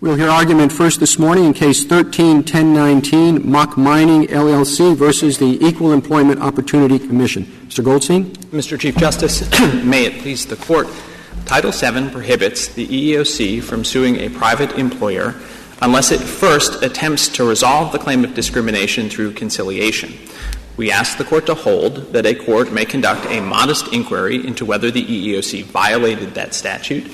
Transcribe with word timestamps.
We'll 0.00 0.16
hear 0.16 0.30
argument 0.30 0.72
first 0.72 0.98
this 0.98 1.18
morning 1.18 1.44
in 1.44 1.52
Case 1.52 1.84
13-1019, 1.84 3.44
Mach 3.44 3.76
Mining, 3.76 4.28
LLC 4.28 4.96
versus 4.96 5.36
the 5.36 5.62
Equal 5.62 5.92
Employment 5.92 6.40
Opportunity 6.40 6.98
Commission. 6.98 7.44
Mr. 7.66 7.84
Goldstein? 7.84 8.30
Mr. 8.50 8.80
Chief 8.80 8.96
Justice, 8.96 9.42
may 9.84 10.06
it 10.06 10.22
please 10.22 10.46
the 10.46 10.56
Court, 10.56 10.88
Title 11.44 11.70
VII 11.70 12.08
prohibits 12.12 12.68
the 12.68 12.86
EEOC 12.86 13.62
from 13.62 13.84
suing 13.84 14.16
a 14.16 14.30
private 14.30 14.72
employer 14.78 15.34
unless 15.82 16.12
it 16.12 16.20
first 16.20 16.82
attempts 16.82 17.28
to 17.28 17.44
resolve 17.44 17.92
the 17.92 17.98
claim 17.98 18.24
of 18.24 18.32
discrimination 18.32 19.10
through 19.10 19.34
conciliation. 19.34 20.14
We 20.78 20.90
ask 20.90 21.18
the 21.18 21.24
Court 21.24 21.44
to 21.44 21.54
hold 21.54 22.14
that 22.14 22.24
a 22.24 22.34
court 22.34 22.72
may 22.72 22.86
conduct 22.86 23.26
a 23.26 23.42
modest 23.42 23.92
inquiry 23.92 24.46
into 24.46 24.64
whether 24.64 24.90
the 24.90 25.04
EEOC 25.04 25.64
violated 25.64 26.32
that 26.36 26.54
statute 26.54 27.06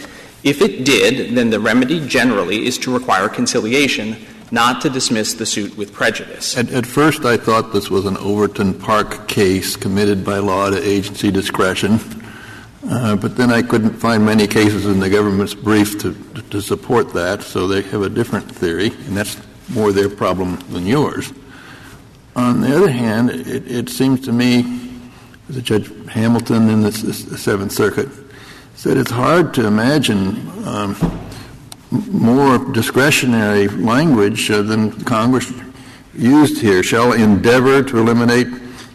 if 0.47 0.63
it 0.63 0.85
did, 0.85 1.35
then 1.35 1.51
the 1.51 1.59
remedy 1.59 2.07
generally 2.07 2.67
is 2.67 2.79
to 2.79 2.95
require 2.95 3.29
conciliation, 3.29 4.17
not 4.53 4.81
to 4.83 4.89
dismiss 4.89 5.35
the 5.35 5.45
suit 5.45 5.77
with 5.77 5.93
prejudice. 5.93 6.57
At, 6.57 6.71
at, 6.71 6.87
first, 6.87 7.25
I 7.25 7.37
thought 7.37 7.73
this 7.73 7.91
was 7.91 8.07
an 8.07 8.17
Overton 8.19 8.73
Park 8.75 9.27
case 9.27 9.75
committed 9.75 10.25
by 10.25 10.39
law 10.39 10.71
to 10.71 10.81
agency 10.81 11.33
discretion, 11.33 11.99
uh, 12.89 13.17
but 13.17 13.37
then 13.37 13.51
I 13.51 13.61
couldn't 13.61 13.95
find 13.95 14.25
many 14.25 14.47
cases 14.47 14.87
in 14.87 15.01
the 15.01 15.11
government's 15.11 15.55
brief 15.55 15.99
to, 16.03 16.15
to 16.51 16.63
support 16.63 17.13
that, 17.15 17.43
so 17.43 17.67
they 17.67 17.83
have 17.83 18.03
a 18.03 18.09
different 18.09 18.49
theory, 18.49 18.93
and 19.07 19.17
that's 19.17 19.37
more 19.71 19.91
their 19.91 20.09
problem 20.09 20.59
than 20.71 20.87
yours. 20.87 21.33
On 22.37 22.61
the 22.61 22.77
other 22.77 22.91
hand, 22.91 23.31
it, 23.31 23.69
it 23.69 23.89
seems 23.89 24.21
to 24.27 24.33
me, 24.33 24.93
as 25.49 25.61
Judge 25.63 25.91
Hamilton 26.07 26.69
in 26.69 26.83
the, 26.83 26.91
the 26.91 27.37
Seventh 27.37 27.73
Circuit 27.73 28.26
said 28.87 28.99
it's 28.99 29.11
hard 29.11 29.53
to 29.53 29.67
imagine 29.67 30.49
um, 30.65 30.95
more 31.91 32.57
discretionary 32.73 33.67
language 33.67 34.49
uh, 34.49 34.63
than 34.63 34.93
Congress 35.03 35.53
used 36.15 36.61
here. 36.61 36.85
Shall 36.85 37.13
endeavor 37.13 37.83
to 37.83 37.99
eliminate 37.99 38.47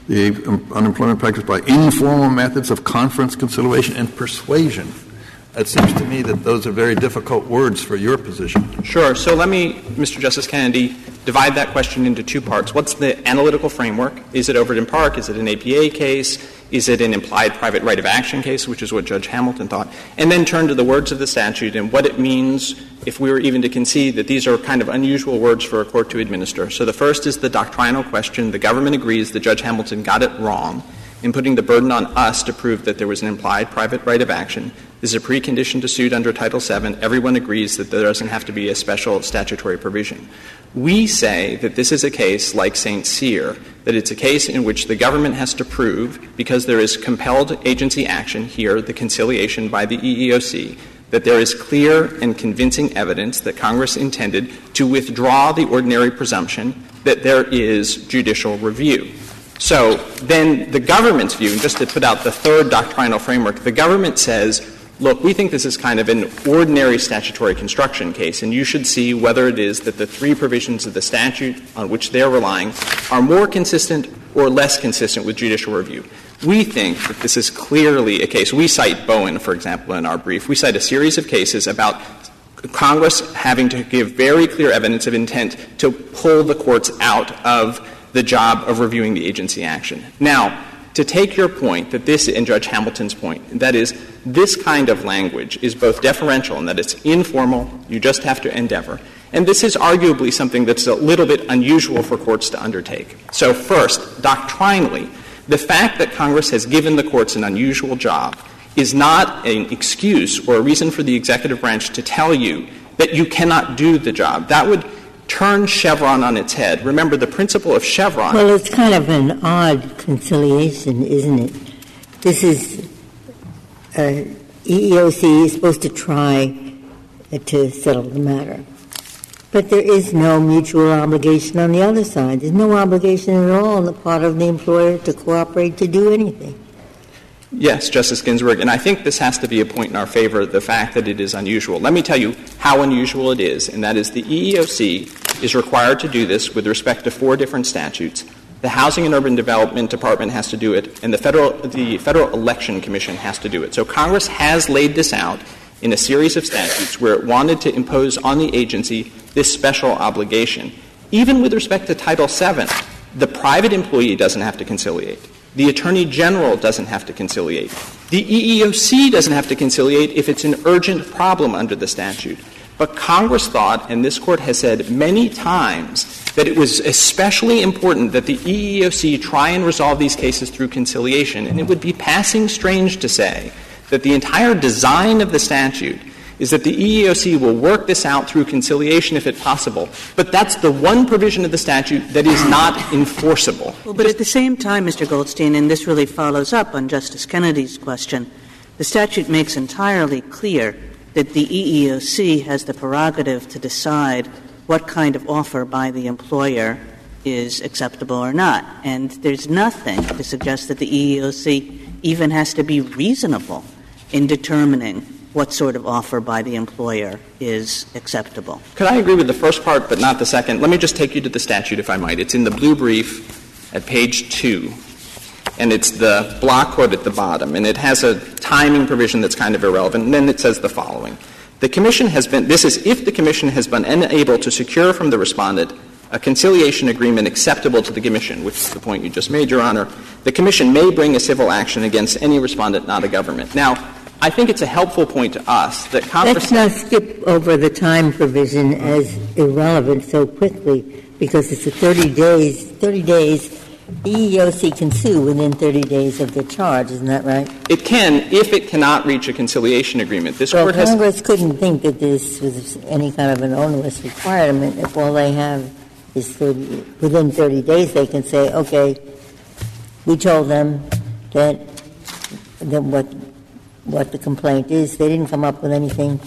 the 0.08 0.30
unemployment 0.74 1.20
practice 1.20 1.44
by 1.44 1.60
informal 1.68 2.30
methods 2.30 2.72
of 2.72 2.86
conference, 2.86 3.36
conciliation, 3.36 3.98
and 3.98 4.16
persuasion. 4.16 4.88
It 5.54 5.68
seems 5.68 5.92
to 5.96 6.06
me 6.06 6.22
that 6.22 6.46
those 6.46 6.66
are 6.66 6.72
very 6.72 6.96
difficult 6.96 7.46
words 7.46 7.84
for 7.84 7.98
your 7.98 8.18
position. 8.18 8.84
Sure. 8.84 9.14
So 9.16 9.36
let 9.36 9.50
me, 9.50 9.74
Mr. 9.74 10.18
Justice 10.18 10.48
Kennedy, 10.48 10.96
divide 11.26 11.56
that 11.56 11.72
question 11.74 12.06
into 12.06 12.24
two 12.24 12.40
parts. 12.40 12.74
What's 12.74 12.94
the 12.94 13.28
analytical 13.28 13.68
framework? 13.68 14.14
Is 14.32 14.48
it 14.48 14.56
Overton 14.56 14.86
Park? 14.86 15.18
Is 15.18 15.28
it 15.28 15.36
an 15.36 15.50
APA 15.50 15.90
case? 15.90 16.38
Is 16.72 16.88
it 16.88 17.02
an 17.02 17.14
implied 17.14 17.54
private 17.56 17.84
right 17.84 18.00
of 18.00 18.06
action 18.06 18.42
case, 18.42 18.66
which 18.66 18.82
is 18.82 18.94
what 18.94 19.04
Judge 19.04 19.28
Hamilton 19.28 19.68
thought? 19.68 19.90
And 20.18 20.32
then 20.32 20.46
turn 20.46 20.70
to 20.70 20.74
the 20.74 20.86
words 20.86 21.12
of 21.12 21.20
the 21.20 21.28
statute 21.28 21.76
and 21.76 21.92
what 21.92 22.06
it 22.06 22.18
means 22.18 22.82
if 23.06 23.20
we 23.20 23.30
were 23.30 23.40
even 23.40 23.62
to 23.62 23.68
concede 23.68 24.16
that 24.16 24.28
these 24.28 24.48
are 24.48 24.58
kind 24.58 24.82
of 24.82 24.88
unusual 24.88 25.38
words 25.38 25.66
for 25.66 25.82
a 25.82 25.86
court 25.86 26.10
to 26.12 26.20
administer. 26.20 26.70
So 26.70 26.86
the 26.86 26.94
first 26.94 27.28
is 27.28 27.40
the 27.40 27.50
doctrinal 27.50 28.06
question. 28.06 28.52
The 28.52 28.60
government 28.60 28.96
agrees 28.96 29.34
that 29.34 29.42
Judge 29.42 29.60
Hamilton 29.60 30.02
got 30.02 30.24
it 30.24 30.32
wrong 30.40 30.82
in 31.24 31.32
putting 31.34 31.56
the 31.56 31.62
burden 31.62 31.92
on 31.92 32.06
us 32.18 32.44
to 32.44 32.54
prove 32.54 32.86
that 32.86 32.98
there 32.98 33.08
was 33.08 33.22
an 33.22 33.28
implied 33.28 33.70
private 33.70 34.04
right 34.06 34.22
of 34.22 34.30
action. 34.30 34.72
This 35.02 35.14
is 35.14 35.24
a 35.24 35.28
precondition 35.28 35.82
to 35.82 35.88
suit 35.88 36.14
under 36.14 36.32
Title 36.32 36.60
VII. 36.60 36.96
Everyone 37.02 37.36
agrees 37.36 37.78
that 37.78 37.92
there 37.92 38.04
doesn't 38.04 38.28
have 38.28 38.46
to 38.46 38.52
be 38.52 38.70
a 38.70 38.76
special 38.76 39.22
statutory 39.22 39.78
provision. 39.78 40.30
We 40.74 41.08
say 41.08 41.58
that 41.58 41.76
this 41.76 41.92
is 41.92 42.04
a 42.04 42.12
case 42.12 42.56
like 42.56 42.76
St. 42.76 43.06
Cyr, 43.06 43.58
that 43.84 43.96
it's 43.96 44.12
a 44.12 44.16
case 44.16 44.48
in 44.48 44.64
which 44.64 44.88
the 44.88 44.96
government 44.96 45.36
has 45.36 45.54
to 45.56 45.66
prove, 45.66 46.26
because 46.38 46.66
there 46.66 46.80
is 46.80 46.98
compelled 46.98 47.60
agency 47.68 48.06
action 48.06 48.46
here, 48.46 48.82
the 48.82 48.94
conciliation 48.94 49.70
by 49.70 49.86
the 49.86 49.98
EEOC, 49.98 50.78
that 51.10 51.26
there 51.26 51.40
is 51.40 51.54
clear 51.54 52.16
and 52.22 52.38
convincing 52.38 52.96
evidence 52.96 53.42
that 53.42 53.58
Congress 53.58 53.98
intended 53.98 54.50
to 54.74 54.88
withdraw 54.88 55.52
the 55.52 55.66
ordinary 55.66 56.10
presumption 56.10 56.74
that 57.04 57.22
there 57.22 57.44
is 57.44 58.08
judicial 58.08 58.58
review. 58.60 59.12
So 59.62 59.98
then 60.24 60.72
the 60.72 60.80
government's 60.80 61.36
view, 61.36 61.52
and 61.52 61.62
just 61.62 61.78
to 61.78 61.86
put 61.86 62.04
out 62.04 62.24
the 62.24 62.32
third 62.32 62.72
doctrinal 62.72 63.20
framework, 63.20 63.60
the 63.60 63.72
government 63.72 64.18
says, 64.18 64.76
look, 65.00 65.24
we 65.24 65.34
think 65.34 65.52
this 65.52 65.66
is 65.66 65.78
kind 65.78 66.00
of 66.00 66.10
an 66.10 66.32
ordinary 66.48 66.98
statutory 66.98 67.54
construction 67.54 68.12
case, 68.12 68.42
and 68.42 68.52
you 68.52 68.64
should 68.64 68.88
see 68.88 69.14
whether 69.14 69.48
it 69.48 69.60
is 69.60 69.82
that 69.82 70.00
the 70.00 70.08
three 70.08 70.34
provisions 70.34 70.88
of 70.88 70.96
the 70.96 71.02
statute 71.02 71.62
on 71.76 71.90
which 71.90 72.10
they're 72.10 72.32
relying 72.32 72.74
are 73.12 73.22
more 73.22 73.46
consistent 73.46 74.10
or 74.34 74.50
less 74.50 74.80
consistent 74.80 75.28
with 75.28 75.36
judicial 75.36 75.74
review. 75.74 76.04
We 76.44 76.64
think 76.64 76.98
that 77.08 77.18
this 77.18 77.38
is 77.38 77.52
clearly 77.52 78.24
a 78.24 78.28
case. 78.28 78.52
We 78.52 78.68
cite 78.68 79.06
Bowen, 79.06 79.38
for 79.38 79.54
example, 79.54 79.94
in 79.94 80.08
our 80.08 80.18
brief. 80.18 80.50
We 80.50 80.56
cite 80.56 80.76
a 80.76 80.82
series 80.82 81.20
of 81.20 81.28
cases 81.28 81.68
about 81.68 82.02
Congress 82.72 83.32
having 83.36 83.70
to 83.70 83.84
give 83.84 84.14
very 84.14 84.48
clear 84.48 84.72
evidence 84.72 85.06
of 85.06 85.14
intent 85.14 85.56
to 85.78 85.92
pull 85.92 86.44
the 86.44 86.56
courts 86.56 86.90
out 87.00 87.32
of 87.46 87.88
the 88.14 88.24
job 88.24 88.68
of 88.68 88.80
reviewing 88.80 89.14
the 89.14 89.26
agency 89.26 89.64
action. 89.64 90.04
Now, 90.20 90.66
to 90.94 91.06
take 91.06 91.38
your 91.38 91.48
point 91.48 91.92
that 91.92 92.06
this, 92.06 92.28
and 92.28 92.46
Judge 92.46 92.66
Hamilton's 92.68 93.14
point, 93.14 93.60
that 93.60 93.76
is, 93.76 93.94
this 94.26 94.56
kind 94.56 94.90
of 94.90 95.06
language 95.06 95.58
is 95.64 95.74
both 95.74 96.02
deferential 96.02 96.58
and 96.58 96.68
that 96.68 96.80
it's 96.80 96.96
informal, 97.06 97.70
you 97.88 98.00
just 98.00 98.24
have 98.24 98.42
to 98.42 98.58
endeavor. 98.58 99.00
And 99.34 99.48
this 99.48 99.64
is 99.64 99.78
arguably 99.78 100.34
something 100.34 100.66
that's 100.66 100.88
a 100.88 100.96
little 100.96 101.26
bit 101.26 101.50
unusual 101.50 102.04
for 102.04 102.18
courts 102.18 102.50
to 102.50 102.62
undertake. 102.62 103.16
So, 103.32 103.54
first, 103.54 104.22
doctrinally, 104.22 105.10
the 105.48 105.58
fact 105.58 105.98
that 106.00 106.12
Congress 106.12 106.50
has 106.50 106.66
given 106.66 106.98
the 106.98 107.04
courts 107.04 107.36
an 107.36 107.46
unusual 107.46 107.96
job 107.96 108.38
is 108.76 108.94
not 108.94 109.46
an 109.48 109.72
excuse 109.72 110.48
or 110.48 110.56
a 110.56 110.62
reason 110.62 110.92
for 110.92 111.04
the 111.04 111.16
executive 111.16 111.62
branch 111.62 111.90
to 111.92 112.02
tell 112.02 112.34
you 112.34 112.68
that 112.98 113.14
you 113.14 113.26
cannot 113.26 113.78
do 113.78 113.98
the 113.98 114.12
job. 114.12 114.50
That 114.50 114.68
would 114.68 114.86
turn 115.32 115.66
Chevron 115.66 116.24
on 116.24 116.36
its 116.36 116.52
head. 116.52 116.84
Remember, 116.86 117.16
the 117.16 117.26
principle 117.26 117.74
of 117.74 117.84
Chevron. 117.86 118.34
Well, 118.36 118.50
it's 118.50 118.70
kind 118.70 118.94
of 118.94 119.08
an 119.08 119.44
odd 119.44 119.98
conciliation, 119.98 121.04
isn't 121.04 121.40
it? 121.40 121.54
This 122.20 122.44
is 122.44 122.90
uh, 123.98 124.26
EEOC 124.66 125.46
is 125.46 125.54
supposed 125.54 125.82
to 125.84 125.90
try 125.90 126.54
to 127.46 127.70
settle 127.72 128.04
the 128.04 128.20
matter. 128.20 128.64
But 129.52 129.70
there 129.70 129.82
is 129.82 130.14
no 130.14 130.40
mutual 130.40 130.92
obligation 130.92 131.60
on 131.60 131.72
the 131.72 131.82
other 131.82 132.04
side. 132.04 132.42
There's 132.42 132.52
no 132.52 132.76
obligation 132.76 133.34
at 133.34 133.52
all 133.52 133.78
on 133.78 133.86
the 133.86 133.94
part 133.94 134.24
of 134.24 134.38
the 134.38 134.48
employer 134.48 134.98
to 135.00 135.14
cooperate 135.14 135.78
to 135.78 135.88
do 135.88 136.12
anything. 136.12 136.58
Yes, 137.54 137.90
Justice 137.90 138.22
Ginsburg, 138.22 138.62
and 138.62 138.70
I 138.70 138.78
think 138.78 139.04
this 139.04 139.18
has 139.18 139.38
to 139.40 139.48
be 139.48 139.60
a 139.60 139.66
point 139.66 139.90
in 139.90 139.98
our 139.98 140.06
favor, 140.06 140.46
the 140.46 140.62
fact 140.62 140.94
that 140.94 141.10
it 141.10 141.20
is 141.20 141.34
unusual. 141.34 141.82
Let 141.82 141.92
me 141.92 142.02
tell 142.02 142.16
you 142.16 142.34
how 142.60 142.82
unusual 142.82 143.32
it 143.32 143.42
is, 143.42 143.68
and 143.68 143.84
that 143.84 143.98
is 143.98 144.12
the 144.12 144.24
EEOC 144.24 145.44
is 145.44 145.54
required 145.54 146.00
to 146.00 146.08
do 146.08 146.26
this 146.26 146.56
with 146.56 146.66
respect 146.66 147.04
to 147.04 147.12
four 147.12 147.36
different 147.36 147.68
statutes. 147.68 148.24
The 148.62 148.70
Housing 148.70 149.06
and 149.06 149.14
Urban 149.14 149.36
Development 149.36 149.90
Department 149.90 150.32
has 150.32 150.48
to 150.52 150.58
do 150.58 150.74
it, 150.74 151.04
and 151.04 151.14
the 151.14 151.18
Federal, 151.18 151.52
the 151.52 151.98
Federal 151.98 152.30
Election 152.30 152.80
Commission 152.80 153.16
has 153.18 153.38
to 153.40 153.50
do 153.50 153.64
it. 153.64 153.74
So 153.74 153.84
Congress 153.84 154.28
has 154.28 154.70
laid 154.70 154.96
this 154.96 155.12
out 155.12 155.42
in 155.82 155.92
a 155.92 155.98
series 155.98 156.38
of 156.38 156.46
statutes 156.46 157.02
where 157.02 157.16
it 157.16 157.26
wanted 157.26 157.60
to 157.62 157.76
impose 157.76 158.18
on 158.20 158.38
the 158.38 158.56
agency 158.56 159.12
this 159.34 159.54
special 159.54 159.92
obligation. 159.92 160.72
Even 161.12 161.42
with 161.42 161.54
respect 161.54 161.88
to 161.88 161.96
Title 161.96 162.28
VII, 162.28 162.68
the 163.16 163.28
private 163.28 163.74
employee 163.74 164.16
doesn't 164.16 164.42
have 164.42 164.58
to 164.58 164.64
conciliate. 164.64 165.20
The 165.56 165.70
Attorney 165.70 166.06
General 166.06 166.56
doesn't 166.56 166.86
have 166.86 167.06
to 167.08 167.14
conciliate. 167.14 167.72
The 168.10 168.24
EEOC 168.24 169.12
doesn't 169.12 169.34
have 169.34 169.48
to 169.50 169.56
conciliate 169.56 170.12
if 170.12 170.30
it's 170.30 170.46
an 170.46 170.56
urgent 170.66 171.10
problem 171.12 171.56
under 171.56 171.76
the 171.76 171.88
statute. 171.88 172.40
But 172.78 172.96
Congress 172.96 173.48
thought, 173.48 173.92
and 173.92 174.04
this 174.04 174.18
Court 174.18 174.40
has 174.40 174.58
said 174.58 174.90
many 174.90 175.30
times, 175.30 176.24
that 176.34 176.48
it 176.48 176.58
was 176.58 176.80
especially 176.80 177.62
important 177.62 178.12
that 178.14 178.26
the 178.26 178.38
EEOC 178.38 179.22
try 179.22 179.50
and 179.50 179.66
resolve 179.66 180.00
these 180.00 180.16
cases 180.16 180.50
through 180.50 180.70
conciliation. 180.70 181.48
And 181.48 181.60
it 181.60 181.68
would 181.68 181.82
be 181.82 181.94
passing 181.94 182.48
strange 182.48 182.98
to 182.98 183.10
say 183.10 183.52
that 183.90 184.04
the 184.04 184.14
entire 184.14 184.56
design 184.56 185.22
of 185.22 185.32
the 185.32 185.40
statute 185.40 186.00
is 186.42 186.50
that 186.50 186.64
the 186.64 186.76
EEOC 186.76 187.40
will 187.40 187.54
work 187.54 187.86
this 187.86 188.04
out 188.04 188.28
through 188.28 188.44
conciliation 188.44 189.16
if 189.16 189.28
it's 189.28 189.40
possible. 189.40 189.88
But 190.16 190.32
that's 190.32 190.56
the 190.56 190.72
one 190.72 191.06
provision 191.06 191.46
of 191.46 191.52
the 191.52 191.58
statute 191.60 192.00
that 192.14 192.26
is 192.26 192.44
not 192.50 192.92
enforceable. 192.92 193.76
Well, 193.86 193.94
but 193.94 194.08
at 194.08 194.18
the 194.18 194.26
same 194.26 194.58
time, 194.58 194.88
Mr. 194.88 195.08
Goldstein, 195.08 195.54
and 195.54 195.70
this 195.70 195.86
really 195.86 196.08
follows 196.08 196.52
up 196.52 196.74
on 196.74 196.88
Justice 196.88 197.28
Kennedy's 197.28 197.78
question, 197.78 198.30
the 198.80 198.84
statute 198.84 199.30
makes 199.30 199.56
entirely 199.56 200.22
clear 200.22 200.76
that 201.14 201.34
the 201.34 201.46
EEOC 201.46 202.44
has 202.46 202.66
the 202.66 202.74
prerogative 202.74 203.48
to 203.50 203.60
decide 203.60 204.26
what 204.66 204.88
kind 204.88 205.16
of 205.16 205.30
offer 205.30 205.64
by 205.64 205.92
the 205.92 206.08
employer 206.08 206.80
is 207.24 207.62
acceptable 207.62 208.16
or 208.16 208.34
not. 208.34 208.66
And 208.84 209.12
there's 209.22 209.48
nothing 209.48 210.02
to 210.02 210.24
suggest 210.24 210.70
that 210.70 210.80
the 210.80 210.90
EEOC 210.90 212.00
even 212.02 212.32
has 212.32 212.56
to 212.56 212.64
be 212.64 212.82
reasonable 212.82 213.64
in 214.12 214.26
determining 214.26 215.06
what 215.34 215.54
sort 215.54 215.76
of 215.76 215.88
offer 215.88 216.20
by 216.20 216.42
the 216.42 216.56
employer 216.56 217.20
is 217.40 217.86
acceptable. 217.96 218.62
Could 218.76 218.88
I 218.88 218.98
agree 218.98 219.16
with 219.16 219.28
the 219.28 219.34
first 219.34 219.64
part 219.64 219.88
but 219.88 220.00
not 220.00 220.20
the 220.20 220.26
second? 220.26 220.62
Let 220.62 220.70
me 220.70 220.78
just 220.78 220.96
take 220.96 221.16
you 221.16 221.22
to 221.22 221.30
the 221.30 221.40
statute, 221.40 221.80
if 221.80 221.90
I 221.90 221.98
might. 221.98 222.20
It's 222.20 222.36
in 222.36 222.44
the 222.44 222.52
blue 222.52 222.76
brief 222.76 223.74
at 223.74 223.86
page 223.86 224.30
2, 224.32 224.72
and 225.58 225.72
it's 225.72 225.92
the 225.92 226.38
block 226.42 226.74
quote 226.74 226.94
at 226.94 227.04
the 227.04 227.12
bottom, 227.12 227.56
and 227.56 227.66
it 227.66 227.78
has 227.78 228.04
a 228.04 228.20
timing 228.38 228.86
provision 228.88 229.22
that's 229.22 229.36
kind 229.36 229.56
of 229.56 229.64
irrelevant, 229.64 230.06
and 230.06 230.14
then 230.14 230.28
it 230.28 230.40
says 230.40 230.60
the 230.60 230.70
following. 230.70 231.18
The 231.62 231.70
Commission 231.70 232.08
has 232.08 232.28
been, 232.28 232.48
this 232.48 232.66
is 232.66 232.86
if 232.86 233.06
the 233.06 233.12
Commission 233.12 233.48
has 233.50 233.68
been 233.68 233.86
unable 233.86 234.38
to 234.40 234.52
secure 234.52 234.94
from 234.94 235.10
the 235.12 235.18
respondent 235.18 235.72
a 236.10 236.20
conciliation 236.20 236.90
agreement 236.90 237.26
acceptable 237.26 237.82
to 237.82 237.94
the 237.94 238.02
Commission, 238.02 238.44
which 238.44 238.56
is 238.56 238.70
the 238.72 238.80
point 238.80 239.04
you 239.04 239.10
just 239.10 239.32
made, 239.32 239.50
Your 239.50 239.62
Honor, 239.62 239.88
the 240.26 240.32
Commission 240.32 240.74
may 240.74 240.92
bring 240.92 241.16
a 241.16 241.20
civil 241.20 241.52
action 241.52 241.84
against 241.84 242.22
any 242.22 242.38
respondent, 242.40 242.86
not 242.86 243.06
a 243.06 243.08
government. 243.08 243.56
Now, 243.56 243.76
I 244.22 244.30
think 244.30 244.50
it's 244.50 244.62
a 244.62 244.68
helpful 244.68 245.06
point 245.06 245.34
to 245.34 245.44
us 245.50 245.88
that 245.88 246.04
Congress. 246.04 246.52
Let's 246.52 246.52
not 246.52 246.72
skip 246.72 247.24
over 247.28 247.58
the 247.58 247.70
time 247.70 248.14
provision 248.14 248.74
as 248.74 249.18
irrelevant 249.36 250.04
so 250.04 250.28
quickly, 250.28 251.04
because 251.20 251.52
it's 251.52 251.66
a 251.68 251.72
30 251.72 252.14
days, 252.14 252.70
30 252.72 253.02
days 253.02 253.62
The 254.04 254.14
EEOC 254.14 254.78
can 254.78 254.90
sue 254.90 255.22
within 255.22 255.52
30 255.52 255.82
days 255.82 256.22
of 256.22 256.34
the 256.34 256.44
charge, 256.46 256.90
isn't 256.90 257.06
that 257.06 257.24
right? 257.24 257.48
It 257.70 257.86
can 257.86 258.34
if 258.34 258.52
it 258.52 258.68
cannot 258.68 259.06
reach 259.06 259.28
a 259.28 259.34
conciliation 259.34 260.00
agreement. 260.00 260.40
This 260.40 260.54
well, 260.54 260.64
Court 260.66 260.76
has. 260.76 260.90
Congress 260.90 261.22
couldn't 261.22 261.58
think 261.58 261.84
that 261.84 262.00
this 262.00 262.42
was 262.42 262.78
any 262.86 263.12
kind 263.12 263.32
of 263.32 263.44
an 263.44 263.54
onerous 263.54 264.02
requirement 264.02 264.80
if 264.80 264.98
all 264.98 265.14
they 265.14 265.34
have 265.34 265.70
is 266.16 266.36
30, 266.36 266.84
within 267.02 267.32
30 267.32 267.62
days 267.62 267.94
they 267.94 268.08
can 268.08 268.24
say, 268.24 268.52
okay, 268.54 268.98
we 270.08 270.18
told 270.18 270.48
them 270.48 270.84
that, 271.34 271.60
that 272.60 272.82
what, 272.82 273.06
what 273.92 274.12
the 274.12 274.18
complaint 274.18 274.72
is. 274.72 274.98
They 274.98 275.10
didn't 275.10 275.28
come 275.28 275.44
up 275.44 275.62
with 275.62 275.72
anything 275.72 276.20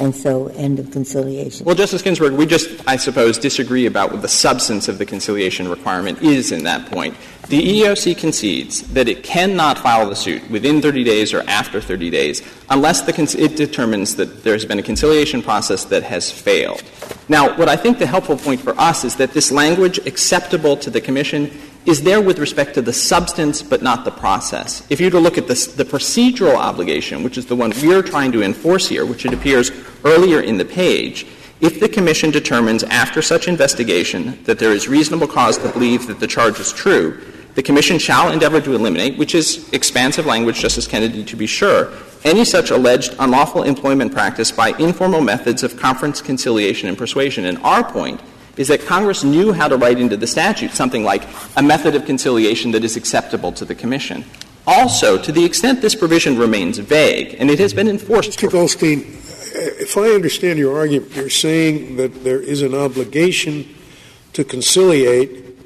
and 0.00 0.14
so 0.14 0.48
end 0.48 0.78
of 0.78 0.90
conciliation. 0.90 1.64
Well, 1.64 1.74
Justice 1.74 2.02
Ginsburg, 2.02 2.34
we 2.34 2.46
just, 2.46 2.68
I 2.86 2.96
suppose, 2.96 3.38
disagree 3.38 3.86
about 3.86 4.12
what 4.12 4.22
the 4.22 4.28
substance 4.28 4.88
of 4.88 4.98
the 4.98 5.06
conciliation 5.06 5.68
requirement 5.68 6.22
is 6.22 6.52
in 6.52 6.64
that 6.64 6.90
point. 6.90 7.16
The 7.48 7.62
EEOC 7.80 8.18
concedes 8.18 8.82
that 8.92 9.08
it 9.08 9.22
cannot 9.22 9.78
file 9.78 10.08
the 10.08 10.16
suit 10.16 10.50
within 10.50 10.82
30 10.82 11.04
days 11.04 11.32
or 11.32 11.42
after 11.48 11.80
30 11.80 12.10
days 12.10 12.42
unless 12.68 13.00
con- 13.10 13.40
it 13.40 13.56
determines 13.56 14.16
that 14.16 14.42
there 14.42 14.52
has 14.52 14.64
been 14.64 14.80
a 14.80 14.82
conciliation 14.82 15.42
process 15.42 15.84
that 15.84 16.02
has 16.02 16.30
failed. 16.30 16.82
Now, 17.28 17.56
what 17.56 17.68
I 17.68 17.76
think 17.76 17.98
the 17.98 18.06
helpful 18.06 18.36
point 18.36 18.60
for 18.60 18.78
us 18.80 19.04
is 19.04 19.16
that 19.16 19.32
this 19.32 19.52
language 19.52 19.98
acceptable 19.98 20.76
to 20.78 20.90
the 20.90 21.00
Commission 21.00 21.50
is 21.86 22.02
there 22.02 22.20
with 22.20 22.40
respect 22.40 22.74
to 22.74 22.82
the 22.82 22.92
substance 22.92 23.62
but 23.62 23.80
not 23.80 24.04
the 24.04 24.10
process. 24.10 24.84
If 24.90 25.00
you 25.00 25.06
were 25.06 25.12
to 25.12 25.20
look 25.20 25.38
at 25.38 25.46
this, 25.46 25.68
the 25.68 25.84
procedural 25.84 26.56
obligation, 26.56 27.22
which 27.22 27.38
is 27.38 27.46
the 27.46 27.54
one 27.54 27.72
we're 27.82 28.02
trying 28.02 28.32
to 28.32 28.42
enforce 28.42 28.88
here, 28.88 29.06
which 29.06 29.24
it 29.24 29.32
appears 29.32 29.70
earlier 30.04 30.40
in 30.40 30.58
the 30.58 30.64
page, 30.64 31.26
if 31.60 31.80
the 31.80 31.88
Commission 31.88 32.30
determines 32.30 32.82
after 32.82 33.22
such 33.22 33.48
investigation 33.48 34.42
that 34.44 34.58
there 34.58 34.72
is 34.72 34.88
reasonable 34.88 35.28
cause 35.28 35.56
to 35.58 35.68
believe 35.70 36.06
that 36.08 36.20
the 36.20 36.26
charge 36.26 36.60
is 36.60 36.72
true, 36.72 37.22
the 37.54 37.62
Commission 37.62 37.98
shall 37.98 38.30
endeavor 38.30 38.60
to 38.60 38.74
eliminate, 38.74 39.16
which 39.16 39.34
is 39.34 39.72
expansive 39.72 40.26
language, 40.26 40.60
Justice 40.60 40.86
Kennedy, 40.86 41.24
to 41.24 41.36
be 41.36 41.46
sure, 41.46 41.90
any 42.24 42.44
such 42.44 42.70
alleged 42.70 43.14
unlawful 43.18 43.62
employment 43.62 44.12
practice 44.12 44.52
by 44.52 44.70
informal 44.78 45.22
methods 45.22 45.62
of 45.62 45.78
conference 45.78 46.20
conciliation 46.20 46.88
and 46.88 46.98
persuasion. 46.98 47.46
And 47.46 47.56
our 47.58 47.82
point 47.82 48.20
is 48.56 48.68
that 48.68 48.86
Congress 48.86 49.22
knew 49.22 49.52
how 49.52 49.68
to 49.68 49.76
write 49.76 49.98
into 49.98 50.16
the 50.16 50.26
statute 50.26 50.70
something 50.72 51.04
like 51.04 51.26
a 51.56 51.62
method 51.62 51.94
of 51.94 52.04
conciliation 52.06 52.70
that 52.70 52.84
is 52.84 52.96
acceptable 52.96 53.52
to 53.52 53.64
the 53.64 53.74
Commission. 53.74 54.24
Also, 54.66 55.20
to 55.20 55.30
the 55.30 55.44
extent 55.44 55.80
this 55.80 55.94
provision 55.94 56.36
remains 56.38 56.78
vague, 56.78 57.36
and 57.38 57.50
it 57.50 57.58
has 57.58 57.72
been 57.72 57.88
enforced. 57.88 58.32
Mr. 58.32 58.50
Goldstein, 58.50 59.00
if 59.54 59.96
I 59.96 60.10
understand 60.10 60.58
your 60.58 60.76
argument, 60.76 61.14
you're 61.14 61.30
saying 61.30 61.96
that 61.96 62.24
there 62.24 62.40
is 62.40 62.62
an 62.62 62.74
obligation 62.74 63.68
to 64.32 64.42
conciliate, 64.42 65.56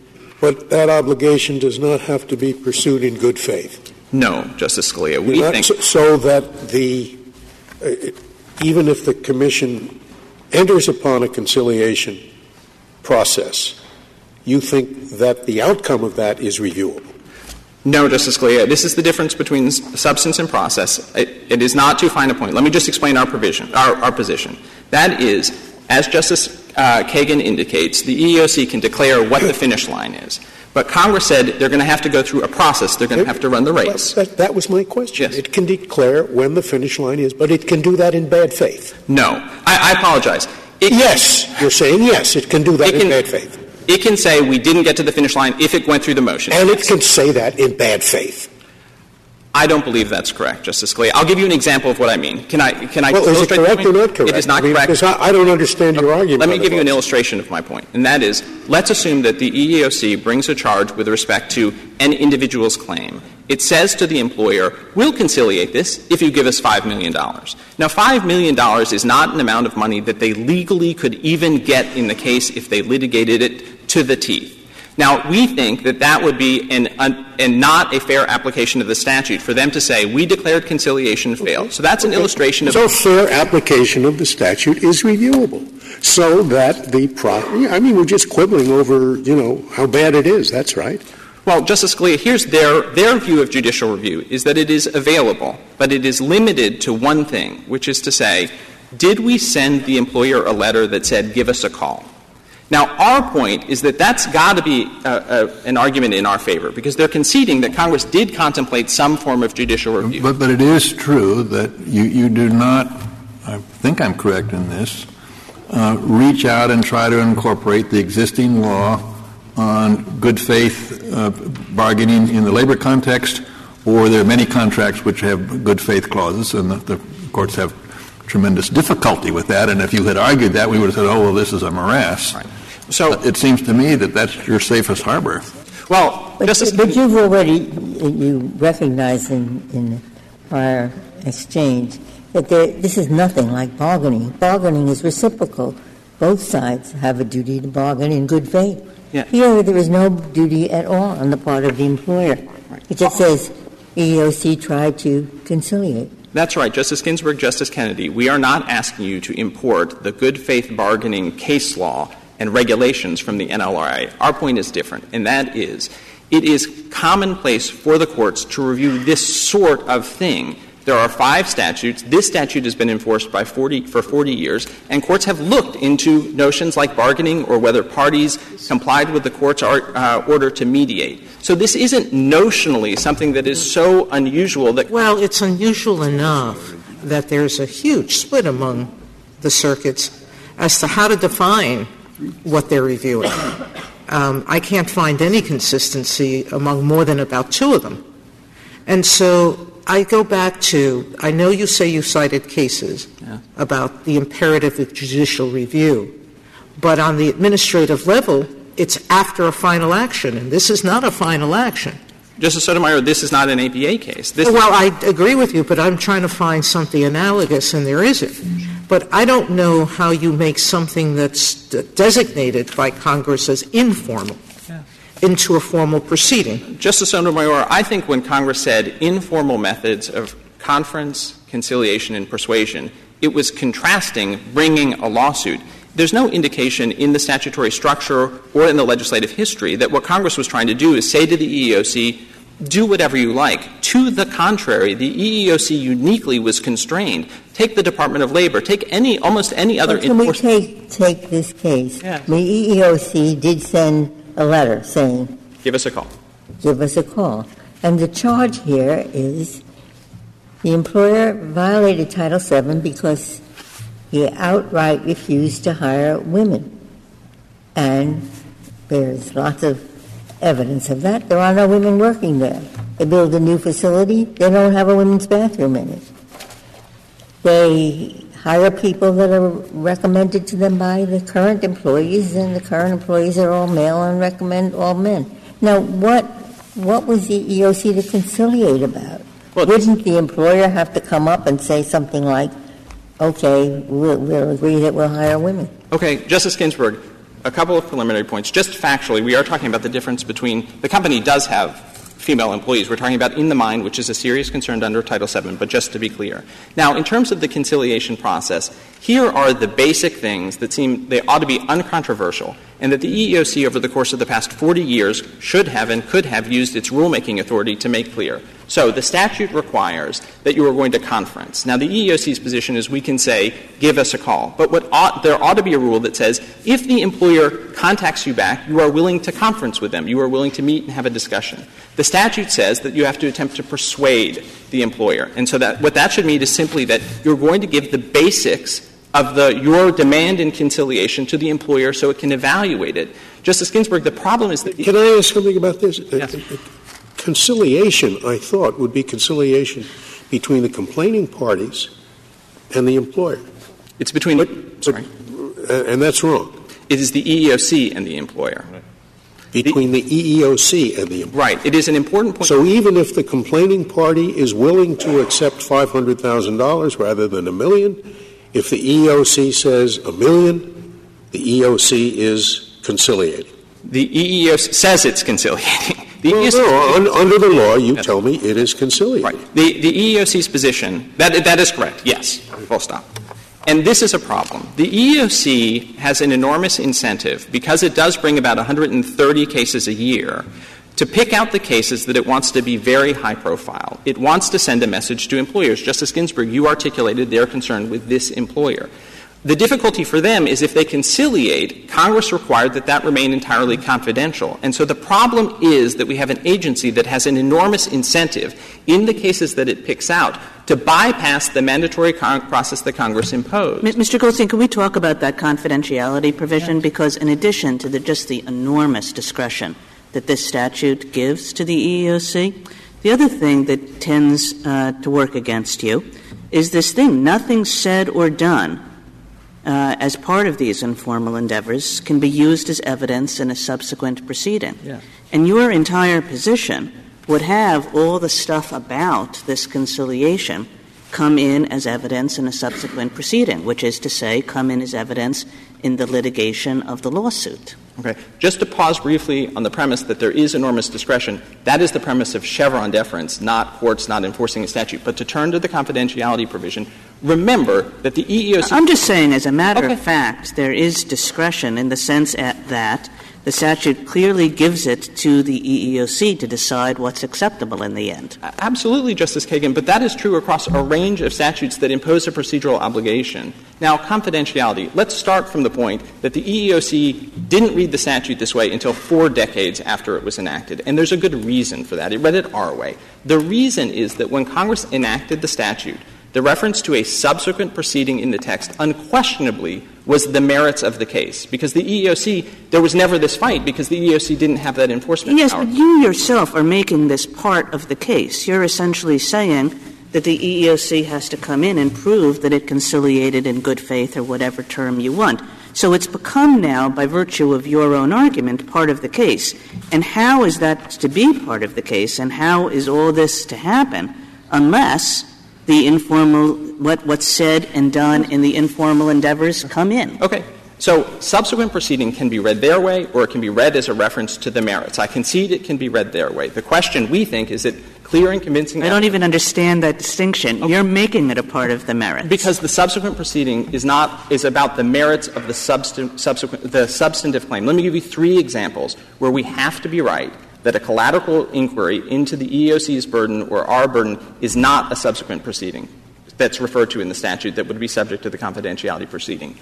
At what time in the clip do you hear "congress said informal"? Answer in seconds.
228.21-229.59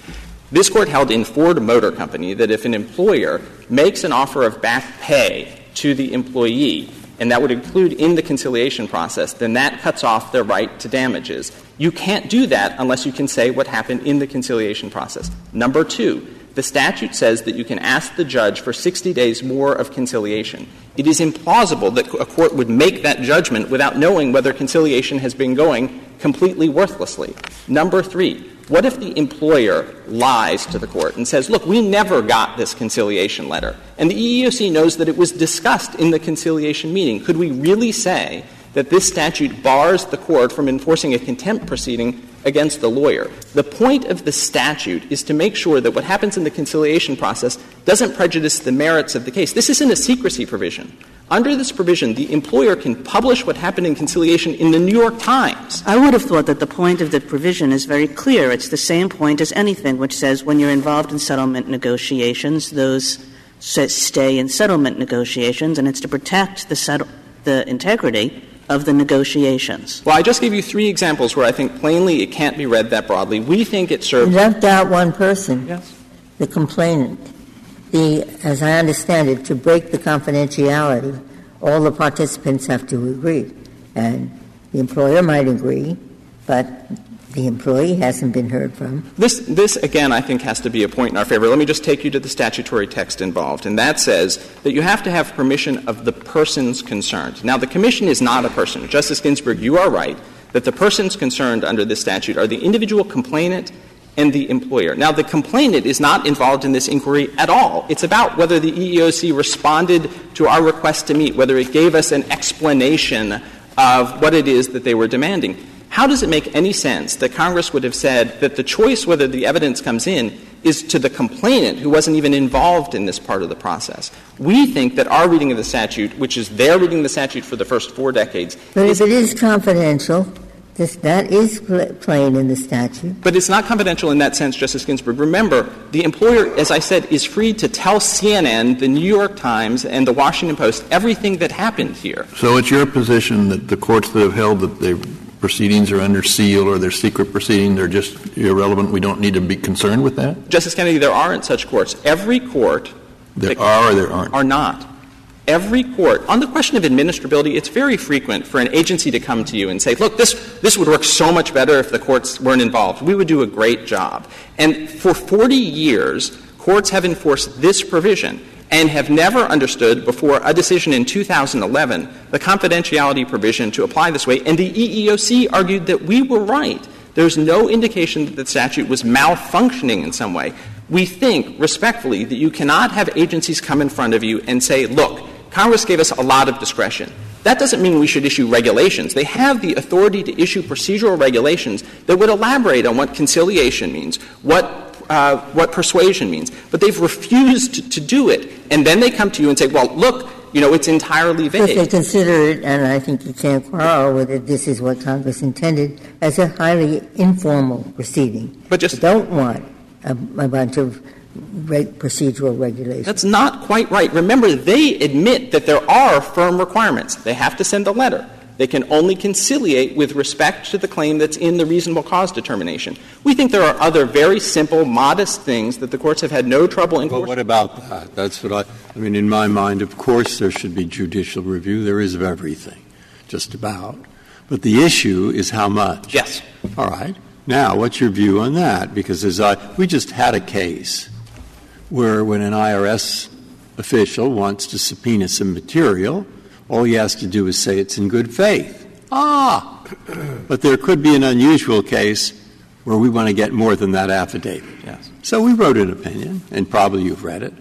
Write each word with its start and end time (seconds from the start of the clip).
This 0.52 0.70
court 0.70 0.88
held 0.88 1.10
in 1.10 1.24
Ford 1.24 1.60
Motor 1.60 1.90
Company 1.92 2.34
that 2.34 2.50
if 2.50 2.64
an 2.64 2.72
employer 2.72 3.40
makes 3.68 4.04
an 4.04 4.12
offer 4.12 4.44
of 4.44 4.62
back 4.62 4.84
pay 5.00 5.60
to 5.74 5.94
the 5.94 6.14
employee, 6.14 6.88
and 7.18 7.32
that 7.32 7.42
would 7.42 7.50
include 7.50 7.92
in 7.94 8.14
the 8.14 8.22
conciliation 8.22 8.86
process, 8.86 9.32
then 9.34 9.54
that 9.54 9.80
cuts 9.80 10.04
off 10.04 10.30
their 10.30 10.44
right 10.44 10.78
to 10.78 10.88
damages. 10.88 11.52
You 11.78 11.90
can't 11.90 12.30
do 12.30 12.46
that 12.46 12.76
unless 12.78 13.04
you 13.04 13.12
can 13.12 13.26
say 13.26 13.50
what 13.50 13.66
happened 13.66 14.06
in 14.06 14.20
the 14.20 14.26
conciliation 14.26 14.88
process. 14.88 15.30
Number 15.52 15.82
two, 15.82 16.37
the 16.58 16.62
statute 16.64 17.14
says 17.14 17.42
that 17.42 17.54
you 17.54 17.64
can 17.64 17.78
ask 17.78 18.16
the 18.16 18.24
judge 18.24 18.62
for 18.62 18.72
60 18.72 19.12
days 19.12 19.44
more 19.44 19.72
of 19.72 19.92
conciliation. 19.92 20.66
It 20.96 21.06
is 21.06 21.20
implausible 21.20 21.94
that 21.94 22.12
a 22.14 22.26
court 22.26 22.52
would 22.52 22.68
make 22.68 23.04
that 23.04 23.20
judgment 23.20 23.70
without 23.70 23.96
knowing 23.96 24.32
whether 24.32 24.52
conciliation 24.52 25.18
has 25.18 25.34
been 25.34 25.54
going 25.54 26.04
completely 26.18 26.68
worthlessly. 26.68 27.36
Number 27.68 28.02
three, 28.02 28.40
what 28.66 28.84
if 28.84 28.98
the 28.98 29.16
employer 29.16 29.86
lies 30.08 30.66
to 30.66 30.80
the 30.80 30.88
court 30.88 31.16
and 31.16 31.28
says, 31.28 31.48
look, 31.48 31.64
we 31.64 31.80
never 31.80 32.22
got 32.22 32.56
this 32.56 32.74
conciliation 32.74 33.48
letter, 33.48 33.76
and 33.96 34.10
the 34.10 34.42
EEOC 34.42 34.72
knows 34.72 34.96
that 34.96 35.08
it 35.08 35.16
was 35.16 35.30
discussed 35.30 35.94
in 35.94 36.10
the 36.10 36.18
conciliation 36.18 36.92
meeting? 36.92 37.22
Could 37.22 37.36
we 37.36 37.52
really 37.52 37.92
say 37.92 38.44
that 38.72 38.90
this 38.90 39.06
statute 39.06 39.62
bars 39.62 40.06
the 40.06 40.16
court 40.16 40.50
from 40.50 40.68
enforcing 40.68 41.14
a 41.14 41.20
contempt 41.20 41.66
proceeding 41.66 42.27
against 42.44 42.80
the 42.80 42.90
lawyer. 42.90 43.30
The 43.54 43.64
point 43.64 44.04
of 44.06 44.24
the 44.24 44.32
statute 44.32 45.10
is 45.10 45.22
to 45.24 45.34
make 45.34 45.56
sure 45.56 45.80
that 45.80 45.92
what 45.92 46.04
happens 46.04 46.36
in 46.36 46.44
the 46.44 46.50
conciliation 46.50 47.16
process 47.16 47.56
doesn't 47.84 48.14
prejudice 48.14 48.58
the 48.60 48.72
merits 48.72 49.14
of 49.14 49.24
the 49.24 49.30
case. 49.30 49.52
This 49.52 49.70
isn't 49.70 49.90
a 49.90 49.96
secrecy 49.96 50.46
provision. 50.46 50.96
Under 51.30 51.54
this 51.54 51.72
provision, 51.72 52.14
the 52.14 52.32
employer 52.32 52.74
can 52.74 53.02
publish 53.04 53.44
what 53.44 53.56
happened 53.56 53.86
in 53.86 53.94
conciliation 53.94 54.54
in 54.54 54.70
the 54.70 54.78
New 54.78 54.98
York 54.98 55.18
Times. 55.18 55.82
I 55.84 55.98
would 55.98 56.14
have 56.14 56.22
thought 56.22 56.46
that 56.46 56.58
the 56.58 56.66
point 56.66 57.02
of 57.02 57.10
the 57.10 57.20
provision 57.20 57.70
is 57.70 57.84
very 57.84 58.08
clear. 58.08 58.50
It's 58.50 58.70
the 58.70 58.78
same 58.78 59.10
point 59.10 59.42
as 59.42 59.52
anything 59.52 59.98
which 59.98 60.16
says 60.16 60.42
when 60.42 60.58
you're 60.58 60.70
involved 60.70 61.12
in 61.12 61.18
settlement 61.18 61.68
negotiations, 61.68 62.70
those 62.70 63.18
stay 63.58 64.38
in 64.38 64.48
settlement 64.48 64.98
negotiations, 64.98 65.78
and 65.78 65.86
it's 65.86 66.00
to 66.00 66.08
protect 66.08 66.70
the, 66.70 66.76
settle- 66.76 67.08
the 67.44 67.68
integrity 67.68 68.42
of 68.68 68.84
the 68.84 68.92
negotiations. 68.92 70.04
Well, 70.04 70.16
I 70.16 70.22
just 70.22 70.40
gave 70.40 70.52
you 70.52 70.62
three 70.62 70.88
examples 70.88 71.36
where 71.36 71.46
I 71.46 71.52
think 71.52 71.80
plainly 71.80 72.22
it 72.22 72.26
can't 72.32 72.56
be 72.56 72.66
read 72.66 72.90
that 72.90 73.06
broadly. 73.06 73.40
We 73.40 73.64
think 73.64 73.90
it 73.90 74.04
serves. 74.04 74.30
You 74.30 74.36
left 74.36 74.64
out 74.64 74.88
one 74.88 75.12
person. 75.12 75.66
Yes. 75.66 75.94
The 76.38 76.46
complainant. 76.46 77.18
The, 77.90 78.24
as 78.44 78.62
I 78.62 78.72
understand 78.72 79.28
it, 79.30 79.44
to 79.46 79.54
break 79.54 79.90
the 79.90 79.98
confidentiality, 79.98 81.24
all 81.62 81.80
the 81.80 81.92
participants 81.92 82.66
have 82.66 82.86
to 82.88 83.08
agree. 83.08 83.50
And 83.94 84.38
the 84.72 84.80
employer 84.80 85.22
might 85.22 85.48
agree, 85.48 85.96
but 86.46 86.66
the 87.38 87.46
employee 87.46 87.94
hasn't 87.94 88.32
been 88.32 88.50
heard 88.50 88.74
from. 88.74 89.08
This, 89.16 89.38
this, 89.46 89.76
again, 89.76 90.10
I 90.10 90.20
think 90.20 90.42
has 90.42 90.60
to 90.62 90.70
be 90.70 90.82
a 90.82 90.88
point 90.88 91.12
in 91.12 91.16
our 91.16 91.24
favor. 91.24 91.46
Let 91.46 91.58
me 91.58 91.66
just 91.66 91.84
take 91.84 92.02
you 92.02 92.10
to 92.10 92.18
the 92.18 92.28
statutory 92.28 92.88
text 92.88 93.20
involved, 93.20 93.64
and 93.64 93.78
that 93.78 94.00
says 94.00 94.38
that 94.64 94.72
you 94.72 94.82
have 94.82 95.04
to 95.04 95.10
have 95.12 95.32
permission 95.34 95.86
of 95.86 96.04
the 96.04 96.10
persons 96.10 96.82
concerned. 96.82 97.44
Now, 97.44 97.56
the 97.56 97.68
Commission 97.68 98.08
is 98.08 98.20
not 98.20 98.44
a 98.44 98.50
person. 98.50 98.88
Justice 98.88 99.20
Ginsburg, 99.20 99.60
you 99.60 99.78
are 99.78 99.88
right 99.88 100.18
that 100.50 100.64
the 100.64 100.72
persons 100.72 101.14
concerned 101.14 101.64
under 101.64 101.84
this 101.84 102.00
statute 102.00 102.36
are 102.36 102.48
the 102.48 102.58
individual 102.58 103.04
complainant 103.04 103.70
and 104.16 104.32
the 104.32 104.50
employer. 104.50 104.96
Now, 104.96 105.12
the 105.12 105.22
complainant 105.22 105.86
is 105.86 106.00
not 106.00 106.26
involved 106.26 106.64
in 106.64 106.72
this 106.72 106.88
inquiry 106.88 107.28
at 107.38 107.48
all. 107.48 107.86
It's 107.88 108.02
about 108.02 108.36
whether 108.36 108.58
the 108.58 108.72
EEOC 108.72 109.36
responded 109.36 110.10
to 110.34 110.48
our 110.48 110.60
request 110.60 111.06
to 111.06 111.14
meet, 111.14 111.36
whether 111.36 111.56
it 111.56 111.70
gave 111.70 111.94
us 111.94 112.10
an 112.10 112.24
explanation 112.32 113.40
of 113.76 114.20
what 114.20 114.34
it 114.34 114.48
is 114.48 114.70
that 114.70 114.82
they 114.82 114.96
were 114.96 115.06
demanding. 115.06 115.67
How 115.90 116.06
does 116.06 116.22
it 116.22 116.28
make 116.28 116.54
any 116.54 116.72
sense 116.72 117.16
that 117.16 117.32
Congress 117.32 117.72
would 117.72 117.84
have 117.84 117.94
said 117.94 118.40
that 118.40 118.56
the 118.56 118.62
choice 118.62 119.06
whether 119.06 119.26
the 119.26 119.46
evidence 119.46 119.80
comes 119.80 120.06
in 120.06 120.38
is 120.62 120.82
to 120.82 120.98
the 120.98 121.10
complainant 121.10 121.78
who 121.78 121.90
wasn't 121.90 122.16
even 122.16 122.34
involved 122.34 122.94
in 122.94 123.06
this 123.06 123.18
part 123.18 123.42
of 123.42 123.48
the 123.48 123.56
process? 123.56 124.10
We 124.38 124.66
think 124.66 124.96
that 124.96 125.06
our 125.06 125.28
reading 125.28 125.50
of 125.50 125.56
the 125.56 125.64
statute, 125.64 126.16
which 126.18 126.36
is 126.36 126.50
their 126.50 126.78
reading 126.78 126.98
of 126.98 127.02
the 127.04 127.08
statute 127.08 127.44
for 127.44 127.56
the 127.56 127.64
first 127.64 127.92
four 127.92 128.12
decades, 128.12 128.56
but 128.74 128.86
if 128.86 129.00
it 129.00 129.08
is 129.08 129.34
confidential, 129.34 130.26
this, 130.78 130.94
that 130.96 131.32
is 131.32 131.58
plain 132.00 132.36
in 132.36 132.46
the 132.46 132.54
statute. 132.54 133.20
But 133.20 133.34
it's 133.34 133.48
not 133.48 133.64
confidential 133.64 134.12
in 134.12 134.18
that 134.18 134.36
sense, 134.36 134.54
Justice 134.54 134.84
Ginsburg. 134.84 135.18
Remember, 135.18 135.68
the 135.90 136.04
employer, 136.04 136.54
as 136.56 136.70
I 136.70 136.78
said, 136.78 137.06
is 137.06 137.24
free 137.24 137.52
to 137.54 137.68
tell 137.68 137.98
CNN, 137.98 138.78
the 138.78 138.86
New 138.86 139.00
York 139.00 139.36
Times, 139.36 139.84
and 139.84 140.06
the 140.06 140.12
Washington 140.12 140.56
Post 140.56 140.84
everything 140.92 141.38
that 141.38 141.50
happened 141.50 141.96
here. 141.96 142.28
So 142.36 142.58
it's 142.58 142.70
your 142.70 142.86
position 142.86 143.48
that 143.48 143.66
the 143.66 143.76
courts 143.76 144.10
that 144.10 144.20
have 144.20 144.34
held 144.34 144.60
that 144.60 144.78
they 144.78 144.94
proceedings 145.40 145.90
are 145.92 146.00
under 146.00 146.22
seal 146.22 146.68
or 146.68 146.78
they're 146.78 146.90
secret 146.90 147.32
proceedings, 147.32 147.76
they're 147.76 147.88
just 147.88 148.36
irrelevant. 148.36 148.90
We 148.90 149.00
don't 149.00 149.20
need 149.20 149.34
to 149.34 149.40
be 149.40 149.56
concerned 149.56 150.02
with 150.02 150.16
that? 150.16 150.48
Justice 150.48 150.74
Kennedy, 150.74 150.98
there 150.98 151.12
aren't 151.12 151.44
such 151.44 151.68
courts. 151.68 151.96
Every 152.04 152.40
court. 152.40 152.92
There 153.36 153.58
are 153.58 153.90
or 153.90 153.94
there 153.94 154.12
aren't? 154.12 154.34
Are 154.34 154.44
not. 154.44 154.86
Every 155.46 155.82
court, 155.82 156.28
on 156.28 156.40
the 156.40 156.46
question 156.46 156.76
of 156.76 156.82
administrability, 156.82 157.56
it's 157.56 157.70
very 157.70 157.96
frequent 157.96 158.46
for 158.46 158.60
an 158.60 158.68
agency 158.74 159.10
to 159.12 159.18
come 159.18 159.44
to 159.46 159.56
you 159.56 159.70
and 159.70 159.80
say, 159.80 159.94
look, 159.94 160.18
this, 160.18 160.58
this 160.60 160.76
would 160.76 160.88
work 160.88 161.04
so 161.04 161.32
much 161.32 161.54
better 161.54 161.78
if 161.78 161.90
the 161.90 161.98
courts 161.98 162.38
weren't 162.38 162.60
involved. 162.60 163.00
We 163.00 163.14
would 163.14 163.28
do 163.28 163.40
a 163.40 163.46
great 163.46 163.86
job. 163.86 164.28
And 164.58 164.90
for 164.90 165.14
40 165.14 165.54
years, 165.54 166.36
courts 166.58 166.90
have 166.90 167.06
enforced 167.06 167.62
this 167.62 167.82
provision 167.82 168.44
and 168.70 168.88
have 168.88 169.10
never 169.10 169.40
understood 169.40 170.04
before 170.04 170.40
a 170.44 170.52
decision 170.52 170.92
in 170.92 171.04
2011 171.04 172.08
the 172.30 172.38
confidentiality 172.38 173.28
provision 173.28 173.70
to 173.72 173.84
apply 173.84 174.10
this 174.10 174.26
way, 174.26 174.40
and 174.44 174.58
the 174.58 174.70
EEOC 174.70 175.48
argued 175.52 175.86
that 175.86 176.02
we 176.02 176.22
were 176.22 176.40
right. 176.40 176.86
There's 177.14 177.36
no 177.36 177.68
indication 177.68 178.26
that 178.26 178.36
the 178.36 178.46
statute 178.46 178.88
was 178.88 179.02
malfunctioning 179.02 180.04
in 180.04 180.12
some 180.12 180.34
way. 180.34 180.52
We 180.88 181.04
think, 181.04 181.58
respectfully, 181.60 182.24
that 182.24 182.36
you 182.36 182.50
cannot 182.50 182.92
have 182.92 183.10
agencies 183.16 183.60
come 183.60 183.82
in 183.82 183.88
front 183.88 184.14
of 184.14 184.22
you 184.22 184.40
and 184.46 184.62
say, 184.62 184.86
look, 184.86 185.26
Congress 185.50 185.84
gave 185.84 186.00
us 186.00 186.10
a 186.12 186.22
lot 186.22 186.48
of 186.48 186.58
discretion. 186.58 187.12
That 187.42 187.58
doesn't 187.58 187.82
mean 187.82 187.98
we 187.98 188.06
should 188.06 188.24
issue 188.24 188.46
regulations. 188.46 189.14
They 189.14 189.24
have 189.24 189.62
the 189.62 189.74
authority 189.74 190.22
to 190.22 190.40
issue 190.40 190.62
procedural 190.62 191.18
regulations 191.18 191.82
that 192.06 192.18
would 192.18 192.28
elaborate 192.28 192.86
on 192.86 192.96
what 192.96 193.14
conciliation 193.14 193.92
means, 193.92 194.16
what 194.42 194.87
uh, 195.08 195.38
what 195.52 195.72
persuasion 195.72 196.30
means. 196.30 196.50
But 196.70 196.80
they've 196.80 196.98
refused 197.00 197.92
to, 197.92 198.00
do 198.00 198.30
it. 198.30 198.50
And 198.70 198.86
then 198.86 199.00
they 199.00 199.10
come 199.10 199.30
to 199.32 199.42
you 199.42 199.48
and 199.48 199.58
say, 199.58 199.66
well, 199.66 199.94
look, 199.94 200.30
you 200.52 200.60
know, 200.60 200.72
it's 200.72 200.88
entirely 200.88 201.48
vague. 201.48 201.62
But 201.62 201.74
they 201.74 201.86
consider 201.86 202.30
it, 202.50 202.64
and 202.64 202.86
I 202.86 202.98
think 202.98 203.26
you 203.26 203.34
can't 203.34 203.68
quarrel 203.68 204.14
with 204.14 204.30
it, 204.30 204.46
this 204.46 204.66
is 204.66 204.80
what 204.80 205.00
Congress 205.00 205.42
intended, 205.42 206.00
as 206.20 206.38
a 206.38 206.48
highly 206.48 207.06
informal 207.16 207.84
proceeding. 207.94 208.62
But 208.68 208.80
just. 208.80 208.96
You 208.96 209.00
don't 209.00 209.30
want 209.30 209.64
a, 210.04 210.12
a 210.12 210.48
bunch 210.48 210.78
of 210.78 211.02
reg- 211.68 211.98
procedural 211.98 212.58
regulations. 212.58 213.06
That's 213.06 213.24
not 213.24 213.62
quite 213.62 213.90
right. 213.90 214.12
Remember, 214.12 214.54
they 214.54 214.94
admit 215.00 215.52
that 215.52 215.66
there 215.66 215.88
are 215.90 216.20
firm 216.20 216.58
requirements. 216.58 217.16
They 217.16 217.34
have 217.34 217.56
to 217.56 217.64
send 217.64 217.86
a 217.86 217.92
letter. 217.92 218.28
They 218.58 218.66
can 218.66 218.92
only 218.92 219.14
conciliate 219.14 219.96
with 219.96 220.12
respect 220.12 220.70
to 220.72 220.78
the 220.78 220.88
claim 220.88 221.18
that's 221.18 221.36
in 221.36 221.56
the 221.56 221.64
reasonable 221.64 222.02
cause 222.02 222.32
determination. 222.32 222.96
We 223.22 223.34
think 223.34 223.52
there 223.52 223.62
are 223.62 223.80
other 223.80 224.04
very 224.04 224.40
simple, 224.40 224.84
modest 224.84 225.42
things 225.42 225.78
that 225.78 225.92
the 225.92 225.98
courts 225.98 226.20
have 226.22 226.32
had 226.32 226.44
no 226.44 226.66
trouble 226.66 227.00
enforcing. 227.00 227.22
Well, 227.22 227.28
what 227.28 227.38
about 227.38 227.88
that? 227.88 228.16
That's 228.16 228.42
what 228.42 228.52
I, 228.52 228.64
I 228.94 228.98
mean, 228.98 229.14
in 229.14 229.28
my 229.28 229.46
mind, 229.46 229.80
of 229.80 229.96
course 229.96 230.40
there 230.40 230.50
should 230.50 230.74
be 230.74 230.84
judicial 230.84 231.44
review. 231.44 231.84
There 231.84 232.00
is 232.00 232.16
of 232.16 232.22
everything, 232.22 232.84
just 233.28 233.54
about. 233.54 233.96
But 234.48 234.62
the 234.62 234.82
issue 234.82 235.30
is 235.32 235.50
how 235.50 235.68
much. 235.68 236.12
Yes. 236.12 236.42
All 236.76 236.88
right. 236.88 237.14
Now, 237.46 237.76
what's 237.76 238.00
your 238.00 238.10
view 238.10 238.40
on 238.40 238.54
that? 238.54 238.92
Because 238.92 239.24
as 239.24 239.38
I, 239.40 239.56
we 239.76 239.86
just 239.86 240.10
had 240.10 240.34
a 240.34 240.40
case 240.40 241.08
where 241.90 242.24
when 242.24 242.40
an 242.40 242.52
IRS 242.52 243.28
official 243.78 244.30
wants 244.30 244.66
to 244.66 244.78
subpoena 244.78 245.28
some 245.28 245.54
material, 245.54 246.26
all 246.68 246.84
he 246.84 246.94
has 246.94 247.14
to 247.16 247.26
do 247.26 247.46
is 247.46 247.58
say 247.58 247.78
it's 247.78 247.98
in 247.98 248.08
good 248.08 248.34
faith. 248.34 248.86
Ah! 249.10 249.84
But 250.48 250.60
there 250.60 250.76
could 250.76 251.02
be 251.02 251.14
an 251.14 251.22
unusual 251.22 251.82
case 251.82 252.32
where 252.84 252.98
we 252.98 253.08
want 253.08 253.28
to 253.28 253.34
get 253.34 253.52
more 253.52 253.76
than 253.76 253.92
that 253.92 254.10
affidavit. 254.10 254.84
Yes. 254.84 255.10
So 255.22 255.42
we 255.42 255.52
wrote 255.52 255.76
an 255.76 255.90
opinion, 255.90 256.42
and 256.50 256.68
probably 256.70 257.02
you've 257.02 257.24
read 257.24 257.42
it. 257.42 257.54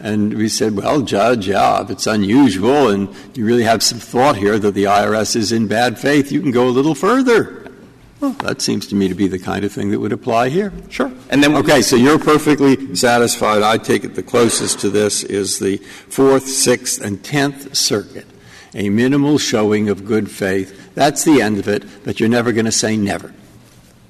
And 0.00 0.34
we 0.34 0.48
said, 0.48 0.74
well, 0.74 1.02
Judge, 1.02 1.48
yeah, 1.48 1.82
if 1.82 1.90
it's 1.90 2.06
unusual 2.06 2.88
and 2.88 3.08
you 3.34 3.44
really 3.44 3.62
have 3.62 3.82
some 3.82 3.98
thought 3.98 4.36
here 4.36 4.58
that 4.58 4.74
the 4.74 4.84
IRS 4.84 5.36
is 5.36 5.52
in 5.52 5.68
bad 5.68 5.98
faith, 5.98 6.32
you 6.32 6.40
can 6.40 6.50
go 6.50 6.68
a 6.68 6.70
little 6.70 6.94
further. 6.94 7.70
Well, 8.20 8.32
that 8.34 8.60
seems 8.60 8.86
to 8.88 8.94
me 8.94 9.08
to 9.08 9.14
be 9.14 9.26
the 9.26 9.38
kind 9.38 9.64
of 9.64 9.72
thing 9.72 9.90
that 9.90 9.98
would 9.98 10.12
apply 10.12 10.48
here. 10.48 10.72
Sure. 10.88 11.12
And 11.30 11.42
then 11.42 11.56
Okay, 11.56 11.82
so 11.82 11.96
you're 11.96 12.20
perfectly 12.20 12.94
satisfied. 12.94 13.62
I 13.62 13.78
take 13.78 14.04
it 14.04 14.14
the 14.14 14.22
closest 14.22 14.80
to 14.80 14.90
this 14.90 15.24
is 15.24 15.58
the 15.58 15.78
Fourth, 16.08 16.48
Sixth, 16.48 17.00
and 17.00 17.22
Tenth 17.22 17.76
Circuit, 17.76 18.26
a 18.74 18.88
minimal 18.88 19.38
showing 19.38 19.88
of 19.88 20.04
good 20.04 20.30
faith. 20.30 20.94
That's 20.94 21.24
the 21.24 21.40
end 21.42 21.58
of 21.58 21.68
it, 21.68 21.84
but 22.04 22.20
you're 22.20 22.28
never 22.28 22.52
going 22.52 22.66
to 22.66 22.72
say 22.72 22.96
never. 22.96 23.32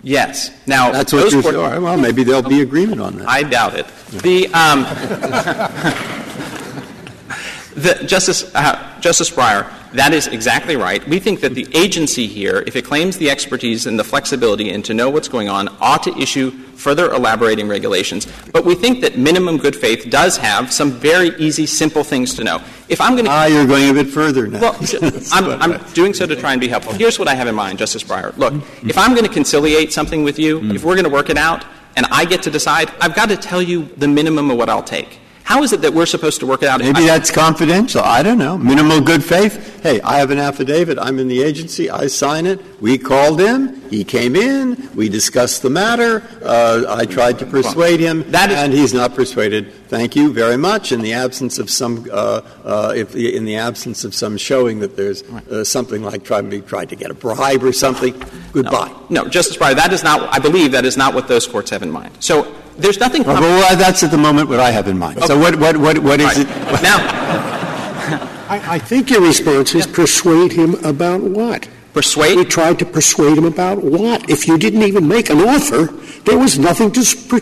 Yes. 0.03 0.51
Now, 0.67 0.91
That's 0.91 1.13
what 1.13 1.23
those 1.23 1.33
you're 1.33 1.43
court- 1.43 1.55
Well, 1.83 1.97
maybe 1.97 2.25
there'll 2.25 2.43
be 2.43 2.61
agreement 2.61 3.01
on 3.01 3.19
that. 3.19 3.29
I 3.29 3.45
doubt 3.45 3.75
it. 3.77 3.87
The, 4.11 4.49
um, 4.49 4.83
the 7.75 8.05
Justice, 8.07 8.53
uh, 8.55 8.99
Justice 9.01 9.31
Breyer, 9.31 9.73
that 9.95 10.13
is 10.13 10.27
exactly 10.27 10.77
right. 10.77 11.07
We 11.09 11.19
think 11.19 11.41
that 11.41 11.55
the 11.55 11.67
agency 11.75 12.27
here, 12.27 12.65
if 12.67 12.77
it 12.77 12.85
claims 12.85 13.19
the 13.19 13.31
expertise 13.31 13.87
and 13.87 13.99
the 13.99 14.05
flexibility 14.05 14.71
and 14.71 14.85
to 14.85 14.95
know 14.95 15.11
what's 15.11 15.29
going 15.29 15.49
on, 15.49 15.69
ought 15.81 16.03
to 16.05 16.17
issue 16.19 16.51
further 16.51 17.13
elaborating 17.13 17.69
regulations. 17.69 18.27
But 18.53 18.65
we 18.65 18.75
think 18.75 19.01
that 19.03 19.17
minimum 19.17 19.59
good 19.59 19.77
faith 19.77 20.11
does 20.11 20.37
have 20.39 20.73
some 20.73 20.91
very 20.91 21.29
easy, 21.37 21.67
simple 21.67 22.03
things 22.05 22.35
to 22.35 22.45
know. 22.45 22.61
If 22.89 23.01
I'm 23.01 23.13
going 23.13 23.27
to 23.27 23.31
Ah, 23.31 23.47
you're 23.47 23.67
going 23.67 23.91
a 23.91 23.95
bit 23.95 24.09
further 24.09 24.47
now. 24.49 24.61
well, 24.61 24.77
I'm, 25.33 25.73
I'm 25.73 25.93
doing 25.93 26.13
so 26.15 26.27
to 26.27 26.35
try 26.35 26.53
and 26.53 26.61
be 26.61 26.69
helpful. 26.69 26.93
Here's 26.93 27.19
what 27.19 27.29
I 27.29 27.35
have 27.35 27.47
in 27.47 27.55
mind, 27.55 27.79
Justice 27.79 28.03
Breyer. 28.03 28.37
Look, 28.37 28.55
if 28.83 28.99
I'm 28.99 29.13
going 29.15 29.27
to 29.27 29.33
conciliate 29.33 29.93
something 29.93 30.25
with 30.25 30.39
you, 30.39 30.61
if 30.73 30.85
we're 30.85 30.95
going 30.95 31.05
to 31.05 31.11
work 31.11 31.31
it 31.31 31.39
out, 31.39 31.65
and 31.97 32.07
I 32.07 32.25
get 32.25 32.43
to 32.45 32.51
decide, 32.51 32.91
I've 33.01 33.15
got 33.15 33.29
to 33.29 33.37
tell 33.37 33.61
you 33.61 33.85
the 33.99 34.09
minimum 34.09 34.51
of 34.51 34.57
what 34.57 34.69
I'll 34.71 34.83
take. 34.83 35.19
How 35.45 35.63
is 35.63 35.73
it 35.73 35.83
that 35.83 35.93
we're 35.93 36.07
supposed 36.07 36.41
to 36.41 36.47
work 36.47 36.63
it 36.63 36.69
out? 36.69 36.81
Maybe 36.81 37.01
I- 37.03 37.07
that's 37.07 37.31
confidential. 37.31 38.01
I 38.03 38.23
don't 38.23 38.39
know. 38.39 38.57
Minimal 38.57 39.01
good 39.01 39.23
faith. 39.25 39.83
Hey, 39.83 40.01
I 40.01 40.19
have 40.19 40.31
an 40.31 40.39
affidavit. 40.39 40.99
I'm 40.99 41.19
in 41.19 41.29
the 41.29 41.43
agency. 41.43 41.91
I 41.91 42.07
sign 42.07 42.47
it. 42.47 42.61
We 42.81 42.97
called 42.97 43.41
him. 43.41 43.83
He 43.91 44.05
came 44.05 44.37
in. 44.37 44.89
We 44.95 45.09
discussed 45.09 45.63
the 45.63 45.69
matter. 45.71 46.23
Uh, 46.43 46.85
I 46.89 47.05
tried 47.07 47.39
to 47.41 47.47
persuade 47.47 48.01
him. 48.01 48.25
That 48.31 48.51
is- 48.51 48.57
and 48.59 48.73
he's 48.73 48.95
not 48.95 49.15
persuaded. 49.15 49.73
Thank 49.89 50.15
you 50.17 50.33
very 50.33 50.57
much. 50.57 50.93
In 50.93 51.03
the 51.03 51.13
absence 51.13 51.59
of 51.59 51.69
some, 51.69 52.07
uh, 52.11 52.41
uh, 52.65 52.93
if, 52.97 53.15
in 53.15 53.45
the 53.45 53.57
absence 53.57 54.05
of 54.05 54.15
some 54.15 54.37
showing 54.39 54.81
that 54.81 54.97
there's 54.97 55.23
uh, 55.51 55.65
something 55.65 56.03
like 56.03 56.23
trying 56.25 56.49
to 56.51 56.61
to 56.63 56.97
get 56.97 57.11
a 57.11 57.15
bribe 57.15 57.63
or 57.63 57.73
something, 57.73 58.15
goodbye. 58.53 58.91
No, 59.11 59.29
Justice 59.29 59.57
Breyer, 59.59 59.75
that 59.77 59.93
is 59.93 60.03
not, 60.03 60.33
I 60.33 60.39
believe 60.39 60.73
that 60.73 60.85
is 60.87 60.97
not 60.97 61.13
what 61.15 61.29
those 61.29 61.47
courts 61.47 61.71
have 61.71 61.83
in 61.83 61.91
mind. 61.91 62.13
So 62.21 62.47
there's 62.77 62.99
nothing. 62.99 63.23
Well, 63.25 63.41
well, 63.41 63.77
that's 63.77 64.03
at 64.03 64.11
the 64.11 64.19
moment 64.19 64.49
what 64.49 64.61
I 64.61 64.71
have 64.71 64.89
in 64.89 64.99
mind. 64.99 65.23
So 65.25 65.39
what, 65.39 65.57
what, 65.59 65.77
what, 65.77 65.99
what 65.99 66.21
is 66.21 66.27
Right. 66.27 66.39
it? 66.39 66.83
Now, 66.83 66.99
I, 68.49 68.75
I 68.75 68.79
think 68.79 69.11
your 69.11 69.21
response 69.23 69.75
is 69.75 69.87
persuade 69.87 70.53
him 70.53 70.75
about 70.85 71.21
what? 71.23 71.69
Persuade? 71.95 72.37
We 72.37 72.45
tried 72.45 72.79
to 72.81 72.85
persuade 72.87 73.37
him 73.39 73.45
about 73.45 73.83
what? 73.83 74.29
If 74.29 74.47
you 74.49 74.59
didn't 74.59 74.83
even 74.83 75.07
make 75.09 75.31
an 75.31 75.41
offer, 75.41 75.93
there 76.25 76.39
was 76.39 76.59
nothing 76.59 76.91
to, 76.93 77.01
s- 77.01 77.15
per- 77.27 77.41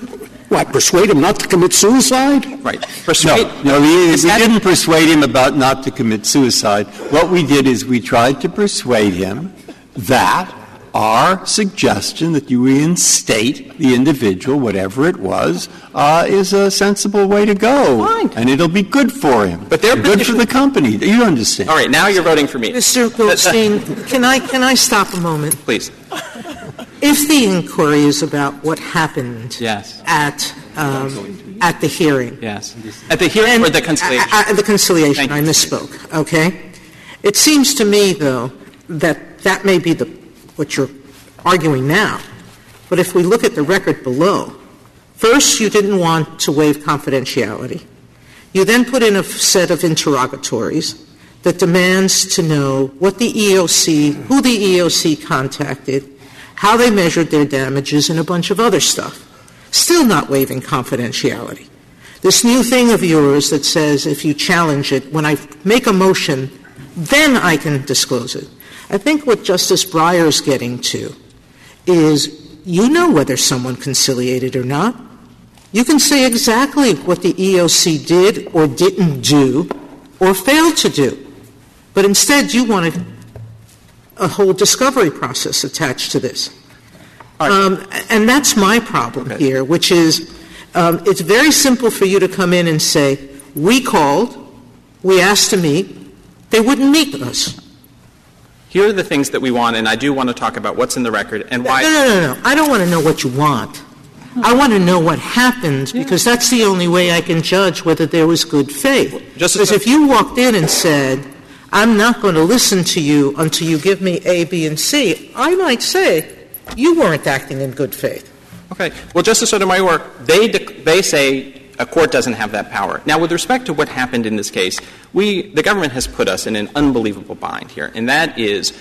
what, 0.49 0.69
persuade 0.73 1.11
him 1.11 1.21
not 1.21 1.39
to 1.41 1.49
commit 1.49 1.73
suicide? 1.73 2.45
right, 2.65 2.81
No, 2.81 2.87
persuade. 3.05 3.47
no, 3.65 3.81
we, 3.81 4.11
we 4.11 4.17
didn't 4.17 4.61
persuade 4.61 5.09
him 5.09 5.23
about 5.23 5.57
not 5.57 5.83
to 5.85 5.91
commit 5.91 6.27
suicide. 6.27 6.87
What 7.13 7.31
we 7.31 7.45
did 7.47 7.67
is 7.67 7.85
we 7.85 8.01
tried 8.01 8.41
to 8.43 8.49
persuade 8.49 9.13
him 9.15 9.53
that 9.95 10.53
our 10.95 11.45
suggestion 11.47 12.33
that 12.33 12.51
you 12.51 12.65
reinstate 12.65 13.79
the 13.79 13.95
individual, 13.95 14.59
whatever 14.59 15.07
it 15.07 15.17
was, 15.17 15.69
uh, 15.95 16.25
is 16.29 16.53
a 16.53 16.71
sensible 16.71 17.27
way 17.27 17.45
to 17.45 17.55
go. 17.55 18.05
Fine. 18.07 18.31
And 18.37 18.49
it'll 18.51 18.69
be 18.69 18.83
good 18.83 19.13
for 19.13 19.47
him. 19.47 19.67
But 19.69 19.83
they're 19.83 20.01
good 20.01 20.25
for 20.27 20.33
the 20.33 20.47
company. 20.47 20.97
You 20.97 21.25
understand. 21.25 21.71
All 21.71 21.77
right, 21.77 21.91
now 21.91 22.09
you're 22.09 22.23
voting 22.23 22.47
for 22.47 22.59
me. 22.59 22.73
Mr. 22.73 23.15
Goldstein, 23.17 23.81
can 24.07 24.25
I, 24.25 24.39
can 24.41 24.63
I 24.63 24.75
stop 24.75 25.13
a 25.15 25.21
moment? 25.21 25.55
Please. 25.57 25.91
If 27.03 27.29
the 27.29 27.47
inquiry 27.47 28.01
is 28.03 28.23
about 28.23 28.53
what 28.63 28.79
happened 28.79 29.59
Yes. 29.59 30.03
at, 30.07 30.55
um, 30.77 31.59
at 31.63 31.81
the 31.81 31.87
hearing. 31.87 32.39
Yes. 32.43 32.77
At 33.09 33.19
the 33.19 33.29
hearing 33.29 33.63
or 33.65 33.71
the 33.71 33.81
conciliation? 33.81 34.29
Uh, 34.33 34.53
the 34.53 34.63
conciliation, 34.63 35.29
Thank 35.29 35.33
I 35.33 35.41
misspoke, 35.41 36.13
okay? 36.15 36.61
It 37.23 37.37
seems 37.37 37.75
to 37.77 37.85
me, 37.87 38.13
though, 38.13 38.53
that 38.89 39.39
that 39.41 39.65
may 39.65 39.79
be 39.79 39.95
the, 39.95 40.05
what 40.61 40.77
you're 40.77 40.91
arguing 41.43 41.89
now. 41.89 42.21
But 42.91 42.99
if 42.99 43.15
we 43.15 43.23
look 43.23 43.45
at 43.45 43.55
the 43.55 43.63
record 43.63 44.05
below, 44.05 44.55
first, 45.15 45.59
you 45.59 45.71
didn't 45.71 45.99
want 45.99 46.39
to 46.41 46.53
waive 46.53 46.79
confidentiality. 46.81 47.83
You 48.53 48.67
then 48.67 48.85
put 48.85 49.03
in 49.03 49.17
a 49.17 49.25
set 49.25 49.71
of 49.71 49.85
interrogatories 49.85 51.07
that 51.45 51.59
demands 51.59 52.27
to 52.35 52.43
know 52.43 52.89
what 52.99 53.19
the 53.19 53.33
EOC, 53.33 54.13
who 54.27 54.43
the 54.43 54.55
EOC 54.55 55.25
contacted, 55.25 56.07
how 56.57 56.77
they 56.77 56.91
measured 56.91 57.31
their 57.31 57.47
damages, 57.47 58.11
and 58.11 58.19
a 58.19 58.25
bunch 58.25 58.51
of 58.51 58.61
other 58.61 58.81
stuff. 58.81 59.27
Still 59.71 60.05
not 60.05 60.29
waiving 60.29 60.61
confidentiality. 60.61 61.71
This 62.21 62.45
new 62.45 62.63
thing 62.63 62.91
of 62.91 63.03
yours 63.03 63.49
that 63.49 63.65
says 63.65 64.05
if 64.05 64.27
you 64.27 64.35
challenge 64.35 64.93
it, 64.93 65.11
when 65.11 65.25
I 65.25 65.39
make 65.65 65.87
a 65.87 65.93
motion, 65.93 66.51
then 66.97 67.39
I 67.39 67.57
can 67.57 67.83
disclose 67.87 68.35
it. 68.35 68.47
I 68.91 68.99
think 68.99 69.27
what 69.27 69.45
Justice 69.45 69.85
Breyer 69.85 70.27
is 70.27 70.41
getting 70.41 70.81
to 70.81 71.15
is 71.87 72.61
you 72.65 72.89
know 72.89 73.11
whether 73.11 73.37
someone 73.37 73.77
conciliated 73.77 74.57
or 74.57 74.65
not. 74.65 74.97
You 75.73 75.85
can 75.85 76.01
say 76.01 76.27
exactly 76.27 76.95
what 76.95 77.23
the 77.23 77.33
EOC 77.35 78.07
did 78.07 78.51
or 78.53 78.67
didn't 78.67 79.21
do 79.21 79.69
or 80.19 80.35
failed 80.35 80.77
to 80.79 80.89
do. 80.89 81.33
But 81.95 82.05
instead, 82.05 82.53
you 82.53 82.65
wanted 82.65 83.05
a 84.17 84.27
whole 84.27 84.53
discovery 84.53 85.11
process 85.11 85.63
attached 85.63 86.11
to 86.13 86.21
this. 86.21 86.51
Um, 87.39 87.87
and 88.11 88.29
that's 88.29 88.57
my 88.57 88.81
problem 88.81 89.31
here, 89.39 89.65
which 89.65 89.93
is 89.93 90.37
um, 90.75 91.03
it's 91.07 91.21
very 91.21 91.53
simple 91.53 91.91
for 91.91 92.05
you 92.05 92.19
to 92.19 92.29
come 92.29 92.53
in 92.53 92.67
and 92.67 92.83
say, 92.83 93.29
we 93.55 93.81
called, 93.81 94.37
we 95.03 95.21
asked 95.21 95.51
to 95.51 95.57
meet, 95.57 95.97
they 96.51 96.61
wouldn't 96.61 96.91
meet 96.91 97.15
us. 97.15 97.60
Here 98.71 98.89
are 98.89 98.93
the 98.93 99.05
things 99.05 99.31
that 99.31 99.41
we 99.41 99.51
want, 99.51 99.75
and 99.77 99.89
I 99.89 99.97
do 99.97 100.13
want 100.13 100.29
to 100.29 100.35
talk 100.35 100.57
about 100.57 100.77
what's 100.77 100.97
in 100.97 101.03
the 101.03 101.11
record 101.11 101.47
and 101.51 101.65
why. 101.65 101.83
no, 101.83 101.89
no, 101.91 102.21
no. 102.21 102.35
No. 102.35 102.41
I 102.45 102.55
don't 102.55 102.71
want 102.71 102.83
to 102.83 102.89
know 102.89 103.01
what 103.01 103.23
you 103.25 103.31
want. 103.31 103.83
I 104.45 104.55
want 104.55 104.73
to 104.73 104.79
know 104.79 105.01
what 105.01 105.19
happened 105.19 105.91
because 105.93 106.25
that's 106.25 106.51
the 106.51 106.63
only 106.63 106.87
way 106.87 107.11
I 107.11 107.21
can 107.21 107.43
judge 107.43 107.85
whether 107.85 108.07
there 108.07 108.29
was 108.29 108.45
good 108.45 108.71
faith. 108.71 109.13
Just 109.37 109.55
because 109.57 109.73
if 109.73 109.89
you 109.89 110.07
walked 110.07 110.39
in 110.39 110.55
and 110.55 110.71
said, 110.71 111.27
I'm 111.73 111.97
not 111.97 112.23
going 112.23 112.37
to 112.37 112.43
listen 112.45 112.85
to 112.85 113.01
you 113.01 113.35
until 113.39 113.69
you 113.69 113.79
give 113.79 114.01
me 114.01 114.19
A, 114.25 114.45
B, 114.45 114.67
and 114.67 114.79
C, 114.79 115.33
I 115.35 115.57
might 115.57 115.83
say 115.83 116.33
you 116.77 116.97
weren't 116.97 117.27
acting 117.27 117.61
in 117.61 117.73
good 117.73 117.93
faith. 117.93 118.29
Okay. 118.71 118.93
Well, 119.17 119.25
Justice 119.25 119.51
Sotomayor, 119.51 119.99
they, 120.21 120.49
dec- 120.49 120.85
they 120.85 121.03
say 121.03 121.60
a 121.81 121.87
court 121.87 122.13
doesn't 122.13 122.35
have 122.35 122.53
that 122.53 122.71
power. 122.71 123.03
Now, 123.07 123.19
with 123.19 123.33
respect 123.33 123.67
to 123.67 123.73
what 123.73 123.89
happened 123.89 124.27
in 124.27 124.37
this 124.37 124.51
case, 124.51 124.79
we, 125.13 125.51
the 125.53 125.63
government 125.63 125.93
has 125.95 126.07
put 126.07 126.29
us 126.29 126.47
in 126.47 126.55
an 126.55 126.69
unbelievable 126.77 127.35
bind 127.35 127.71
here, 127.71 127.91
and 127.95 128.09
that 128.09 128.39
is 128.39 128.79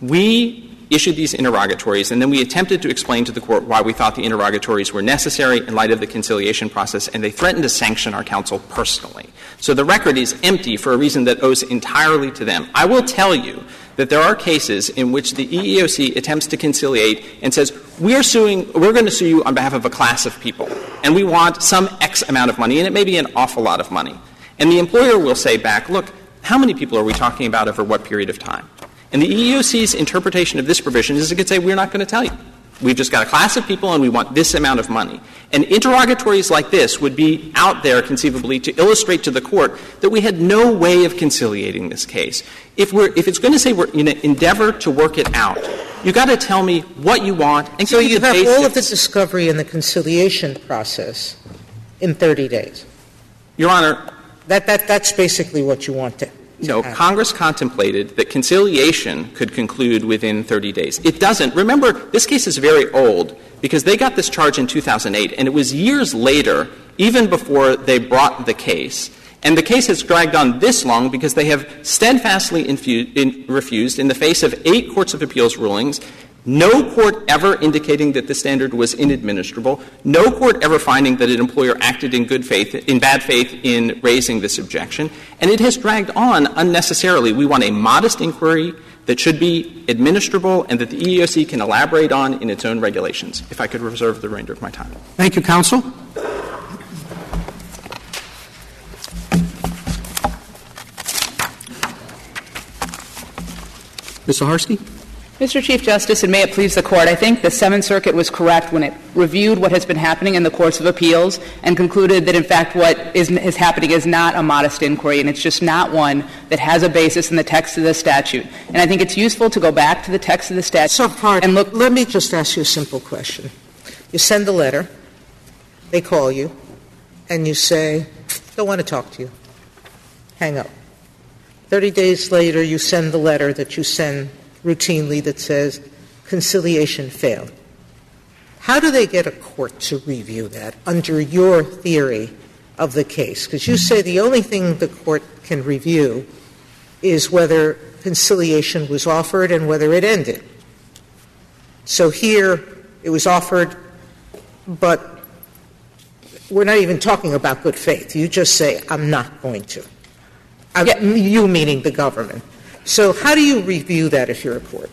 we 0.00 0.62
issued 0.88 1.16
these 1.16 1.34
interrogatories, 1.34 2.12
and 2.12 2.22
then 2.22 2.30
we 2.30 2.40
attempted 2.40 2.80
to 2.82 2.88
explain 2.88 3.24
to 3.24 3.32
the 3.32 3.40
court 3.40 3.64
why 3.64 3.82
we 3.82 3.92
thought 3.92 4.14
the 4.14 4.22
interrogatories 4.24 4.92
were 4.92 5.02
necessary 5.02 5.58
in 5.58 5.74
light 5.74 5.90
of 5.90 5.98
the 5.98 6.06
conciliation 6.06 6.70
process, 6.70 7.08
and 7.08 7.24
they 7.24 7.30
threatened 7.30 7.64
to 7.64 7.68
sanction 7.68 8.14
our 8.14 8.22
counsel 8.22 8.60
personally. 8.70 9.28
So 9.58 9.74
the 9.74 9.84
record 9.84 10.16
is 10.16 10.38
empty 10.44 10.76
for 10.76 10.92
a 10.92 10.96
reason 10.96 11.24
that 11.24 11.42
owes 11.42 11.64
entirely 11.64 12.30
to 12.32 12.44
them. 12.44 12.68
I 12.74 12.84
will 12.84 13.02
tell 13.02 13.34
you 13.34 13.64
that 13.96 14.10
there 14.10 14.20
are 14.20 14.34
cases 14.34 14.88
in 14.90 15.12
which 15.12 15.34
the 15.34 15.46
EEOC 15.46 16.16
attempts 16.16 16.46
to 16.48 16.56
conciliate 16.56 17.24
and 17.42 17.52
says, 17.52 17.72
we're 17.98 18.22
suing, 18.22 18.70
we're 18.72 18.92
going 18.92 19.06
to 19.06 19.10
sue 19.10 19.26
you 19.26 19.44
on 19.44 19.54
behalf 19.54 19.72
of 19.72 19.84
a 19.84 19.90
class 19.90 20.26
of 20.26 20.38
people, 20.40 20.68
and 21.02 21.14
we 21.14 21.24
want 21.24 21.62
some 21.62 21.88
X 22.00 22.22
amount 22.28 22.50
of 22.50 22.58
money, 22.58 22.78
and 22.78 22.86
it 22.86 22.92
may 22.92 23.04
be 23.04 23.16
an 23.16 23.26
awful 23.34 23.62
lot 23.62 23.80
of 23.80 23.90
money. 23.90 24.18
And 24.58 24.70
the 24.70 24.78
employer 24.78 25.18
will 25.18 25.34
say 25.34 25.56
back, 25.56 25.88
look, 25.88 26.06
how 26.42 26.58
many 26.58 26.74
people 26.74 26.98
are 26.98 27.04
we 27.04 27.12
talking 27.12 27.46
about 27.46 27.68
over 27.68 27.82
what 27.82 28.04
period 28.04 28.30
of 28.30 28.38
time? 28.38 28.68
And 29.12 29.22
the 29.22 29.28
EEOC's 29.28 29.94
interpretation 29.94 30.58
of 30.58 30.66
this 30.66 30.80
provision 30.80 31.16
is 31.16 31.32
it 31.32 31.36
could 31.36 31.48
say, 31.48 31.58
we're 31.58 31.76
not 31.76 31.90
going 31.90 32.00
to 32.00 32.06
tell 32.06 32.24
you. 32.24 32.32
We've 32.82 32.96
just 32.96 33.10
got 33.10 33.26
a 33.26 33.30
class 33.30 33.56
of 33.56 33.66
people 33.66 33.92
and 33.94 34.02
we 34.02 34.08
want 34.08 34.34
this 34.34 34.54
amount 34.54 34.80
of 34.80 34.90
money. 34.90 35.20
And 35.52 35.64
interrogatories 35.64 36.50
like 36.50 36.70
this 36.70 37.00
would 37.00 37.16
be 37.16 37.52
out 37.54 37.82
there 37.82 38.02
conceivably 38.02 38.60
to 38.60 38.72
illustrate 38.72 39.24
to 39.24 39.30
the 39.30 39.40
court 39.40 39.78
that 40.00 40.10
we 40.10 40.20
had 40.20 40.40
no 40.40 40.72
way 40.72 41.04
of 41.04 41.16
conciliating 41.16 41.88
this 41.88 42.04
case. 42.04 42.42
If 42.76 42.92
we're 42.92 43.12
if 43.16 43.28
it's 43.28 43.38
going 43.38 43.52
to 43.52 43.58
say 43.58 43.72
we're 43.72 43.90
in 43.92 44.08
an 44.08 44.18
endeavor 44.18 44.72
to 44.72 44.90
work 44.90 45.16
it 45.16 45.34
out, 45.34 45.58
you've 46.04 46.14
got 46.14 46.26
to 46.26 46.36
tell 46.36 46.62
me 46.62 46.80
what 46.80 47.24
you 47.24 47.34
want 47.34 47.70
and 47.78 47.88
So 47.88 47.98
you 47.98 48.20
have 48.20 48.36
all 48.46 48.66
of 48.66 48.74
the 48.74 48.82
discovery 48.82 49.48
and 49.48 49.58
the 49.58 49.64
conciliation 49.64 50.54
process 50.54 51.36
in 52.00 52.14
30 52.14 52.48
days. 52.48 52.84
Your 53.56 53.70
Honor, 53.70 54.12
That, 54.48 54.66
that, 54.66 54.86
that's 54.86 55.12
basically 55.12 55.62
what 55.62 55.86
you 55.86 55.92
want 55.92 56.18
to. 56.20 56.30
No. 56.60 56.82
Congress 56.82 57.32
contemplated 57.32 58.16
that 58.16 58.30
conciliation 58.30 59.30
could 59.32 59.52
conclude 59.52 60.04
within 60.04 60.42
30 60.42 60.72
days. 60.72 60.98
It 61.04 61.20
doesn't. 61.20 61.54
Remember, 61.54 61.92
this 61.92 62.26
case 62.26 62.46
is 62.46 62.56
very 62.56 62.90
old 62.92 63.36
because 63.60 63.84
they 63.84 63.96
got 63.96 64.16
this 64.16 64.30
charge 64.30 64.58
in 64.58 64.66
2008, 64.66 65.34
and 65.36 65.46
it 65.46 65.50
was 65.50 65.74
years 65.74 66.14
later, 66.14 66.68
even 66.98 67.28
before 67.28 67.76
they 67.76 67.98
brought 67.98 68.46
the 68.46 68.54
case. 68.54 69.10
And 69.42 69.56
the 69.56 69.62
case 69.62 69.86
has 69.86 70.02
dragged 70.02 70.34
on 70.34 70.58
this 70.58 70.84
long 70.84 71.10
because 71.10 71.34
they 71.34 71.44
have 71.46 71.68
steadfastly 71.82 72.68
in, 72.68 73.44
refused, 73.46 73.98
in 73.98 74.08
the 74.08 74.14
face 74.14 74.42
of 74.42 74.60
eight 74.66 74.92
courts 74.92 75.14
of 75.14 75.22
appeals 75.22 75.56
rulings, 75.56 76.00
no 76.46 76.94
court 76.94 77.24
ever 77.28 77.60
indicating 77.60 78.12
that 78.12 78.28
the 78.28 78.34
standard 78.34 78.72
was 78.72 78.94
inadministrable, 78.94 79.82
no 80.04 80.30
court 80.30 80.62
ever 80.62 80.78
finding 80.78 81.16
that 81.16 81.28
an 81.28 81.40
employer 81.40 81.76
acted 81.80 82.14
in 82.14 82.24
good 82.24 82.46
faith, 82.46 82.74
in 82.74 82.98
bad 82.98 83.22
faith 83.22 83.52
in 83.64 83.98
raising 84.02 84.40
this 84.40 84.58
objection, 84.58 85.10
and 85.40 85.50
it 85.50 85.60
has 85.60 85.76
dragged 85.76 86.10
on 86.10 86.46
unnecessarily. 86.46 87.32
We 87.32 87.46
want 87.46 87.64
a 87.64 87.70
modest 87.70 88.20
inquiry 88.20 88.72
that 89.06 89.20
should 89.20 89.38
be 89.38 89.84
administrable 89.88 90.66
and 90.68 90.80
that 90.80 90.90
the 90.90 90.98
EEOC 90.98 91.48
can 91.48 91.60
elaborate 91.60 92.12
on 92.12 92.42
in 92.42 92.50
its 92.50 92.64
own 92.64 92.80
regulations. 92.80 93.42
If 93.50 93.60
I 93.60 93.66
could 93.66 93.80
reserve 93.80 94.20
the 94.20 94.28
remainder 94.28 94.52
of 94.52 94.62
my 94.62 94.70
time. 94.70 94.90
Thank 95.16 95.36
you, 95.36 95.42
counsel. 95.42 95.82
Ms. 104.26 104.40
Saharsky? 104.40 104.95
Mr. 105.38 105.62
Chief 105.62 105.82
Justice, 105.82 106.22
and 106.22 106.32
may 106.32 106.40
it 106.40 106.52
please 106.52 106.74
the 106.74 106.82
Court, 106.82 107.08
I 107.08 107.14
think 107.14 107.42
the 107.42 107.50
Seventh 107.50 107.84
Circuit 107.84 108.14
was 108.14 108.30
correct 108.30 108.72
when 108.72 108.82
it 108.82 108.94
reviewed 109.14 109.58
what 109.58 109.70
has 109.70 109.84
been 109.84 109.98
happening 109.98 110.34
in 110.34 110.44
the 110.44 110.50
courts 110.50 110.80
of 110.80 110.86
appeals 110.86 111.38
and 111.62 111.76
concluded 111.76 112.24
that, 112.24 112.34
in 112.34 112.42
fact, 112.42 112.74
what 112.74 113.14
is, 113.14 113.30
is 113.30 113.54
happening 113.54 113.90
is 113.90 114.06
not 114.06 114.34
a 114.34 114.42
modest 114.42 114.82
inquiry, 114.82 115.20
and 115.20 115.28
it's 115.28 115.42
just 115.42 115.60
not 115.60 115.92
one 115.92 116.24
that 116.48 116.58
has 116.58 116.82
a 116.82 116.88
basis 116.88 117.30
in 117.30 117.36
the 117.36 117.44
text 117.44 117.76
of 117.76 117.84
the 117.84 117.92
statute. 117.92 118.46
And 118.68 118.78
I 118.78 118.86
think 118.86 119.02
it's 119.02 119.18
useful 119.18 119.50
to 119.50 119.60
go 119.60 119.70
back 119.70 120.02
to 120.04 120.10
the 120.10 120.18
text 120.18 120.50
of 120.50 120.56
the 120.56 120.62
statute 120.62 120.90
So, 120.90 121.10
and 121.42 121.54
look. 121.54 121.70
let 121.74 121.92
me 121.92 122.06
just 122.06 122.32
ask 122.32 122.56
you 122.56 122.62
a 122.62 122.64
simple 122.64 123.00
question. 123.00 123.50
You 124.12 124.18
send 124.18 124.48
a 124.48 124.52
letter, 124.52 124.88
they 125.90 126.00
call 126.00 126.32
you, 126.32 126.56
and 127.28 127.46
you 127.46 127.52
say, 127.52 128.06
don't 128.56 128.66
want 128.66 128.80
to 128.80 128.86
talk 128.86 129.10
to 129.10 129.24
you. 129.24 129.30
Hang 130.36 130.56
up. 130.56 130.70
30 131.68 131.90
days 131.90 132.32
later, 132.32 132.62
you 132.62 132.78
send 132.78 133.12
the 133.12 133.18
letter 133.18 133.52
that 133.52 133.76
you 133.76 133.82
send 133.84 134.30
routinely 134.64 135.22
that 135.24 135.38
says, 135.38 135.80
conciliation 136.26 137.10
failed. 137.10 137.52
How 138.60 138.80
do 138.80 138.90
they 138.90 139.06
get 139.06 139.26
a 139.26 139.30
court 139.30 139.78
to 139.80 139.98
review 139.98 140.48
that 140.48 140.74
under 140.86 141.20
your 141.20 141.62
theory 141.62 142.30
of 142.78 142.94
the 142.94 143.04
case? 143.04 143.46
Because 143.46 143.68
you 143.68 143.76
say 143.76 144.02
the 144.02 144.20
only 144.20 144.42
thing 144.42 144.78
the 144.78 144.88
court 144.88 145.22
can 145.44 145.62
review 145.62 146.26
is 147.00 147.30
whether 147.30 147.74
conciliation 148.02 148.88
was 148.88 149.06
offered 149.06 149.52
and 149.52 149.68
whether 149.68 149.92
it 149.92 150.02
ended. 150.02 150.42
So 151.84 152.10
here, 152.10 152.64
it 153.04 153.10
was 153.10 153.26
offered, 153.26 153.76
but 154.66 155.20
we're 156.50 156.64
not 156.64 156.78
even 156.78 156.98
talking 156.98 157.34
about 157.34 157.62
good 157.62 157.76
faith. 157.76 158.16
You 158.16 158.26
just 158.26 158.56
say, 158.56 158.80
I'm 158.88 159.10
not 159.10 159.42
going 159.42 159.62
to. 159.64 159.84
I'm- 160.74 161.16
You 161.16 161.46
meaning 161.46 161.82
the 161.82 161.90
government. 161.92 162.42
So 162.86 163.12
how 163.12 163.34
do 163.34 163.44
you 163.44 163.60
review 163.62 164.08
that 164.10 164.30
if 164.30 164.44
you're 164.44 164.56
a 164.56 164.60
court? 164.60 164.90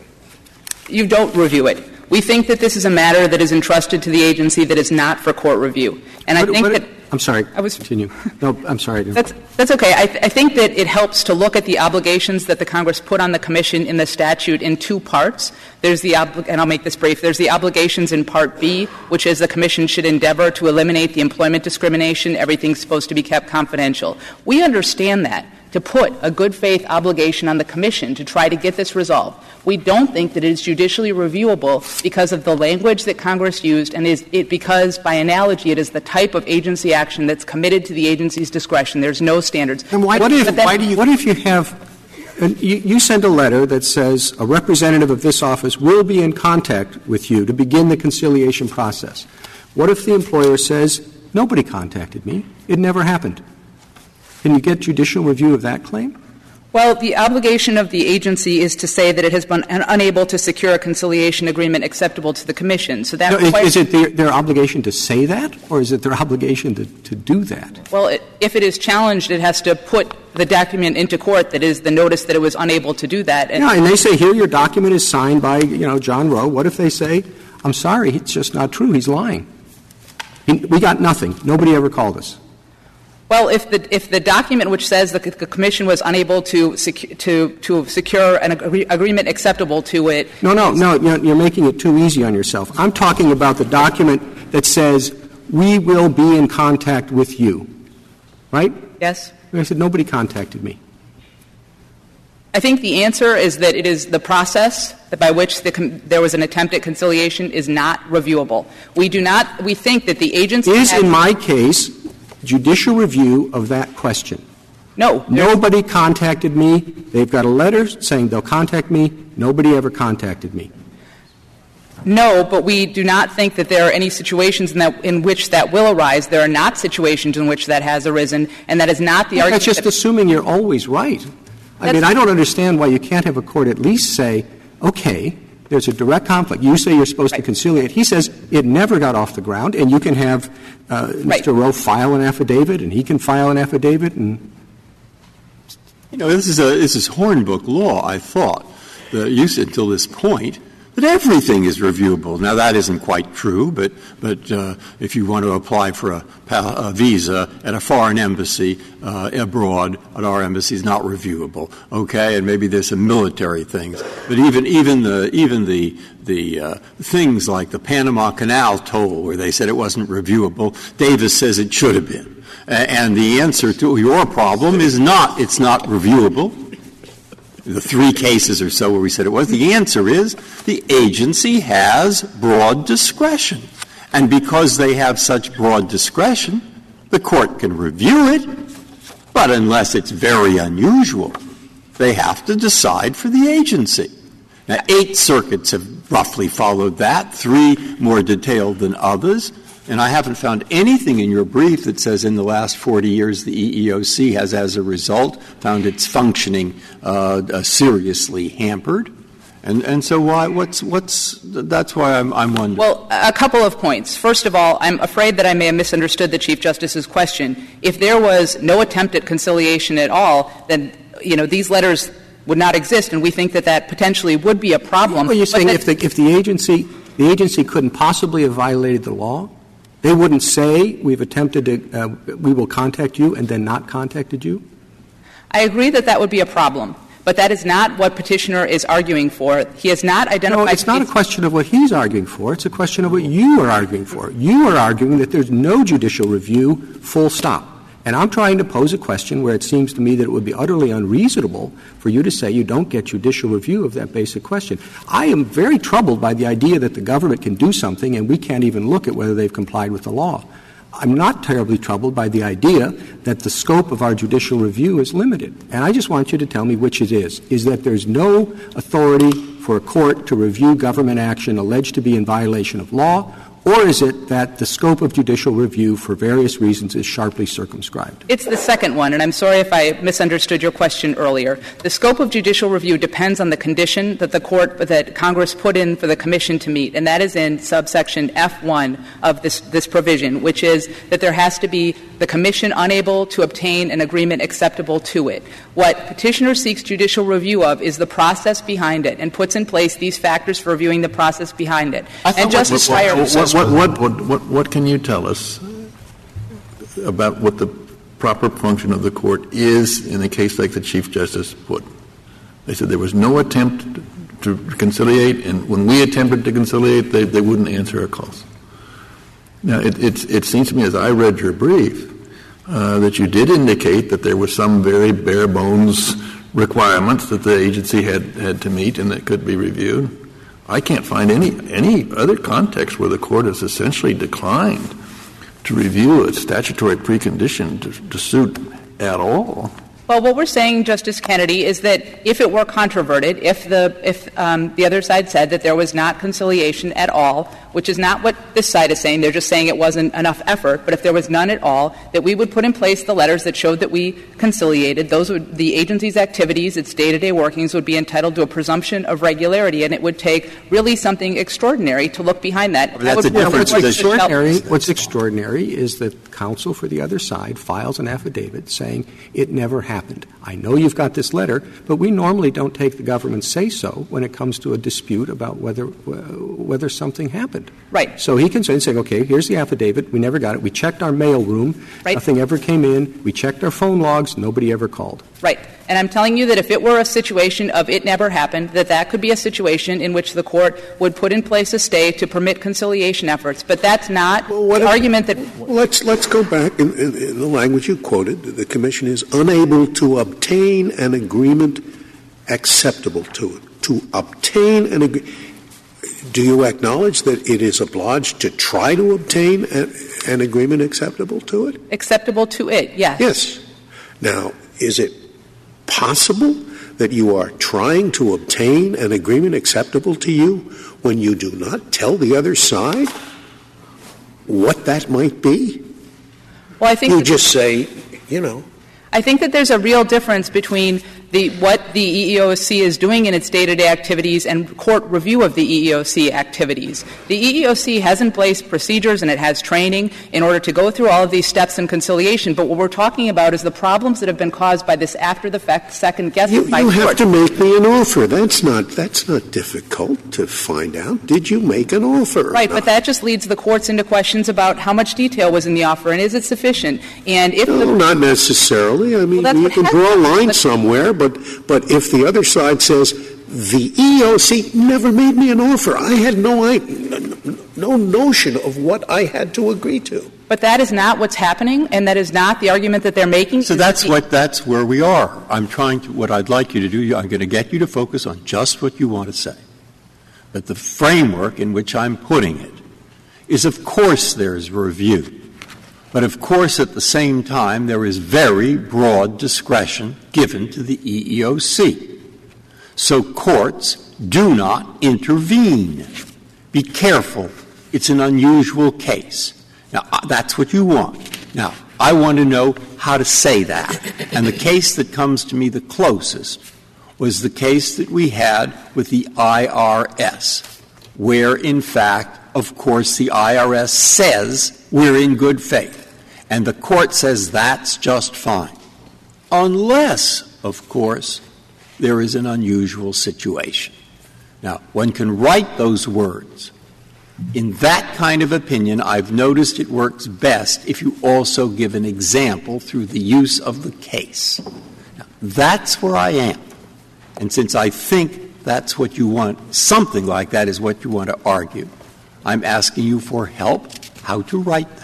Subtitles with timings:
[0.88, 1.82] You don't review it.
[2.10, 4.90] We think that this is a matter that is entrusted to the agency that is
[4.90, 6.02] not for court review.
[6.26, 6.84] And I think what, that.
[7.12, 7.46] I'm sorry.
[7.54, 8.10] I was- Continue.
[8.42, 9.04] No, I'm sorry.
[9.04, 9.94] That's, that's okay.
[9.96, 13.00] I, th- I think that it helps to look at the obligations that the Congress
[13.00, 15.52] put on the Commission in the statute in two parts.
[15.80, 19.26] There's the, obli- and I'll make this brief, there's the obligations in Part B, which
[19.26, 22.34] is the Commission should endeavor to eliminate the employment discrimination.
[22.36, 24.18] Everything's supposed to be kept confidential.
[24.44, 28.54] We understand that, to put a good faith obligation on the Commission to try to
[28.54, 29.44] get this resolved.
[29.64, 33.92] We don't think that it is judicially reviewable because of the language that Congress used
[33.92, 37.84] and is it because, by analogy, it is the type of agency action that's committed
[37.86, 39.00] to the agency's discretion.
[39.00, 39.84] There's no standards.
[39.92, 41.74] And why, But- what if, why do you, what if you have,
[42.40, 46.22] and you, you send a letter that says a representative of this office will be
[46.22, 49.24] in contact with you to begin the conciliation process?
[49.74, 53.42] What if the employer says, nobody contacted me, it never happened?
[54.44, 56.22] Can you get judicial review of that claim?
[56.74, 60.26] Well, the obligation of the agency is to say that it has been un- unable
[60.26, 63.04] to secure a conciliation agreement acceptable to the Commission.
[63.04, 66.02] So that No, is, is it their, their obligation to say that, or is it
[66.02, 67.90] their obligation to, to do that?
[67.90, 71.62] Well, it, if it is challenged, it has to put the document into court that
[71.62, 73.50] is the notice that it was unable to do that.
[73.50, 76.48] And Yeah, and they say, here, your document is signed by, you know, John Rowe.
[76.48, 77.24] What if they say,
[77.64, 79.50] I'm sorry, it's just not true, he's lying?
[80.46, 81.34] We got nothing.
[81.44, 82.38] Nobody ever called us.
[83.34, 87.18] Well, if the, if the document which says that the Commission was unable to, secu-
[87.18, 90.28] to, to secure an agree- agreement acceptable to it.
[90.40, 92.70] No, no, no, you're, you're making it too easy on yourself.
[92.78, 95.12] I'm talking about the document that says,
[95.50, 97.66] we will be in contact with you.
[98.52, 98.72] Right?
[99.00, 99.32] Yes?
[99.50, 100.78] And I said, nobody contacted me.
[102.54, 106.00] I think the answer is that it is the process that by which the con-
[106.06, 108.66] there was an attempt at conciliation is not reviewable.
[108.94, 112.03] We do not, we think that the agency Is, in my case,
[112.44, 114.44] judicial review of that question.
[114.96, 115.24] No.
[115.28, 116.80] Nobody contacted me.
[116.80, 119.12] They've got a letter saying they'll contact me.
[119.36, 120.70] Nobody ever contacted me.
[122.04, 125.50] No, but we do not think that there are any situations in, that, in which
[125.50, 126.28] that will arise.
[126.28, 129.64] There are not situations in which that has arisen, and that is not the argument.
[129.64, 131.26] That's just assuming you're always right.
[131.80, 134.44] I mean, I don't understand why you can't have a court at least say,
[134.82, 135.36] okay,
[135.68, 136.62] there's a direct conflict.
[136.62, 137.90] You say you're supposed to conciliate.
[137.92, 140.48] He says it never got off the ground, and you can have
[140.90, 141.42] uh, Right.
[141.42, 141.56] Mr.
[141.56, 144.52] Rowe file an affidavit, and he can file an affidavit, and
[146.10, 148.06] You know, this is a this is Hornbook law.
[148.06, 148.66] I thought
[149.10, 150.58] the use until this point
[150.94, 152.40] that everything is reviewable.
[152.40, 156.24] Now, that isn't quite true, but, but uh, if you want to apply for a,
[156.50, 162.36] a visa at a foreign embassy uh, abroad, at our embassy is not reviewable, okay?
[162.36, 164.02] And maybe there's some military things.
[164.28, 169.36] But even, even, the, even the, the uh, things like the Panama Canal toll, where
[169.36, 172.44] they said it wasn't reviewable, Davis says it should have been.
[172.66, 176.64] And the answer to your problem is not, it's not reviewable
[177.64, 181.60] the three cases or so where we said it was, the answer is the agency
[181.60, 183.62] has broad discretion.
[184.12, 186.62] And because they have such broad discretion,
[187.10, 188.46] the court can review it,
[189.32, 191.32] but unless it's very unusual,
[191.98, 194.10] they have to decide for the agency.
[194.68, 199.52] Now, eight circuits have roughly followed that, three more detailed than others.
[199.86, 203.44] And I haven't found anything in your brief that says in the last 40 years
[203.44, 209.12] the EEOC has, as a result, found its functioning uh, uh, seriously hampered.
[209.62, 212.76] And, and so why, what's, what's, that's why I'm, I'm wondering.
[212.76, 214.16] Well, a couple of points.
[214.16, 217.56] First of all, I'm afraid that I may have misunderstood the Chief Justice's question.
[217.80, 220.92] If there was no attempt at conciliation at all, then,
[221.22, 222.10] you know, these letters
[222.46, 225.26] would not exist, and we think that that potentially would be a problem.
[225.26, 229.14] Well, you're saying if the, if the agency, the agency couldn't possibly have violated the
[229.14, 229.48] law?
[230.04, 234.44] They wouldn't say, we've attempted to, uh, we will contact you, and then not contacted
[234.44, 234.62] you?
[235.50, 236.94] I agree that that would be a problem.
[237.24, 239.64] But that is not what petitioner is arguing for.
[239.76, 240.66] He has not identified.
[240.66, 242.52] No, it's not a question of what he's arguing for.
[242.52, 244.30] It's a question of what you are arguing for.
[244.32, 247.66] You are arguing that there's no judicial review, full stop.
[248.04, 250.44] And I'm trying to pose a question where it seems to me that it would
[250.44, 254.42] be utterly unreasonable for you to say you don't get judicial review of that basic
[254.42, 254.78] question.
[255.08, 258.36] I am very troubled by the idea that the government can do something and we
[258.36, 260.44] can't even look at whether they've complied with the law.
[260.92, 262.90] I'm not terribly troubled by the idea
[263.24, 265.54] that the scope of our judicial review is limited.
[265.72, 267.40] And I just want you to tell me which it is.
[267.50, 272.16] Is that there's no authority for a court to review government action alleged to be
[272.16, 276.60] in violation of law, or is it that the scope of judicial review, for various
[276.60, 278.24] reasons, is sharply circumscribed?
[278.28, 281.58] It's the second one, and I'm sorry if I misunderstood your question earlier.
[281.82, 285.76] The scope of judicial review depends on the condition that the court, that Congress put
[285.76, 289.86] in for the commission to meet, and that is in subsection F1 of this, this
[289.86, 294.42] provision, which is that there has to be the commission unable to obtain an agreement
[294.42, 295.42] acceptable to it.
[295.74, 299.96] What petitioner seeks judicial review of is the process behind it and puts in place
[299.96, 302.04] these factors for reviewing the process behind it.
[302.24, 303.16] And Justice Breyer
[303.54, 305.60] what, what, what, what, what can you tell us
[307.04, 307.68] about what the
[308.18, 311.84] proper function of the court is in a case like the Chief Justice put?
[312.66, 313.84] They said there was no attempt
[314.42, 318.44] to conciliate, and when we attempted to conciliate, they, they wouldn't answer our calls.
[319.62, 322.10] Now, it, it seems to me, as I read your brief,
[322.66, 326.16] uh, that you did indicate that there were some very bare bones
[326.54, 330.23] requirements that the agency had, had to meet and that could be reviewed.
[330.68, 334.94] I can't find any, any other context where the court has essentially declined
[335.64, 338.58] to review a statutory precondition to, to suit
[339.00, 339.70] at all.
[340.06, 344.38] Well, what we're saying, Justice Kennedy, is that if it were controverted, if the if
[344.38, 348.22] um, the other side said that there was not conciliation at all, which is not
[348.22, 350.84] what this side is saying, they're just saying it wasn't enough effort.
[350.84, 353.44] But if there was none at all, that we would put in place the letters
[353.44, 355.08] that showed that we conciliated.
[355.08, 359.22] Those would the agency's activities, its day-to-day workings, would be entitled to a presumption of
[359.22, 362.98] regularity, and it would take really something extraordinary to look behind that.
[362.98, 368.06] that would what's extraordinary, what's extraordinary is that counsel for the other side files an
[368.06, 370.26] affidavit saying it never happened happened.
[370.42, 374.06] I know you've got this letter, but we normally don't take the government's say so
[374.10, 377.70] when it comes to a dispute about whether whether something happened.
[377.90, 378.20] Right.
[378.20, 380.12] So he can say, say, okay, here's the affidavit.
[380.12, 380.62] We never got it.
[380.62, 381.70] We checked our mail room.
[382.04, 382.14] Right.
[382.14, 383.22] Nothing ever came in.
[383.22, 384.36] We checked our phone logs.
[384.36, 385.22] Nobody ever called.
[385.44, 385.58] Right.
[385.90, 388.88] And I'm telling you that if it were a situation of it never happened, that
[388.88, 392.12] that could be a situation in which the court would put in place a stay
[392.12, 393.62] to permit conciliation efforts.
[393.62, 395.36] But that's not well, the if, argument that.
[395.68, 398.42] Let's let's go back in, in, in, the language you quoted.
[398.42, 401.84] The commission is unable to obtain an agreement
[402.48, 403.82] acceptable to it.
[403.82, 405.30] To obtain an agreement.
[406.32, 409.92] Do you acknowledge that it is obliged to try to obtain a,
[410.26, 411.82] an agreement acceptable to it?
[411.92, 413.20] Acceptable to it, yes.
[413.20, 413.60] Yes.
[414.22, 415.23] Now, is it
[415.94, 416.52] possible
[416.98, 420.58] that you are trying to obtain an agreement acceptable to you
[421.02, 423.08] when you do not tell the other side
[424.46, 425.82] what that might be?
[426.80, 427.88] Well, I think you just say,
[428.28, 428.64] you know.
[429.12, 431.00] I think that there's a real difference between
[431.34, 435.88] the, what the EEOC is doing in its day-to-day activities and court review of the
[435.88, 437.04] EEOC activities.
[437.26, 441.08] The EEOC has in place procedures and it has training in order to go through
[441.08, 442.54] all of these steps in conciliation.
[442.54, 445.92] But what we're talking about is the problems that have been caused by this after-the-fact
[445.92, 448.28] second guessing You, by you have to make me an offer.
[448.28, 451.26] That's not that's not difficult to find out.
[451.26, 452.50] Did you make an offer?
[452.50, 455.74] Right, but that just leads the courts into questions about how much detail was in
[455.74, 457.00] the offer and is it sufficient?
[457.26, 459.16] And if No, the not necessarily.
[459.16, 462.82] I mean, that's you can draw a line somewhere, but but if the other side
[462.82, 463.12] says
[463.48, 466.78] the EOC never made me an offer, I had no I,
[467.76, 470.30] no notion of what I had to agree to.
[470.48, 473.62] But that is not what's happening, and that is not the argument that they're making.
[473.62, 475.42] So that's the- what, that's where we are.
[475.48, 477.86] I'm trying to, what I'd like you to do, I'm going to get you to
[477.86, 479.56] focus on just what you want to say.
[480.52, 482.72] But the framework in which I'm putting it
[483.48, 485.43] is, of course, there's review.
[486.14, 490.96] But of course, at the same time, there is very broad discretion given to the
[490.98, 492.20] EEOC.
[492.94, 496.06] So courts do not intervene.
[496.70, 497.50] Be careful.
[497.92, 499.60] It's an unusual case.
[499.92, 501.18] Now, that's what you want.
[501.52, 504.32] Now, I want to know how to say that.
[504.32, 506.60] And the case that comes to me the closest
[507.18, 510.80] was the case that we had with the IRS,
[511.16, 516.02] where, in fact, of course, the IRS says we're in good faith.
[516.50, 518.76] And the court says that's just fine.
[519.50, 521.40] Unless, of course,
[521.98, 523.94] there is an unusual situation.
[524.62, 526.72] Now, one can write those words.
[527.52, 532.04] In that kind of opinion, I've noticed it works best if you also give an
[532.04, 534.60] example through the use of the case.
[535.18, 536.60] Now, that's where I am.
[537.38, 541.28] And since I think that's what you want, something like that is what you want
[541.30, 541.88] to argue,
[542.44, 545.03] I'm asking you for help how to write that.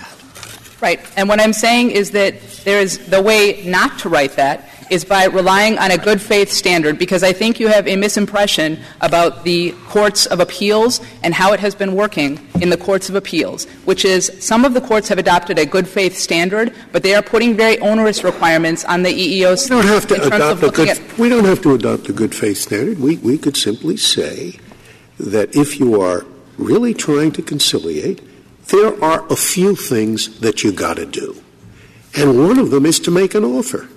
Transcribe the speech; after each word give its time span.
Right. 0.80 1.00
And 1.16 1.28
what 1.28 1.40
I'm 1.40 1.52
saying 1.52 1.90
is 1.90 2.12
that 2.12 2.40
there 2.64 2.80
is 2.80 2.98
the 3.10 3.20
way 3.22 3.62
not 3.66 3.98
to 4.00 4.08
write 4.08 4.32
that 4.36 4.66
is 4.90 5.04
by 5.04 5.26
relying 5.26 5.78
on 5.78 5.92
a 5.92 5.96
good 5.96 6.20
faith 6.20 6.50
standard, 6.50 6.98
because 6.98 7.22
I 7.22 7.32
think 7.32 7.60
you 7.60 7.68
have 7.68 7.86
a 7.86 7.94
misimpression 7.94 8.80
about 9.00 9.44
the 9.44 9.70
courts 9.86 10.26
of 10.26 10.40
appeals 10.40 11.00
and 11.22 11.32
how 11.32 11.52
it 11.52 11.60
has 11.60 11.76
been 11.76 11.94
working 11.94 12.44
in 12.60 12.70
the 12.70 12.76
courts 12.76 13.08
of 13.08 13.14
appeals, 13.14 13.66
which 13.84 14.04
is 14.04 14.32
some 14.40 14.64
of 14.64 14.74
the 14.74 14.80
courts 14.80 15.08
have 15.08 15.18
adopted 15.18 15.60
a 15.60 15.64
good 15.66 15.86
faith 15.86 16.16
standard, 16.18 16.74
but 16.90 17.04
they 17.04 17.14
are 17.14 17.22
putting 17.22 17.54
very 17.56 17.78
onerous 17.78 18.24
requirements 18.24 18.84
on 18.84 19.04
the 19.04 19.10
EEOC. 19.10 19.70
We 19.70 19.76
don't 19.76 19.86
have 19.86 20.08
to 20.08 20.14
in 20.14 20.20
terms 20.22 20.32
of 20.32 20.40
adopt 20.40 20.62
a 20.62 20.66
looking 20.66 20.84
good. 20.86 20.98
at- 20.98 21.18
we 21.18 21.28
don't 21.28 21.44
have 21.44 21.62
to 21.62 21.74
adopt 21.74 22.08
a 22.08 22.12
good 22.12 22.34
faith 22.34 22.58
standard. 22.58 22.98
We 22.98 23.16
we 23.18 23.38
could 23.38 23.56
simply 23.56 23.96
say 23.96 24.58
that 25.20 25.54
if 25.54 25.78
you 25.78 26.00
are 26.00 26.26
really 26.58 26.94
trying 26.94 27.30
to 27.32 27.42
conciliate, 27.42 28.20
there 28.70 29.02
are 29.04 29.26
a 29.32 29.36
few 29.36 29.74
things 29.76 30.40
that 30.40 30.62
you 30.62 30.72
got 30.72 30.96
to 30.96 31.06
do, 31.06 31.36
and 32.16 32.38
one 32.48 32.58
of 32.58 32.70
them 32.70 32.86
is 32.86 33.00
to 33.00 33.10
make 33.10 33.34
an 33.34 33.44
offer. 33.44 33.88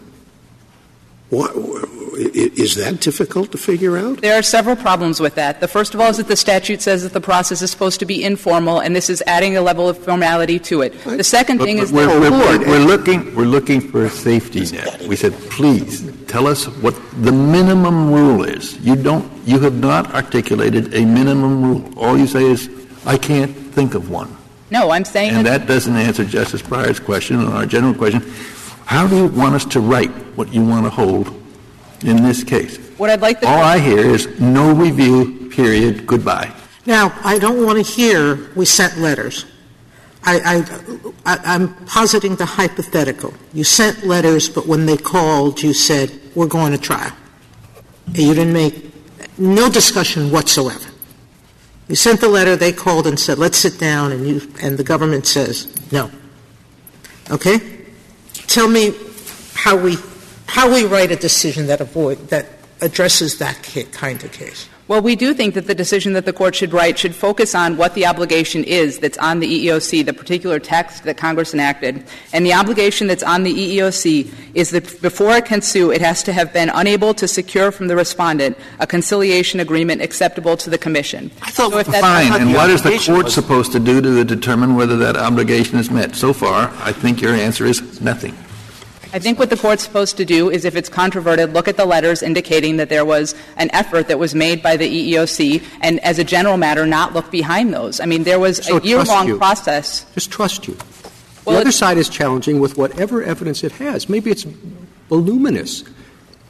What, 1.29 1.51
i- 1.55 2.51
is 2.55 2.75
that 2.75 2.99
difficult 3.01 3.51
to 3.53 3.57
figure 3.57 3.97
out? 3.97 4.21
There 4.21 4.37
are 4.37 4.43
several 4.43 4.75
problems 4.75 5.19
with 5.19 5.33
that. 5.35 5.61
The 5.61 5.67
first 5.67 5.95
of 5.95 5.99
all 5.99 6.09
is 6.11 6.17
that 6.17 6.27
the 6.27 6.35
statute 6.35 6.79
says 6.81 7.01
that 7.01 7.13
the 7.13 7.21
process 7.21 7.63
is 7.63 7.71
supposed 7.71 7.99
to 8.01 8.05
be 8.05 8.23
informal, 8.23 8.79
and 8.79 8.95
this 8.95 9.09
is 9.09 9.23
adding 9.25 9.57
a 9.57 9.61
level 9.61 9.89
of 9.89 9.97
formality 9.97 10.59
to 10.69 10.81
it. 10.81 10.93
The 11.03 11.23
second 11.23 11.59
thing 11.59 11.79
is 11.79 11.91
we're, 11.91 12.05
that 12.05 12.21
we're, 12.21 12.29
we're, 12.31 12.67
we're 12.79 12.85
looking, 12.85 13.33
we're 13.35 13.45
looking 13.45 13.81
for 13.81 14.05
a 14.05 14.09
safety 14.11 14.59
net. 14.75 15.01
We 15.07 15.15
said, 15.15 15.33
please, 15.49 16.05
tell 16.27 16.45
us 16.45 16.65
what 16.83 16.93
the 17.23 17.31
minimum 17.31 18.11
rule 18.13 18.43
is. 18.43 18.77
You 18.77 18.95
don't, 18.95 19.25
you 19.47 19.59
have 19.61 19.73
not 19.79 20.13
articulated 20.13 20.93
a 20.93 21.03
minimum 21.05 21.63
rule. 21.63 21.97
All 21.97 22.15
you 22.15 22.27
say 22.27 22.43
is, 22.43 22.69
I 23.07 23.17
can't 23.17 23.55
think 23.73 23.95
of 23.95 24.11
one. 24.11 24.37
No, 24.73 24.89
I'm 24.89 25.05
saying 25.05 25.29
And 25.35 25.45
that 25.45 25.59
that 25.59 25.67
doesn't 25.67 25.95
answer 25.95 26.25
Justice 26.25 26.63
Breyer's 26.63 26.99
question 26.99 27.39
and 27.39 27.49
our 27.49 27.65
general 27.65 27.93
question. 27.93 28.21
How 28.85 29.07
do 29.07 29.15
you 29.15 29.27
want 29.27 29.53
us 29.53 29.65
to 29.65 29.79
write 29.79 30.09
what 30.35 30.51
you 30.51 30.65
want 30.65 30.85
to 30.85 30.89
hold 30.89 31.27
in 32.03 32.23
this 32.23 32.43
case? 32.43 32.77
what 32.97 33.09
I'd 33.09 33.21
like 33.21 33.39
the 33.39 33.47
All 33.47 33.61
I 33.61 33.77
hear 33.79 33.99
is 33.99 34.39
no 34.39 34.73
review, 34.73 35.49
period, 35.51 36.07
goodbye. 36.07 36.51
Now, 36.85 37.13
I 37.23 37.37
don't 37.37 37.63
want 37.65 37.85
to 37.85 37.91
hear 37.97 38.49
we 38.55 38.65
sent 38.65 38.97
letters. 38.97 39.45
I, 40.23 40.39
I, 40.53 41.33
I, 41.33 41.39
I'm 41.53 41.73
positing 41.85 42.35
the 42.35 42.45
hypothetical. 42.45 43.33
You 43.53 43.63
sent 43.63 44.05
letters, 44.05 44.49
but 44.49 44.67
when 44.67 44.85
they 44.85 44.97
called, 44.97 45.61
you 45.61 45.73
said, 45.73 46.11
we're 46.33 46.47
going 46.47 46.71
to 46.71 46.77
trial. 46.77 47.13
And 48.07 48.17
you 48.17 48.33
didn't 48.33 48.53
make 48.53 48.91
no 49.37 49.69
discussion 49.69 50.31
whatsoever. 50.31 50.89
You 51.87 51.95
sent 51.95 52.21
the 52.21 52.29
letter, 52.29 52.55
they 52.55 52.71
called 52.71 53.07
and 53.07 53.19
said, 53.19 53.37
let's 53.37 53.57
sit 53.57 53.77
down, 53.77 54.11
and 54.11 54.27
you, 54.27 54.41
and 54.61 54.77
the 54.77 54.83
government 54.83 55.27
says, 55.27 55.67
no. 55.91 56.09
Okay? 57.29 57.59
Tell 58.47 58.69
me 58.69 58.93
how 59.53 59.75
we, 59.75 59.97
how 60.47 60.73
we 60.73 60.85
write 60.85 61.11
a 61.11 61.15
decision 61.15 61.67
that 61.67 61.81
avoid, 61.81 62.29
that 62.29 62.47
addresses 62.81 63.37
that 63.39 63.61
kind 63.91 64.23
of 64.23 64.31
case. 64.31 64.69
Well, 64.89 65.01
we 65.01 65.15
do 65.15 65.33
think 65.33 65.53
that 65.53 65.67
the 65.67 65.75
decision 65.75 66.11
that 66.13 66.25
the 66.25 66.33
court 66.33 66.55
should 66.55 66.73
write 66.73 66.99
should 66.99 67.15
focus 67.15 67.55
on 67.55 67.77
what 67.77 67.93
the 67.93 68.05
obligation 68.05 68.65
is 68.65 68.99
that's 68.99 69.17
on 69.17 69.39
the 69.39 69.67
EEOC, 69.67 70.05
the 70.05 70.11
particular 70.13 70.59
text 70.59 71.05
that 71.05 71.15
Congress 71.15 71.53
enacted. 71.53 72.03
And 72.33 72.45
the 72.45 72.53
obligation 72.53 73.07
that's 73.07 73.23
on 73.23 73.43
the 73.43 73.53
EEOC 73.53 74.29
is 74.53 74.71
that 74.71 75.01
before 75.01 75.37
it 75.37 75.45
can 75.45 75.61
sue, 75.61 75.91
it 75.91 76.01
has 76.01 76.21
to 76.23 76.33
have 76.33 76.51
been 76.51 76.69
unable 76.69 77.13
to 77.13 77.29
secure 77.29 77.71
from 77.71 77.87
the 77.87 77.95
respondent 77.95 78.57
a 78.79 78.85
conciliation 78.85 79.61
agreement 79.61 80.01
acceptable 80.01 80.57
to 80.57 80.69
the 80.69 80.77
Commission. 80.77 81.31
I 81.41 81.51
thought, 81.51 81.71
So 81.71 81.77
if 81.77 81.87
that's- 81.87 82.01
fine, 82.01 82.33
and 82.41 82.53
what 82.53 82.69
is 82.69 82.81
the 82.81 82.91
court 82.97 83.25
was- 83.25 83.33
supposed 83.33 83.71
to 83.71 83.79
do 83.79 84.01
to 84.01 84.23
determine 84.25 84.75
whether 84.75 84.97
that 84.97 85.15
obligation 85.15 85.79
is 85.79 85.89
met? 85.89 86.15
So 86.15 86.33
far, 86.33 86.71
I 86.83 86.91
think 86.91 87.21
your 87.21 87.33
answer 87.33 87.65
is 87.65 87.81
nothing. 88.01 88.35
I 89.13 89.19
think 89.19 89.37
what 89.37 89.51
the 89.51 89.57
court's 89.57 89.83
supposed 89.83 90.17
to 90.17 90.25
do 90.25 90.49
is, 90.49 90.65
if 90.65 90.75
it's 90.75 90.89
controverted, 90.89 91.53
look 91.53 91.67
at 91.67 91.77
the 91.77 91.85
letters 91.85 92.23
indicating 92.23 92.77
that 92.77 92.89
there 92.89 93.05
was 93.05 93.35
an 93.57 93.69
effort 93.71 94.07
that 94.07 94.17
was 94.17 94.33
made 94.33 94.63
by 94.63 94.75
the 94.75 95.13
EEOC, 95.13 95.63
and 95.81 95.99
as 95.99 96.17
a 96.17 96.23
general 96.23 96.57
matter, 96.57 96.87
not 96.87 97.13
look 97.13 97.29
behind 97.29 97.71
those. 97.71 97.99
I 97.99 98.05
mean, 98.05 98.23
there 98.23 98.39
was 98.39 98.57
So 98.57 98.77
a 98.77 98.81
year-long 98.81 99.27
you. 99.27 99.37
process. 99.37 100.07
Just 100.15 100.31
trust 100.31 100.67
you. 100.67 100.75
Well, 101.45 101.55
the 101.55 101.61
other 101.61 101.71
side 101.71 101.97
is 101.97 102.09
challenging 102.09 102.59
with 102.59 102.75
whatever 102.75 103.21
evidence 103.21 103.63
it 103.63 103.73
has. 103.73 104.09
Maybe 104.09 104.31
it's 104.31 104.47
voluminous, 105.09 105.83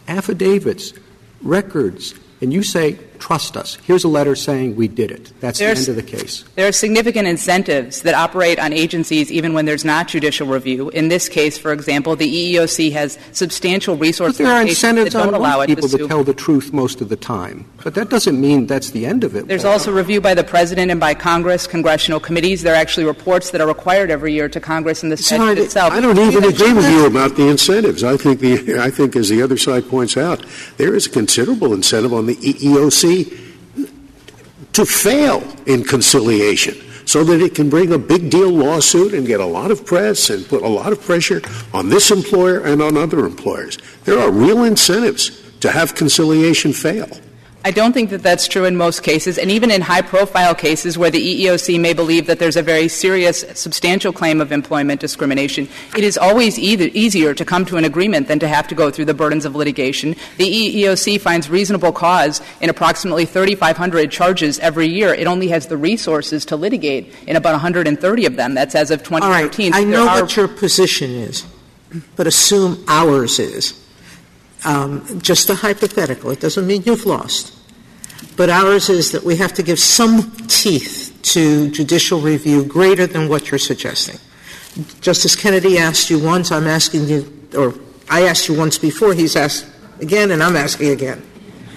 affidavits, 0.08 0.94
records, 1.42 2.16
and 2.40 2.54
you 2.54 2.64
say, 2.64 2.98
trust 3.24 3.56
us. 3.56 3.78
Here's 3.88 4.04
a 4.04 4.10
letter 4.10 4.36
saying 4.36 4.76
we 4.76 4.90
did 4.90 5.10
it. 5.10 5.32
That's 5.40 5.58
There's- 5.58 5.86
the 5.86 5.92
end 5.94 5.98
of 5.98 6.06
the 6.06 6.18
case. 6.18 6.44
There 6.56 6.68
are 6.68 6.74
significant 6.74 7.26
incentives 7.26 8.02
that 8.02 8.14
operate 8.14 8.60
on 8.60 8.74
agencies 8.74 9.32
even 9.32 9.54
when 9.54 9.66
there's 9.66 9.86
not 9.86 10.10
judicial 10.10 10.46
review. 10.46 10.90
In 10.90 11.08
this 11.08 11.30
case, 11.30 11.58
for 11.58 11.72
example, 11.72 12.18
the 12.18 12.28
EEOC 12.28 12.92
has 12.92 13.18
substantial 13.32 13.96
resources. 13.96 14.40
But 14.40 14.44
there 14.44 14.54
are 14.54 14.60
that 14.60 14.68
incentives 14.68 15.14
don't 15.14 15.30
on 15.30 15.36
allow 15.36 15.66
people 15.66 15.88
to 15.88 15.98
to 16.00 16.08
tell 16.10 16.26
the 16.26 16.34
truth 16.34 16.74
most 16.74 17.00
of 17.00 17.08
the 17.08 17.16
time. 17.16 17.64
But 17.82 17.96
that 17.96 18.10
doesn't 18.10 18.40
mean 18.40 18.68
that's 18.68 18.92
the 18.92 19.06
end 19.06 19.24
of 19.24 19.38
it. 19.38 19.48
There's 19.48 19.64
also 19.64 19.90
review 19.94 20.20
by 20.20 20.34
the 20.34 20.44
President 20.44 20.92
and 20.92 21.00
by 21.00 21.14
Congress, 21.14 21.66
congressional 21.66 22.20
committees. 22.20 22.62
There 22.64 22.74
are 22.74 22.82
actually 22.86 23.06
reports 23.06 23.52
that 23.52 23.62
are 23.62 23.68
required 23.68 24.12
every 24.12 24.34
year 24.34 24.50
to 24.50 24.60
Congress 24.60 25.02
and 25.02 25.10
the 25.14 25.18
statute 25.18 25.60
itself. 25.60 25.94
I 25.94 26.02
don't 26.02 26.20
even 26.20 26.44
agree 26.44 26.74
with 26.74 26.90
you 26.92 27.06
about 27.06 27.38
the 27.38 27.48
incentives. 27.48 28.04
I 28.04 28.18
think 28.18 28.42
the 28.42 28.80
I 28.88 28.90
think 28.90 29.16
as 29.16 29.30
the 29.30 29.42
other 29.42 29.58
side 29.58 29.88
points 29.88 30.18
out, 30.18 30.46
there 30.76 30.94
is 30.94 31.06
a 31.08 31.10
considerable 31.10 31.74
incentive 31.74 32.14
on 32.14 32.26
the 32.26 32.38
E 32.42 32.56
To 34.74 34.86
fail 34.86 35.44
in 35.66 35.84
conciliation 35.84 36.76
so 37.06 37.24
that 37.24 37.42
it 37.42 37.54
can 37.54 37.70
bring 37.70 37.94
a 37.94 37.98
big 37.98 38.32
deal 38.32 38.50
lawsuit 38.50 39.14
and 39.14 39.28
get 39.28 39.40
a 39.40 39.46
lot 39.46 39.72
of 39.72 39.86
press 39.86 40.30
and 40.30 40.48
put 40.48 40.64
a 40.64 40.68
lot 40.68 40.92
of 40.92 41.02
pressure 41.02 41.42
on 41.74 41.90
this 41.90 42.12
employer 42.12 42.64
and 42.66 42.82
on 42.82 42.98
other 42.98 43.26
employers. 43.26 43.78
There 44.06 44.18
are 44.18 44.32
real 44.32 44.64
incentives 44.64 45.42
to 45.60 45.72
have 45.72 45.96
conciliation 45.96 46.74
fail. 46.74 47.10
I 47.66 47.72
don't 47.72 47.94
think 47.94 48.10
that 48.10 48.22
that's 48.22 48.50
true 48.50 48.66
in 48.66 48.76
most 48.76 49.04
cases, 49.04 49.38
and 49.38 49.50
even 49.50 49.72
in 49.72 49.82
high 49.82 50.02
profile 50.02 50.54
cases 50.54 50.98
where 50.98 51.10
the 51.10 51.46
EEOC 51.46 51.80
may 51.80 51.94
believe 51.94 52.28
that 52.28 52.38
there's 52.38 52.58
a 52.58 52.62
very 52.62 52.90
serious, 52.90 53.46
substantial 53.54 54.12
claim 54.12 54.42
of 54.42 54.52
employment 54.52 55.00
discrimination, 55.00 55.70
it 55.96 56.04
is 56.04 56.18
always 56.18 56.60
either 56.60 56.90
easier 56.94 57.34
to 57.34 57.46
come 57.46 57.64
to 57.66 57.78
an 57.78 57.86
agreement 57.86 58.28
than 58.28 58.38
to 58.40 58.50
have 58.50 58.68
to 58.68 58.76
go 58.76 58.92
through 58.92 59.06
the 59.06 59.14
burdens 59.14 59.46
of 59.46 59.56
litigation. 59.56 60.14
The 60.38 60.46
EEOC 60.46 61.22
finds 61.22 61.50
reasonable 61.50 61.94
cause 61.94 62.42
in 62.60 62.70
approximately 62.70 63.26
3,500 63.26 64.12
charges 64.12 64.60
every 64.60 64.88
year. 64.88 65.14
It 65.14 65.26
only 65.26 65.48
has 65.48 65.68
the 65.68 65.78
resources 65.78 66.44
to 66.46 66.58
litigate 66.58 67.16
in 67.28 67.38
about 67.38 67.54
130 67.54 68.26
of 68.26 68.36
them. 68.36 68.56
That's 68.56 68.76
as 68.76 68.92
of 68.92 69.04
2013. 69.04 69.74
All 69.74 69.80
right. 69.80 69.88
I 69.88 69.90
know 69.90 70.06
what 70.06 70.36
your 70.36 70.50
position 70.50 71.12
is, 71.12 71.46
but 72.18 72.28
assume 72.28 72.84
ours 72.90 73.40
is. 73.40 73.83
Um, 74.66 75.20
just 75.22 75.50
a 75.50 75.56
hypothetical. 75.56 76.32
It 76.32 76.40
doesn't 76.40 76.66
mean 76.66 76.84
you've 76.86 77.06
lost. 77.06 77.54
But 78.36 78.50
ours 78.50 78.90
is 78.90 79.12
that 79.12 79.24
we 79.24 79.36
have 79.38 79.54
to 79.54 79.64
give 79.64 79.80
some 79.80 80.32
teeth 80.48 81.18
to 81.24 81.70
judicial 81.70 82.20
review 82.20 82.64
greater 82.66 83.06
than 83.06 83.30
what 83.30 83.52
you're 83.52 83.60
suggesting. 83.60 84.20
Justice 85.02 85.36
Kennedy 85.36 85.78
asked 85.78 86.10
you 86.10 86.20
once, 86.20 86.52
I'm 86.52 86.68
asking 86.68 87.08
you, 87.08 87.48
or 87.56 87.76
I 88.10 88.24
asked 88.24 88.48
you 88.48 88.58
once 88.58 88.78
before, 88.78 89.14
he's 89.14 89.36
asked 89.36 89.68
again, 90.00 90.32
and 90.32 90.42
I'm 90.42 90.56
asking 90.56 90.90
again. 90.90 91.22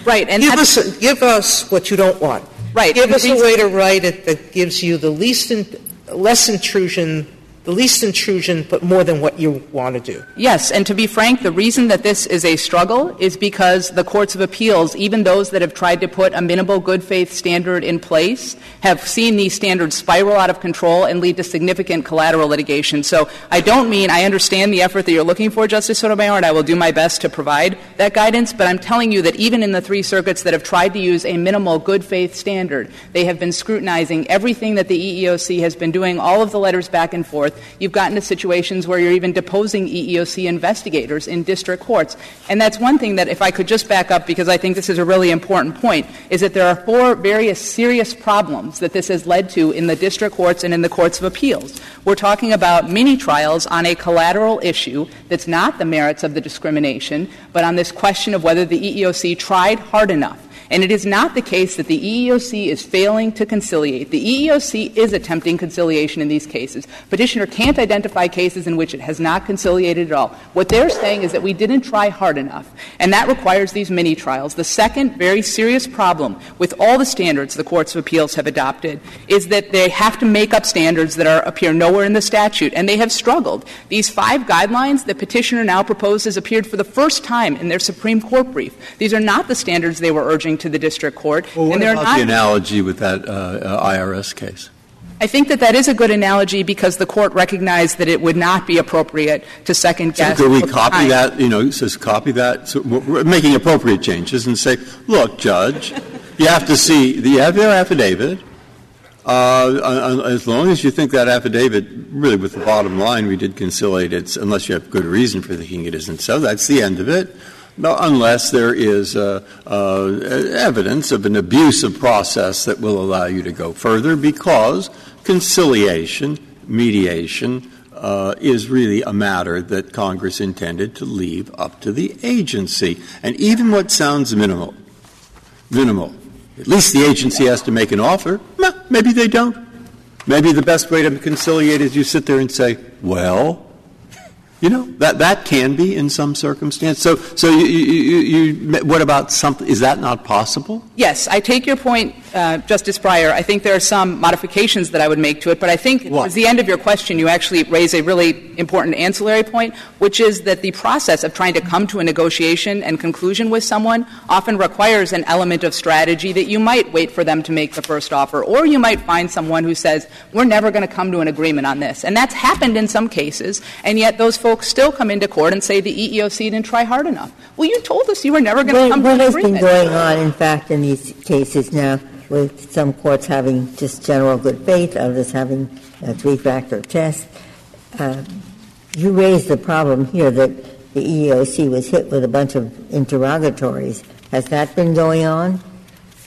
Right, 0.03 0.27
and 0.29 0.41
give 0.41 0.53
us, 0.53 0.97
give 0.97 1.21
us 1.21 1.69
what 1.69 1.91
you 1.91 1.97
don't 1.97 2.19
want. 2.21 2.47
Right, 2.73 2.93
Give 2.93 3.11
us 3.11 3.25
a 3.25 3.33
way 3.33 3.55
to 3.57 3.67
write 3.67 4.03
it 4.03 4.25
that 4.25 4.51
gives 4.51 4.83
you 4.83 4.97
the 4.97 5.09
least, 5.09 5.51
in, 5.51 5.65
less 6.11 6.47
intrusion, 6.47 7.27
the 7.67 7.73
least 7.73 8.01
intrusion, 8.01 8.65
but 8.69 8.81
more 8.81 9.03
than 9.03 9.19
what 9.19 9.37
you 9.37 9.61
want 9.73 9.93
to 9.93 9.99
do. 9.99 10.23
Yes, 10.37 10.71
and 10.71 10.87
to 10.87 10.95
be 10.95 11.05
frank, 11.05 11.41
the 11.41 11.51
reason 11.51 11.89
that 11.89 12.01
this 12.01 12.25
is 12.25 12.45
a 12.45 12.55
struggle 12.55 13.13
is 13.17 13.35
because 13.35 13.89
the 13.91 14.05
courts 14.05 14.35
of 14.35 14.39
appeals, 14.39 14.95
even 14.95 15.25
those 15.25 15.49
that 15.49 15.61
have 15.61 15.73
tried 15.73 15.99
to 15.99 16.07
put 16.07 16.33
a 16.33 16.41
minimal 16.41 16.79
good 16.79 17.03
faith 17.03 17.33
standard 17.33 17.83
in 17.83 17.99
place, 17.99 18.55
have 18.83 19.05
seen 19.05 19.35
these 19.35 19.53
standards 19.53 19.97
spiral 19.97 20.37
out 20.37 20.49
of 20.49 20.61
control 20.61 21.03
and 21.03 21.19
lead 21.19 21.35
to 21.35 21.43
significant 21.43 22.05
collateral 22.05 22.47
litigation. 22.47 23.03
So 23.03 23.27
I 23.51 23.59
don't 23.59 23.89
mean 23.89 24.09
I 24.09 24.23
understand 24.23 24.71
the 24.71 24.81
effort 24.81 25.05
that 25.05 25.11
you're 25.11 25.25
looking 25.25 25.49
for, 25.49 25.67
Justice 25.67 25.99
Sotomayor, 25.99 26.37
and 26.37 26.45
I 26.45 26.53
will 26.53 26.63
do 26.63 26.77
my 26.77 26.91
best 26.91 27.19
to 27.23 27.29
provide 27.29 27.77
that 27.97 28.13
guidance, 28.13 28.53
but 28.53 28.67
I'm 28.67 28.79
telling 28.79 29.11
you 29.11 29.21
that 29.23 29.35
even 29.35 29.61
in 29.61 29.73
the 29.73 29.81
three 29.81 30.03
circuits 30.03 30.43
that 30.43 30.53
have 30.53 30.63
tried 30.63 30.93
to 30.93 30.99
use 30.99 31.25
a 31.25 31.35
minimal 31.35 31.79
good 31.79 32.05
faith 32.05 32.33
standard, 32.33 32.89
they 33.11 33.25
have 33.25 33.41
been 33.41 33.51
scrutinizing 33.51 34.25
everything 34.29 34.75
that 34.75 34.87
the 34.87 35.25
EEOC 35.25 35.59
has 35.59 35.75
been 35.75 35.91
doing, 35.91 36.17
all 36.17 36.41
of 36.41 36.51
the 36.51 36.59
letters 36.59 36.87
back 36.87 37.13
and 37.13 37.27
forth. 37.27 37.56
You've 37.79 37.91
gotten 37.91 38.15
to 38.15 38.21
situations 38.21 38.87
where 38.87 38.99
you're 38.99 39.11
even 39.11 39.33
deposing 39.33 39.87
EEOC 39.87 40.47
investigators 40.47 41.27
in 41.27 41.43
district 41.43 41.83
courts. 41.83 42.17
And 42.49 42.59
that's 42.59 42.79
one 42.79 42.97
thing 42.97 43.15
that, 43.15 43.27
if 43.27 43.41
I 43.41 43.51
could 43.51 43.67
just 43.67 43.87
back 43.87 44.11
up, 44.11 44.27
because 44.27 44.49
I 44.49 44.57
think 44.57 44.75
this 44.75 44.89
is 44.89 44.97
a 44.97 45.05
really 45.05 45.31
important 45.31 45.75
point, 45.75 46.05
is 46.29 46.41
that 46.41 46.53
there 46.53 46.67
are 46.67 46.75
four 46.75 47.15
various 47.15 47.59
serious 47.59 48.13
problems 48.13 48.79
that 48.79 48.93
this 48.93 49.07
has 49.07 49.25
led 49.25 49.49
to 49.51 49.71
in 49.71 49.87
the 49.87 49.95
district 49.95 50.35
courts 50.35 50.63
and 50.63 50.73
in 50.73 50.81
the 50.81 50.89
courts 50.89 51.19
of 51.19 51.25
appeals. 51.25 51.79
We're 52.05 52.15
talking 52.15 52.53
about 52.53 52.89
mini 52.89 53.17
trials 53.17 53.67
on 53.67 53.85
a 53.85 53.95
collateral 53.95 54.59
issue 54.63 55.07
that's 55.27 55.47
not 55.47 55.77
the 55.77 55.85
merits 55.85 56.23
of 56.23 56.33
the 56.33 56.41
discrimination, 56.41 57.29
but 57.53 57.63
on 57.63 57.75
this 57.75 57.91
question 57.91 58.33
of 58.33 58.43
whether 58.43 58.65
the 58.65 58.79
EEOC 58.79 59.37
tried 59.37 59.79
hard 59.79 60.11
enough. 60.11 60.46
And 60.69 60.83
it 60.83 60.91
is 60.91 61.05
not 61.05 61.33
the 61.33 61.41
case 61.41 61.77
that 61.77 61.87
the 61.87 61.99
EEOC 61.99 62.67
is 62.67 62.81
failing 62.81 63.31
to 63.33 63.45
conciliate. 63.45 64.11
The 64.11 64.47
EEOC 64.47 64.95
is 64.95 65.13
attempting 65.13 65.57
conciliation 65.57 66.21
in 66.21 66.27
these 66.27 66.45
cases. 66.45 66.87
Petitioner 67.09 67.45
can't 67.45 67.79
identify 67.79 68.27
cases 68.27 68.67
in 68.67 68.77
which 68.77 68.93
it 68.93 68.99
has 68.99 69.19
not 69.19 69.45
conciliated 69.45 70.11
at 70.11 70.13
all. 70.13 70.29
What 70.53 70.69
they're 70.69 70.89
saying 70.89 71.23
is 71.23 71.31
that 71.31 71.43
we 71.43 71.53
didn't 71.53 71.81
try 71.81 72.09
hard 72.09 72.37
enough, 72.37 72.71
and 72.99 73.13
that 73.13 73.27
requires 73.27 73.71
these 73.71 73.89
mini 73.89 74.15
trials. 74.15 74.55
The 74.55 74.63
second 74.63 75.17
very 75.17 75.41
serious 75.41 75.87
problem 75.87 76.39
with 76.57 76.73
all 76.79 76.97
the 76.97 77.05
standards 77.05 77.55
the 77.55 77.63
courts 77.63 77.95
of 77.95 77.99
appeals 77.99 78.35
have 78.35 78.47
adopted 78.47 78.99
is 79.27 79.47
that 79.47 79.71
they 79.71 79.89
have 79.89 80.19
to 80.19 80.25
make 80.25 80.53
up 80.53 80.65
standards 80.65 81.15
that 81.15 81.27
are, 81.27 81.41
appear 81.43 81.73
nowhere 81.73 82.05
in 82.05 82.13
the 82.13 82.21
statute, 82.21 82.73
and 82.73 82.87
they 82.87 82.97
have 82.97 83.11
struggled. 83.11 83.65
These 83.89 84.09
five 84.09 84.41
guidelines 84.41 85.05
that 85.05 85.17
Petitioner 85.17 85.63
now 85.63 85.83
proposes 85.83 86.37
appeared 86.37 86.67
for 86.67 86.77
the 86.77 86.83
first 86.83 87.23
time 87.23 87.55
in 87.55 87.67
their 87.67 87.79
Supreme 87.79 88.21
Court 88.21 88.51
brief. 88.51 88.97
These 88.97 89.13
are 89.13 89.19
not 89.19 89.47
the 89.47 89.55
standards 89.55 89.99
they 89.99 90.11
were 90.11 90.25
urging 90.25 90.56
to 90.57 90.69
the 90.69 90.79
district 90.79 91.15
court, 91.17 91.45
Well, 91.55 91.67
what 91.67 91.81
and 91.81 91.99
about 91.99 92.15
the 92.17 92.23
analogy 92.23 92.81
with 92.81 92.99
that 92.99 93.27
uh, 93.27 93.31
uh, 93.31 93.91
IRS 93.93 94.35
case? 94.35 94.69
I 95.19 95.25
think 95.25 95.47
that 95.47 95.59
that 95.61 95.73
is 95.73 95.87
a 95.87 95.95
good 95.95 96.11
analogy 96.11 96.61
because 96.61 96.97
the 96.97 97.07
court 97.07 97.33
recognized 97.33 97.97
that 97.97 98.07
it 98.07 98.21
would 98.21 98.35
not 98.37 98.67
be 98.67 98.77
appropriate 98.77 99.43
to 99.65 99.73
second 99.73 100.15
So 100.15 100.23
guess. 100.23 100.37
could 100.37 100.51
we 100.51 100.61
copy 100.61 100.91
time. 100.97 101.09
that, 101.09 101.39
you 101.39 101.49
know, 101.49 101.61
it 101.61 101.71
says 101.71 101.97
copy 101.97 102.31
that, 102.33 102.67
so 102.67 102.81
we're 102.81 103.23
making 103.23 103.55
appropriate 103.55 104.03
changes 104.03 104.45
and 104.45 104.57
say, 104.57 104.77
look, 105.07 105.39
Judge, 105.39 105.91
you 106.37 106.45
have 106.45 106.67
to 106.67 106.77
see, 106.77 107.17
you 107.19 107.39
have 107.39 107.55
your 107.57 107.69
affidavit. 107.69 108.39
Uh, 109.25 109.79
uh, 109.83 110.21
As 110.25 110.47
long 110.47 110.69
as 110.69 110.83
you 110.83 110.91
think 110.91 111.11
that 111.11 111.27
affidavit, 111.27 111.85
really 112.11 112.35
with 112.37 112.53
the 112.53 112.63
bottom 112.63 112.99
line, 112.99 113.25
we 113.27 113.35
did 113.35 113.55
conciliate 113.55 114.13
it, 114.13 114.37
unless 114.37 114.69
you 114.69 114.73
have 114.75 114.89
good 114.91 115.03
reason 115.03 115.41
for 115.41 115.55
thinking 115.55 115.85
it 115.85 115.95
isn't 115.95 116.21
so, 116.21 116.39
that's 116.39 116.67
the 116.67 116.81
end 116.81 116.99
of 116.99 117.09
it. 117.09 117.35
Unless 117.77 118.51
there 118.51 118.73
is 118.73 119.15
uh, 119.15 119.45
uh, 119.65 120.05
evidence 120.57 121.11
of 121.11 121.25
an 121.25 121.35
abusive 121.35 121.99
process 121.99 122.65
that 122.65 122.79
will 122.79 122.99
allow 122.99 123.25
you 123.25 123.43
to 123.43 123.51
go 123.51 123.71
further, 123.71 124.15
because 124.15 124.89
conciliation, 125.23 126.39
mediation, 126.65 127.71
uh, 127.93 128.35
is 128.39 128.69
really 128.69 129.01
a 129.01 129.13
matter 129.13 129.61
that 129.61 129.93
Congress 129.93 130.39
intended 130.39 130.95
to 130.95 131.05
leave 131.05 131.53
up 131.55 131.81
to 131.81 131.91
the 131.91 132.15
agency. 132.23 132.99
And 133.23 133.35
even 133.37 133.71
what 133.71 133.91
sounds 133.91 134.35
minimal, 134.35 134.73
minimal, 135.69 136.13
at 136.59 136.67
least 136.67 136.93
the 136.93 137.05
agency 137.05 137.45
has 137.45 137.61
to 137.63 137.71
make 137.71 137.91
an 137.91 137.99
offer. 137.99 138.39
Maybe 138.89 139.13
they 139.13 139.27
don't. 139.27 139.67
Maybe 140.25 140.51
the 140.51 140.61
best 140.61 140.89
way 140.91 141.03
to 141.03 141.19
conciliate 141.19 141.81
is 141.81 141.95
you 141.95 142.03
sit 142.03 142.25
there 142.25 142.39
and 142.39 142.51
say, 142.51 142.77
well, 143.01 143.66
you 144.61 144.69
know, 144.69 144.85
that, 144.97 145.19
that 145.19 145.45
can 145.45 145.75
be 145.75 145.95
in 145.95 146.09
some 146.09 146.35
circumstance. 146.35 146.99
So, 146.99 147.15
so 147.15 147.49
you, 147.49 147.65
you, 147.67 148.17
you, 148.17 148.83
what 148.83 149.01
about 149.01 149.31
something, 149.31 149.67
is 149.67 149.79
that 149.81 149.99
not 149.99 150.23
possible? 150.23 150.83
Yes, 150.95 151.27
I 151.27 151.39
take 151.39 151.65
your 151.65 151.77
point, 151.77 152.15
uh, 152.37 152.59
Justice 152.59 152.97
Breyer. 152.99 153.31
I 153.31 153.41
think 153.41 153.63
there 153.63 153.75
are 153.75 153.79
some 153.81 154.19
modifications 154.21 154.91
that 154.91 155.01
I 155.01 155.07
would 155.07 155.19
make 155.19 155.41
to 155.41 155.49
it, 155.49 155.59
but 155.59 155.69
I 155.69 155.75
think 155.75 156.03
What? 156.03 156.09
towards 156.21 156.33
the 156.35 156.47
end 156.47 156.59
of 156.59 156.67
your 156.67 156.77
question, 156.77 157.17
you 157.19 157.27
actually 157.27 157.63
raise 157.63 157.93
a 157.93 158.01
really 158.01 158.57
important 158.59 158.95
ancillary 158.95 159.43
point, 159.43 159.75
which 159.99 160.19
is 160.19 160.41
that 160.43 160.61
the 160.61 160.71
process 160.71 161.23
of 161.23 161.33
trying 161.33 161.53
to 161.55 161.61
come 161.61 161.87
to 161.87 161.99
a 161.99 162.03
negotiation 162.03 162.81
and 162.83 162.99
conclusion 162.99 163.49
with 163.49 163.63
someone 163.63 164.05
often 164.29 164.57
requires 164.57 165.11
an 165.13 165.23
element 165.25 165.63
of 165.63 165.73
strategy 165.73 166.31
that 166.33 166.45
you 166.45 166.59
might 166.59 166.91
wait 166.93 167.11
for 167.11 167.23
them 167.23 167.41
to 167.43 167.51
make 167.51 167.73
the 167.73 167.81
first 167.81 168.13
offer, 168.13 168.43
or 168.43 168.65
you 168.65 168.79
might 168.79 169.01
find 169.01 169.29
someone 169.29 169.63
who 169.63 169.75
says, 169.75 170.07
we're 170.33 170.45
never 170.45 170.71
going 170.71 170.87
to 170.87 170.93
come 170.93 171.11
to 171.11 171.19
an 171.19 171.27
agreement 171.27 171.65
on 171.67 171.79
this. 171.79 172.05
And 172.05 172.15
that's 172.15 172.33
happened 172.33 172.77
in 172.77 172.87
some 172.87 173.09
cases, 173.09 173.61
and 173.83 173.97
yet 173.99 174.17
those 174.17 174.37
folks 174.37 174.67
still 174.67 174.91
come 174.91 175.09
into 175.11 175.27
court 175.27 175.53
and 175.53 175.63
say 175.63 175.81
the 175.81 175.95
EEOC 175.95 176.37
didn't 176.51 176.65
try 176.65 176.83
hard 176.83 177.07
enough. 177.07 177.31
Well, 177.57 177.67
you 177.67 177.81
told 177.81 178.07
us 178.09 178.23
you 178.23 178.33
were 178.33 178.41
never 178.41 178.63
going 178.63 178.75
to 178.75 178.81
What, 178.81 178.91
come 178.91 179.03
to 179.03 179.09
agreement. 179.09 179.19
what 179.19 179.25
an 179.25 179.25
has 179.25 179.35
been 179.35 179.55
agreement. 179.55 179.89
going 179.89 180.19
on, 180.19 180.25
in 180.25 180.31
fact, 180.31 180.69
in 180.71 180.81
these 180.81 181.13
cases 181.25 181.71
now, 181.73 181.99
with 182.29 182.71
some 182.71 182.93
courts 182.93 183.25
having 183.25 183.73
just 183.75 184.05
general 184.05 184.37
good 184.37 184.59
faith, 184.65 184.95
others 184.95 185.31
having 185.31 185.69
a 186.01 186.13
three-factor 186.13 186.81
test? 186.81 187.27
Uh, 187.99 188.23
you 188.95 189.11
raised 189.11 189.47
the 189.47 189.57
problem 189.57 190.05
here 190.05 190.31
that 190.31 190.93
the 190.93 191.05
EEOC 191.05 191.69
was 191.69 191.87
hit 191.89 192.09
with 192.09 192.23
a 192.23 192.27
bunch 192.27 192.55
of 192.55 192.93
interrogatories. 192.93 194.03
Has 194.31 194.45
that 194.45 194.75
been 194.75 194.93
going 194.93 195.25
on? 195.25 195.61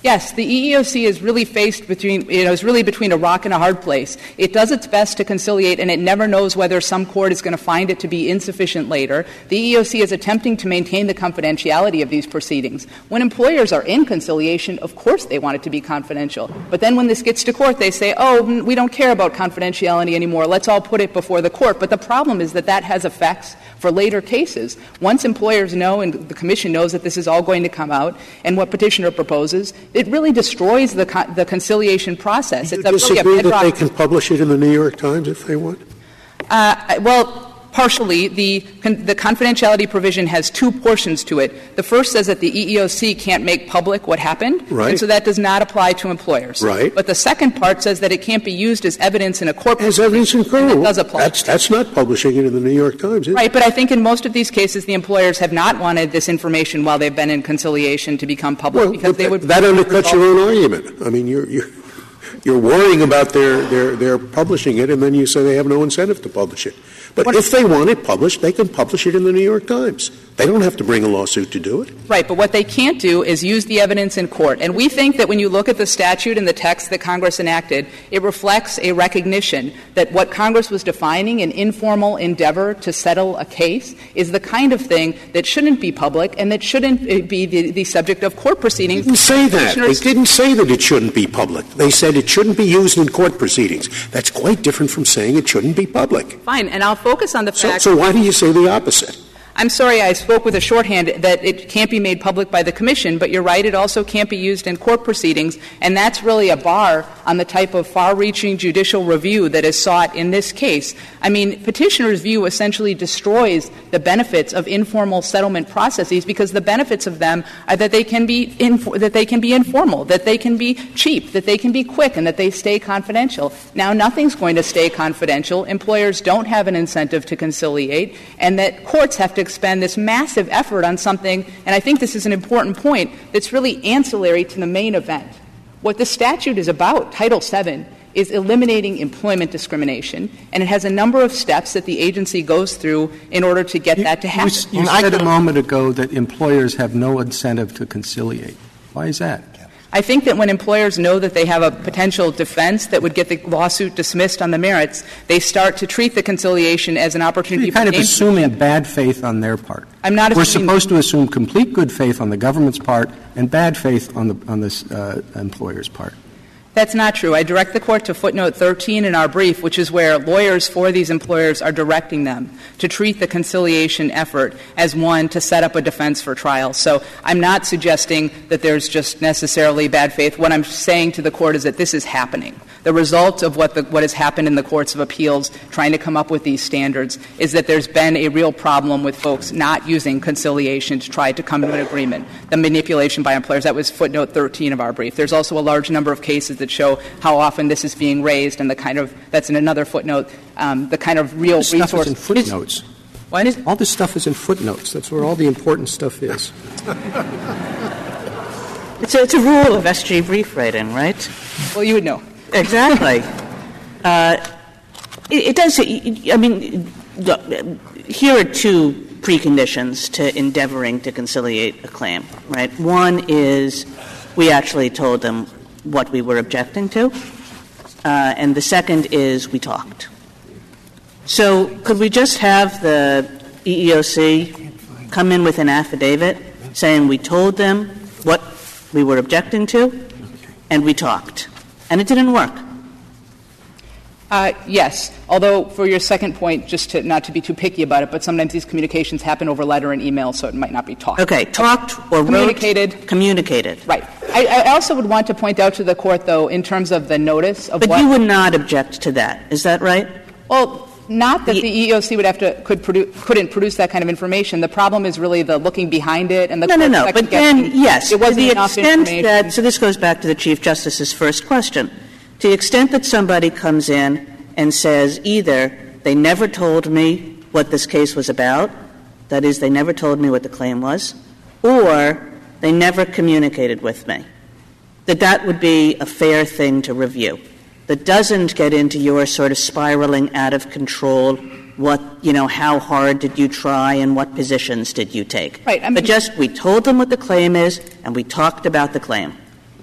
Yes, 0.03 0.33
the 0.33 0.47
EEOC 0.47 1.07
is 1.07 1.21
really 1.21 1.45
faced 1.45 1.87
between, 1.87 2.23
you 2.31 2.45
know, 2.45 2.53
is 2.53 2.65
really 2.65 2.83
between 2.83 3.13
a 3.13 3.19
rock 3.19 3.45
and 3.45 3.53
a 3.53 3.59
hard 3.59 3.83
place. 3.83 4.17
It 4.39 4.55
does 4.55 4.71
its 4.71 4.87
best 4.87 5.19
to 5.19 5.25
conciliate, 5.25 5.79
and 5.79 5.91
it 5.91 5.99
never 5.99 6.27
knows 6.27 6.57
whether 6.57 6.81
some 6.81 7.05
court 7.05 7.33
is 7.33 7.43
going 7.43 7.53
to 7.53 7.63
find 7.63 7.91
it 7.91 8.01
to 8.01 8.09
be 8.09 8.31
insufficient 8.31 8.89
later. 8.89 9.27
The 9.49 9.75
EEOC 9.75 10.01
is 10.01 10.11
attempting 10.11 10.57
to 10.59 10.67
maintain 10.67 11.07
the 11.07 11.13
confidentiality 11.13 12.03
of 12.03 12.09
these 12.09 12.27
proceedings. 12.27 12.87
When 13.11 13.21
employers 13.21 13.73
are 13.73 13.83
in 13.83 14.07
conciliation, 14.07 14.79
of 14.79 14.97
course 14.97 15.27
they 15.27 15.39
want 15.39 15.57
it 15.57 15.63
to 15.65 15.71
be 15.71 15.83
confidential. 15.83 16.51
But 16.71 16.81
then 16.81 16.97
when 16.97 17.07
this 17.07 17.21
gets 17.21 17.45
to 17.45 17.53
court, 17.53 17.79
they 17.79 17.91
say, 17.91 18.15
oh, 18.17 18.43
we 18.43 18.75
don't 18.75 18.93
care 18.93 19.13
about 19.13 19.35
confidentiality 19.35 20.15
anymore. 20.15 20.47
Let's 20.47 20.67
all 20.67 20.81
put 20.81 21.03
it 21.03 21.13
before 21.13 21.43
the 21.43 21.51
court. 21.51 21.79
But 21.79 21.91
the 21.91 21.99
problem 21.99 22.41
is 22.41 22.55
that 22.55 22.65
that 22.65 22.85
has 22.85 23.05
effects 23.05 23.55
for 23.81 23.91
later 23.91 24.21
cases. 24.21 24.77
Once 25.01 25.25
employers 25.25 25.75
know 25.75 26.01
and 26.01 26.15
the 26.15 26.35
Commission 26.35 26.71
knows 26.71 26.93
that 26.93 27.03
this 27.03 27.17
is 27.17 27.27
all 27.27 27.43
going 27.43 27.63
to 27.63 27.69
come 27.69 27.91
out, 27.91 28.17
and 28.45 28.57
what 28.57 28.71
Petitioner 28.71 29.11
proposes, 29.11 29.73
it 29.95 30.07
really 30.07 30.33
destroys 30.33 30.95
the, 30.95 31.07
con- 31.07 31.35
the 31.35 31.45
conciliation 31.45 32.17
process. 32.17 32.71
You 32.71 32.79
It's 32.79 32.87
a, 32.87 32.93
really 32.93 32.97
a 32.97 33.23
disagree 33.23 33.51
that 33.51 33.63
they 33.63 33.73
can 33.73 33.89
publish 33.89 34.31
it 34.31 34.41
in 34.41 34.49
the 34.49 34.59
New 34.59 34.73
York 34.73 34.97
Times 34.97 35.27
if 35.27 35.47
they 35.47 35.57
want? 35.57 35.81
Uh, 36.51 36.99
well, 37.01 37.50
partially. 37.73 38.29
The, 38.29 38.61
con- 38.83 39.05
the 39.05 39.15
confidentiality 39.15 39.89
provision 39.89 40.27
has 40.27 40.51
two 40.51 40.71
portions 40.73 41.25
to 41.25 41.39
it. 41.39 41.77
The 41.77 41.83
first 41.83 42.13
says 42.13 42.27
that 42.27 42.41
the 42.41 42.51
EEOC 42.51 43.19
can't 43.19 43.45
make 43.45 43.69
public 43.69 44.07
what 44.07 44.19
happened. 44.19 44.71
Right. 44.71 44.91
And 44.91 44.99
so 44.99 45.07
that 45.07 45.25
does 45.25 45.39
not 45.39 45.63
apply 45.63 45.93
to 45.95 46.11
employers. 46.11 46.63
Right. 46.63 46.95
But 46.95 47.07
the 47.07 47.15
second 47.15 47.53
part 47.53 47.83
says 47.83 48.01
that 48.01 48.13
it 48.13 48.23
can't 48.23 48.45
be 48.45 48.53
used 48.53 48.85
as 48.85 48.97
evidence 48.99 49.43
in 49.43 49.49
a 49.49 49.55
court 49.55 49.81
As 49.81 49.99
evidence 49.99 50.35
in 50.35 50.45
court. 50.45 50.69
does 50.83 50.99
apply. 50.99 51.21
That's, 51.21 51.43
that's 51.43 51.71
not 51.71 51.95
publishing 51.95 52.37
it 52.37 52.45
in 52.45 52.55
the 52.55 52.61
New 52.61 52.71
York 52.71 52.99
Times, 52.99 53.27
is 53.27 53.33
it? 53.33 53.37
Right, 53.37 53.53
but 53.53 53.63
I 53.63 53.71
think 53.71 53.91
in 53.91 54.03
most 54.03 54.27
of 54.27 54.33
these 54.33 54.51
cases, 54.51 54.85
the 54.85 54.95
employers 54.95 55.39
have 55.39 55.53
not 55.53 55.79
wanted 55.79 56.13
this 56.13 56.29
information 56.29 56.85
while 56.85 56.99
they've 56.99 57.15
been 57.15 57.31
in 57.31 57.43
conciliation 57.43 58.19
to 58.19 58.27
become 58.27 58.57
public 58.57 58.85
Well, 58.85 58.93
because 58.93 59.17
they 59.17 59.29
would. 59.29 59.43
that 59.43 59.63
undercuts 59.63 60.13
your 60.13 60.23
own 60.23 60.49
argument. 60.49 61.03
I 61.05 61.11
mean, 61.11 61.27
you're, 61.27 61.47
you're, 61.49 61.69
you're 62.45 62.59
worrying 62.59 63.03
about 63.03 63.31
their, 63.31 63.63
their, 63.67 63.97
their 63.97 64.19
publishing 64.19 64.79
it, 64.79 64.91
and 64.91 65.03
then 65.03 65.15
you 65.15 65.27
say 65.27 65.43
they 65.43 65.57
have 65.57 65.67
no 65.67 65.83
incentive 65.83 66.23
to 66.23 66.29
publish 66.29 66.67
it. 66.67 66.75
But 67.15 67.27
What- 67.27 67.37
if 67.37 67.51
they 67.51 67.65
want 67.65 67.91
it 67.91 68.05
published, 68.05 68.41
they 68.41 68.53
can 68.53 68.69
publish 68.69 69.07
it 69.07 69.15
in 69.15 69.25
the 69.25 69.33
New 69.33 69.41
York 69.41 69.67
Times. 69.67 70.11
They 70.37 70.47
don't 70.47 70.63
have 70.63 70.77
to 70.77 70.85
bring 70.85 71.05
a 71.05 71.09
lawsuit 71.09 71.51
to 71.51 71.61
do 71.61 71.83
it. 71.83 71.91
Right, 72.09 72.27
but 72.27 72.39
what 72.39 72.53
they 72.53 72.65
can't 72.65 72.99
do 72.99 73.23
is 73.23 73.45
use 73.45 73.67
the 73.67 73.79
evidence 73.79 74.17
in 74.17 74.27
court. 74.27 74.59
And 74.63 74.75
we 74.75 74.89
think 74.89 75.19
that 75.19 75.29
when 75.29 75.39
you 75.39 75.51
look 75.51 75.69
at 75.69 75.77
the 75.77 75.85
statute 75.85 76.39
and 76.39 76.49
the 76.49 76.55
text 76.55 76.89
that 76.91 77.01
Congress 77.03 77.41
enacted, 77.41 77.87
it 78.11 78.23
reflects 78.23 78.79
a 78.79 78.93
recognition 78.93 79.71
that 79.97 80.11
what 80.13 80.31
Congress 80.31 80.71
was 80.71 80.83
defining, 80.83 81.43
an 81.43 81.51
informal 81.51 82.17
endeavor 82.17 82.73
to 82.75 82.91
settle 82.91 83.37
a 83.37 83.45
case, 83.45 83.95
is 84.15 84.33
the 84.33 84.41
kind 84.41 84.73
of 84.73 84.81
thing 84.81 85.15
that 85.35 85.45
shouldn't 85.45 85.79
be 85.79 85.93
public 85.93 86.35
and 86.39 86.51
that 86.51 86.63
shouldn't 86.63 87.03
uh, 87.03 87.27
be 87.27 87.45
the, 87.45 87.71
the 87.73 87.85
subject 87.85 88.23
of 88.23 88.35
court 88.37 88.61
proceedings. 88.63 89.05
They 89.05 89.11
didn't 89.13 89.19
say 89.19 89.49
that. 89.49 89.77
They 89.77 89.93
didn't 89.93 90.27
say 90.27 90.55
that 90.55 90.71
it 90.71 90.81
shouldn't 90.81 91.15
be 91.15 91.27
public. 91.27 91.69
They 91.71 91.91
said 91.91 92.17
it 92.17 92.31
shouldn't 92.31 92.57
be 92.57 92.65
used 92.65 92.97
in 92.97 93.11
court 93.11 93.39
proceedings. 93.39 93.89
That's 94.11 94.31
quite 94.31 94.63
different 94.63 94.91
from 94.91 95.05
saying 95.05 95.37
it 95.37 95.47
shouldn't 95.49 95.77
be 95.77 95.87
public. 95.87 96.41
Fine, 96.45 96.69
and 96.69 96.83
I'll 96.83 96.97
focus 97.03 97.35
on 97.35 97.45
the 97.45 97.53
So, 97.53 97.79
so 97.79 97.97
why 97.97 98.13
do 98.13 98.21
you 98.21 98.33
say 98.33 98.53
the 98.53 98.71
opposite? 98.71 99.17
I'm 99.57 99.69
sorry 99.69 100.01
I 100.01 100.13
spoke 100.13 100.45
with 100.45 100.55
a 100.55 100.61
shorthand 100.61 101.09
that 101.09 101.45
it 101.45 101.69
can't 101.69 101.91
be 101.91 102.01
made 102.01 102.21
public 102.21 102.51
by 102.51 102.63
the 102.63 102.73
Commission, 102.73 103.19
but 103.19 103.31
you're 103.31 103.43
right, 103.43 103.65
it 103.65 103.75
also 103.75 104.03
can't 104.03 104.31
be 104.31 104.37
used 104.37 104.67
in 104.67 104.77
court 104.77 105.05
proceedings, 105.05 105.59
and 105.81 105.97
that's 105.97 106.23
really 106.23 106.49
a 106.49 106.57
bar 106.57 107.05
on 107.27 107.37
the 107.37 107.45
type 107.45 107.75
of 107.75 107.87
far 107.87 108.15
reaching 108.15 108.57
judicial 108.57 109.05
review 109.05 109.49
that 109.49 109.65
is 109.65 109.81
sought 109.81 110.15
in 110.15 110.31
this 110.31 110.53
case. 110.53 110.95
I 111.21 111.29
mean, 111.29 111.63
petitioner's 111.63 112.23
view 112.23 112.47
essentially 112.47 112.95
destroys 112.95 113.71
the 113.91 114.01
benefits 114.01 114.55
of 114.55 114.67
informal 114.67 115.21
settlement 115.21 115.69
processes 115.69 116.25
because 116.25 116.53
the 116.53 116.61
benefits 116.61 117.07
of 117.07 117.19
them 117.19 117.45
are 117.69 117.77
that 117.77 117.91
they 117.91 118.05
can 118.05 118.27
be, 118.27 118.55
inf- 118.59 118.93
that 118.95 119.13
they 119.13 119.27
can 119.27 119.41
be 119.41 119.53
informal, 119.53 120.05
that 120.07 120.25
they 120.25 120.39
can 120.39 120.57
be 120.57 120.75
cheap, 120.95 121.33
that 121.33 121.45
they 121.45 121.59
can 121.59 121.73
be 121.73 121.85
quick, 121.85 122.17
and 122.17 122.27
that 122.27 122.37
they 122.37 122.51
stay 122.51 122.79
confidential. 122.79 123.53
Now, 123.75 123.93
nothing's 123.93 124.35
going 124.35 124.57
to 124.57 124.63
stay 124.63 124.89
confidential. 124.89 125.65
Employers 125.65 126.21
don't 126.21 126.47
have 126.47 126.67
an 126.67 126.77
incentive 126.77 127.27
to 127.27 127.37
conciliate, 127.37 128.17
and 128.39 128.59
that 128.59 128.85
courts 128.85 129.17
have 129.17 129.35
to 129.35 129.40
expend 129.41 129.83
this 129.83 129.97
massive 129.97 130.49
effort 130.51 130.85
on 130.85 130.97
something, 130.99 131.45
and 131.67 131.75
I 131.75 131.81
think 131.81 131.99
this 132.01 132.15
is 132.15 132.27
an 132.27 132.33
important 132.33 132.77
point, 132.77 133.11
that's 133.33 133.53
really 133.53 133.83
ancillary 133.85 134.45
to 134.45 134.61
the 134.61 134.67
main 134.67 134.95
event. 134.95 135.27
What 135.83 135.99
the 135.99 136.07
statute 136.07 136.59
is 136.59 136.69
about, 136.69 137.13
Title 137.13 137.41
VII, 137.41 137.85
is 138.13 138.31
eliminating 138.33 138.99
employment 138.99 139.51
discrimination, 139.53 140.29
and 140.53 140.63
it 140.63 140.67
has 140.67 140.85
a 140.85 140.91
number 140.91 141.23
of 141.23 141.33
steps 141.33 141.73
that 141.75 141.85
the 141.85 142.01
agency 142.01 142.43
goes 142.43 142.77
through 142.77 143.11
in 143.31 143.45
order 143.45 143.63
to 143.65 143.79
get 143.79 143.97
that 143.99 144.21
to 144.23 144.29
happen. 144.29 144.49
s- 144.51 144.67
you 144.73 144.85
said 144.87 145.15
a 145.15 145.25
moment 145.25 145.57
ago 145.57 145.93
that 145.93 146.13
employers 146.13 146.75
have 146.75 146.95
no 146.95 147.21
incentive 147.21 147.73
to 147.75 147.87
conciliate. 147.87 148.57
Why 148.93 149.07
is 149.07 149.19
that? 149.19 149.43
I 149.93 150.03
think 150.03 150.25
that 150.25 150.37
when 150.37 150.51
employers 150.51 150.99
know 150.99 151.19
that 151.19 151.35
they 151.35 151.45
have 151.47 151.63
a 151.63 151.71
potential 151.71 152.31
defense 152.31 152.87
that 152.89 153.03
would 153.03 153.15
get 153.15 153.29
the 153.29 153.39
lawsuit 153.39 153.97
dismissed 153.97 154.41
on 154.41 154.53
the 154.53 154.59
merits, 154.59 155.03
they 155.27 155.41
start 155.41 155.77
to 155.79 155.87
treat 155.87 156.15
the 156.15 156.23
conciliation 156.23 156.97
as 156.97 157.15
an 157.15 157.23
opportunity 157.23 157.67
You're 157.67 157.75
kind 157.75 157.89
for 157.89 157.97
of 157.97 158.01
assuming 158.01 158.57
bad 158.57 158.87
faith 158.87 159.25
on 159.25 159.41
their 159.41 159.57
part. 159.57 159.89
I'm 160.05 160.15
not 160.15 160.35
We're 160.37 160.45
supposed 160.45 160.89
to 160.91 160.97
assume 160.97 161.27
complete 161.27 161.73
good 161.73 161.91
faith 161.91 162.21
on 162.21 162.31
the 162.31 162.37
government's 162.37 162.79
part 162.79 163.11
and 163.35 163.51
bad 163.51 163.77
faith 163.77 164.17
on 164.17 164.29
the 164.29 164.37
on 164.47 164.61
the 164.61 165.25
uh, 165.35 165.39
employer's 165.39 165.89
part. 165.89 166.15
That's 166.73 166.95
not 166.95 167.17
true. 167.17 167.35
I 167.35 167.43
direct 167.43 167.73
the 167.73 167.81
court 167.81 168.05
to 168.05 168.15
footnote 168.15 168.55
13 168.55 169.05
in 169.05 169.17
our 169.17 169.27
brief, 169.27 169.61
which 169.61 169.77
is 169.77 169.91
where 169.91 170.19
lawyers 170.19 170.69
for 170.69 170.93
these 170.93 171.11
employers 171.11 171.61
are 171.61 171.73
directing 171.73 172.23
them 172.23 172.57
to 172.79 172.87
treat 172.87 173.19
the 173.19 173.27
conciliation 173.27 174.13
effort 174.13 174.55
as 174.77 174.95
one 174.95 175.29
to 175.31 175.41
set 175.41 175.65
up 175.65 175.75
a 175.75 175.83
defense 175.83 176.23
for 176.23 176.37
trial. 176.37 176.73
So 176.73 177.03
I'm 177.25 177.41
not 177.41 177.67
suggesting 177.67 178.31
that 178.51 178.63
there's 178.63 178.89
just 178.89 179.21
necessarily 179.21 179.89
bad 179.89 180.13
faith. 180.13 180.39
What 180.39 180.53
I'm 180.53 180.63
saying 180.63 181.13
to 181.13 181.23
the 181.23 181.33
court 181.33 181.57
is 181.57 181.65
that 181.65 181.77
this 181.77 181.93
is 181.93 182.05
happening. 182.05 182.61
The 182.83 182.95
result 182.95 183.43
of 183.43 183.57
what, 183.57 183.75
the, 183.75 183.83
what 183.83 184.03
has 184.03 184.15
happened 184.15 184.49
in 184.49 184.55
the 184.55 184.63
courts 184.63 184.95
of 184.95 185.01
appeals 185.01 185.51
trying 185.71 185.93
to 185.93 185.99
come 185.99 186.17
up 186.17 186.31
with 186.31 186.45
these 186.45 186.63
standards 186.63 187.19
is 187.39 187.53
that 187.53 187.67
there's 187.67 187.87
been 187.87 188.17
a 188.17 188.29
real 188.29 188.53
problem 188.53 189.03
with 189.05 189.17
folks 189.17 189.53
not 189.53 189.87
using 189.87 190.19
conciliation 190.19 190.99
to 191.01 191.11
try 191.11 191.31
to 191.33 191.43
come 191.43 191.61
to 191.61 191.71
an 191.71 191.81
agreement. 191.81 192.27
The 192.49 192.57
manipulation 192.57 193.23
by 193.23 193.35
employers, 193.35 193.65
that 193.65 193.75
was 193.75 193.91
footnote 193.91 194.31
13 194.31 194.73
of 194.73 194.81
our 194.81 194.95
brief. 194.95 195.15
There's 195.17 195.33
also 195.33 195.59
a 195.59 195.61
large 195.61 195.91
number 195.91 196.11
of 196.11 196.23
cases 196.23 196.60
that 196.61 196.71
show 196.71 197.01
how 197.21 197.37
often 197.39 197.69
this 197.69 197.85
is 197.85 197.95
being 197.95 198.23
raised 198.23 198.61
and 198.61 198.71
the 198.71 198.77
kind 198.77 198.99
of, 198.99 199.13
that's 199.31 199.51
in 199.51 199.57
another 199.57 199.85
footnote, 199.85 200.29
um, 200.57 200.89
the 200.89 200.99
kind 200.99 201.19
of 201.19 201.41
real 201.41 201.59
This 201.59 201.69
stuff 201.69 201.93
resource. 201.93 202.07
is 202.07 202.13
in 202.13 202.15
footnotes. 202.15 202.81
What 203.31 203.47
is, 203.47 203.59
All 203.67 203.77
this 203.77 203.91
stuff 203.91 204.17
is 204.17 204.27
in 204.27 204.35
footnotes. 204.35 204.93
That's 204.93 205.11
where 205.13 205.25
all 205.25 205.37
the 205.37 205.47
important 205.47 205.89
stuff 205.89 206.23
is. 206.23 206.53
It's 209.03 209.15
a, 209.15 209.23
it's 209.23 209.33
a 209.33 209.41
rule 209.41 209.75
of 209.75 209.85
SG 209.85 210.27
brief 210.27 210.55
writing, 210.55 210.93
right? 210.93 211.17
well, 211.75 211.83
you 211.83 211.95
would 211.95 212.05
know. 212.05 212.23
Exactly. 212.53 213.23
uh, 214.05 214.37
it, 215.31 215.49
it 215.49 215.57
does. 215.57 215.81
I 215.81 216.37
mean, 216.37 216.93
look, 217.17 217.41
here 218.07 218.39
are 218.39 218.45
two 218.45 218.93
preconditions 219.23 220.13
to 220.13 220.37
endeavoring 220.37 221.01
to 221.01 221.13
conciliate 221.13 221.83
a 221.83 221.89
claim. 221.89 222.25
Right. 222.49 222.71
One 222.79 223.25
is 223.29 223.87
we 224.37 224.51
actually 224.51 224.91
told 224.91 225.23
them 225.23 225.47
what 225.85 226.11
we 226.11 226.23
were 226.23 226.39
objecting 226.39 226.89
to, 226.91 227.13
uh, 228.05 228.35
and 228.37 228.55
the 228.55 228.61
second 228.61 229.07
is 229.13 229.49
we 229.49 229.59
talked. 229.59 230.09
So, 231.27 231.77
could 231.85 231.99
we 231.99 232.11
just 232.11 232.39
have 232.39 232.83
the 232.83 233.29
EEOC 233.65 235.11
come 235.11 235.33
in 235.33 235.45
with 235.45 235.59
an 235.59 235.69
affidavit 235.69 236.39
saying 236.73 237.09
we 237.09 237.19
told 237.19 237.57
them 237.57 237.89
what 238.25 238.41
we 238.93 239.05
were 239.05 239.19
objecting 239.19 239.67
to, 239.67 240.09
and 240.71 240.85
we 240.85 240.95
talked, 240.95 241.49
and 241.89 242.01
it 242.01 242.07
didn't 242.07 242.33
work? 242.33 242.53
Uh, 244.31 244.53
yes, 244.67 245.11
although 245.29 245.65
for 245.65 245.87
your 245.87 245.99
second 245.99 246.37
point, 246.37 246.67
just 246.69 246.91
to 246.91 247.03
not 247.03 247.25
to 247.25 247.33
be 247.33 247.41
too 247.41 247.53
picky 247.55 247.83
about 247.83 248.03
it, 248.05 248.13
but 248.13 248.23
sometimes 248.23 248.53
these 248.53 248.65
communications 248.65 249.23
happen 249.23 249.49
over 249.49 249.65
letter 249.65 249.93
and 249.93 250.01
email, 250.01 250.33
so 250.33 250.47
it 250.47 250.55
might 250.55 250.71
not 250.73 250.87
be 250.87 250.95
talked. 250.95 251.21
Okay, 251.21 251.47
talked 251.47 251.99
or 252.13 252.25
Communicated. 252.25 252.95
wrote, 252.95 253.07
communicated. 253.09 253.85
Right. 253.89 254.05
I, 254.33 254.47
I 254.47 254.71
also 254.71 254.95
would 254.95 255.07
want 255.07 255.27
to 255.27 255.35
point 255.35 255.59
out 255.59 255.75
to 255.75 255.85
the 255.85 255.97
court, 255.97 256.27
though, 256.27 256.47
in 256.47 256.63
terms 256.63 256.93
of 256.93 257.09
the 257.09 257.19
notice 257.19 257.69
of 257.71 257.81
But 257.81 257.89
what. 257.89 258.01
you 258.01 258.09
would 258.09 258.21
not 258.21 258.55
object 258.55 259.01
to 259.03 259.13
that, 259.13 259.43
is 259.51 259.65
that 259.65 259.81
right? 259.81 260.07
Well, 260.49 260.89
not 261.09 261.45
that 261.47 261.55
The- 261.55 261.63
the 261.63 261.89
EEOC 261.91 262.15
would 262.15 262.25
have 262.25 262.39
to 262.39 262.53
could 262.63 262.85
produ- 262.85 263.13
couldn't 263.23 263.51
produce 263.51 263.75
that 263.79 263.91
kind 263.91 264.05
of 264.05 264.09
information. 264.09 264.61
The 264.61 264.69
problem 264.69 265.05
is 265.07 265.19
really 265.19 265.43
the 265.43 265.59
looking 265.59 265.91
behind 265.91 266.31
it 266.31 266.53
and 266.53 266.63
the 266.63 266.69
No, 266.69 266.77
no, 266.77 266.87
no. 266.87 267.11
But 267.13 267.31
then, 267.33 267.73
yes, 267.75 268.13
it 268.13 268.19
to 268.19 268.21
wasn't 268.23 268.37
the 268.55 268.63
extent 268.63 269.07
that, 269.25 269.53
so 269.53 269.61
this 269.61 269.77
goes 269.77 269.97
back 269.97 270.21
to 270.21 270.29
the 270.29 270.37
Chief 270.37 270.61
Justice's 270.61 271.13
first 271.13 271.49
question. 271.49 271.91
To 272.41 272.49
the 272.49 272.55
extent 272.55 272.91
that 272.93 273.05
somebody 273.05 273.51
comes 273.51 273.91
in 273.91 274.27
and 274.57 274.73
says 274.73 275.21
either 275.25 275.79
they 276.03 276.15
never 276.15 276.49
told 276.49 276.91
me 276.91 277.37
what 277.53 277.71
this 277.71 277.87
case 277.87 278.17
was 278.17 278.31
about, 278.31 278.71
that 279.29 279.45
is, 279.45 279.59
they 279.59 279.69
never 279.69 279.93
told 279.93 280.19
me 280.19 280.31
what 280.31 280.43
the 280.43 280.49
claim 280.49 280.81
was, 280.81 281.15
or 281.63 282.33
they 282.61 282.73
never 282.73 283.05
communicated 283.05 283.83
with 283.83 284.07
me, 284.07 284.25
that 285.05 285.21
that 285.21 285.47
would 285.47 285.61
be 285.61 285.97
a 285.97 286.07
fair 286.07 286.47
thing 286.47 286.81
to 286.83 286.95
review. 286.95 287.39
That 287.89 288.07
doesn't 288.07 288.55
get 288.55 288.73
into 288.73 288.99
your 288.99 289.27
sort 289.27 289.53
of 289.53 289.59
spiraling 289.59 290.35
out 290.35 290.55
of 290.55 290.71
control, 290.71 291.37
what, 291.77 292.01
you 292.23 292.33
know, 292.33 292.47
how 292.47 292.79
hard 292.79 293.19
did 293.19 293.39
you 293.39 293.49
try 293.49 293.95
and 293.95 294.17
what 294.17 294.35
positions 294.35 294.95
did 294.95 295.15
you 295.15 295.25
take. 295.25 295.61
Right, 295.67 295.83
I 295.83 295.87
mean- 295.87 295.95
but 295.95 296.05
just 296.05 296.37
we 296.39 296.49
told 296.49 296.85
them 296.85 296.97
what 296.97 297.11
the 297.11 297.17
claim 297.19 297.55
is 297.55 297.81
and 298.03 298.17
we 298.17 298.25
talked 298.25 298.65
about 298.65 298.95
the 298.95 299.01
claim. 299.01 299.37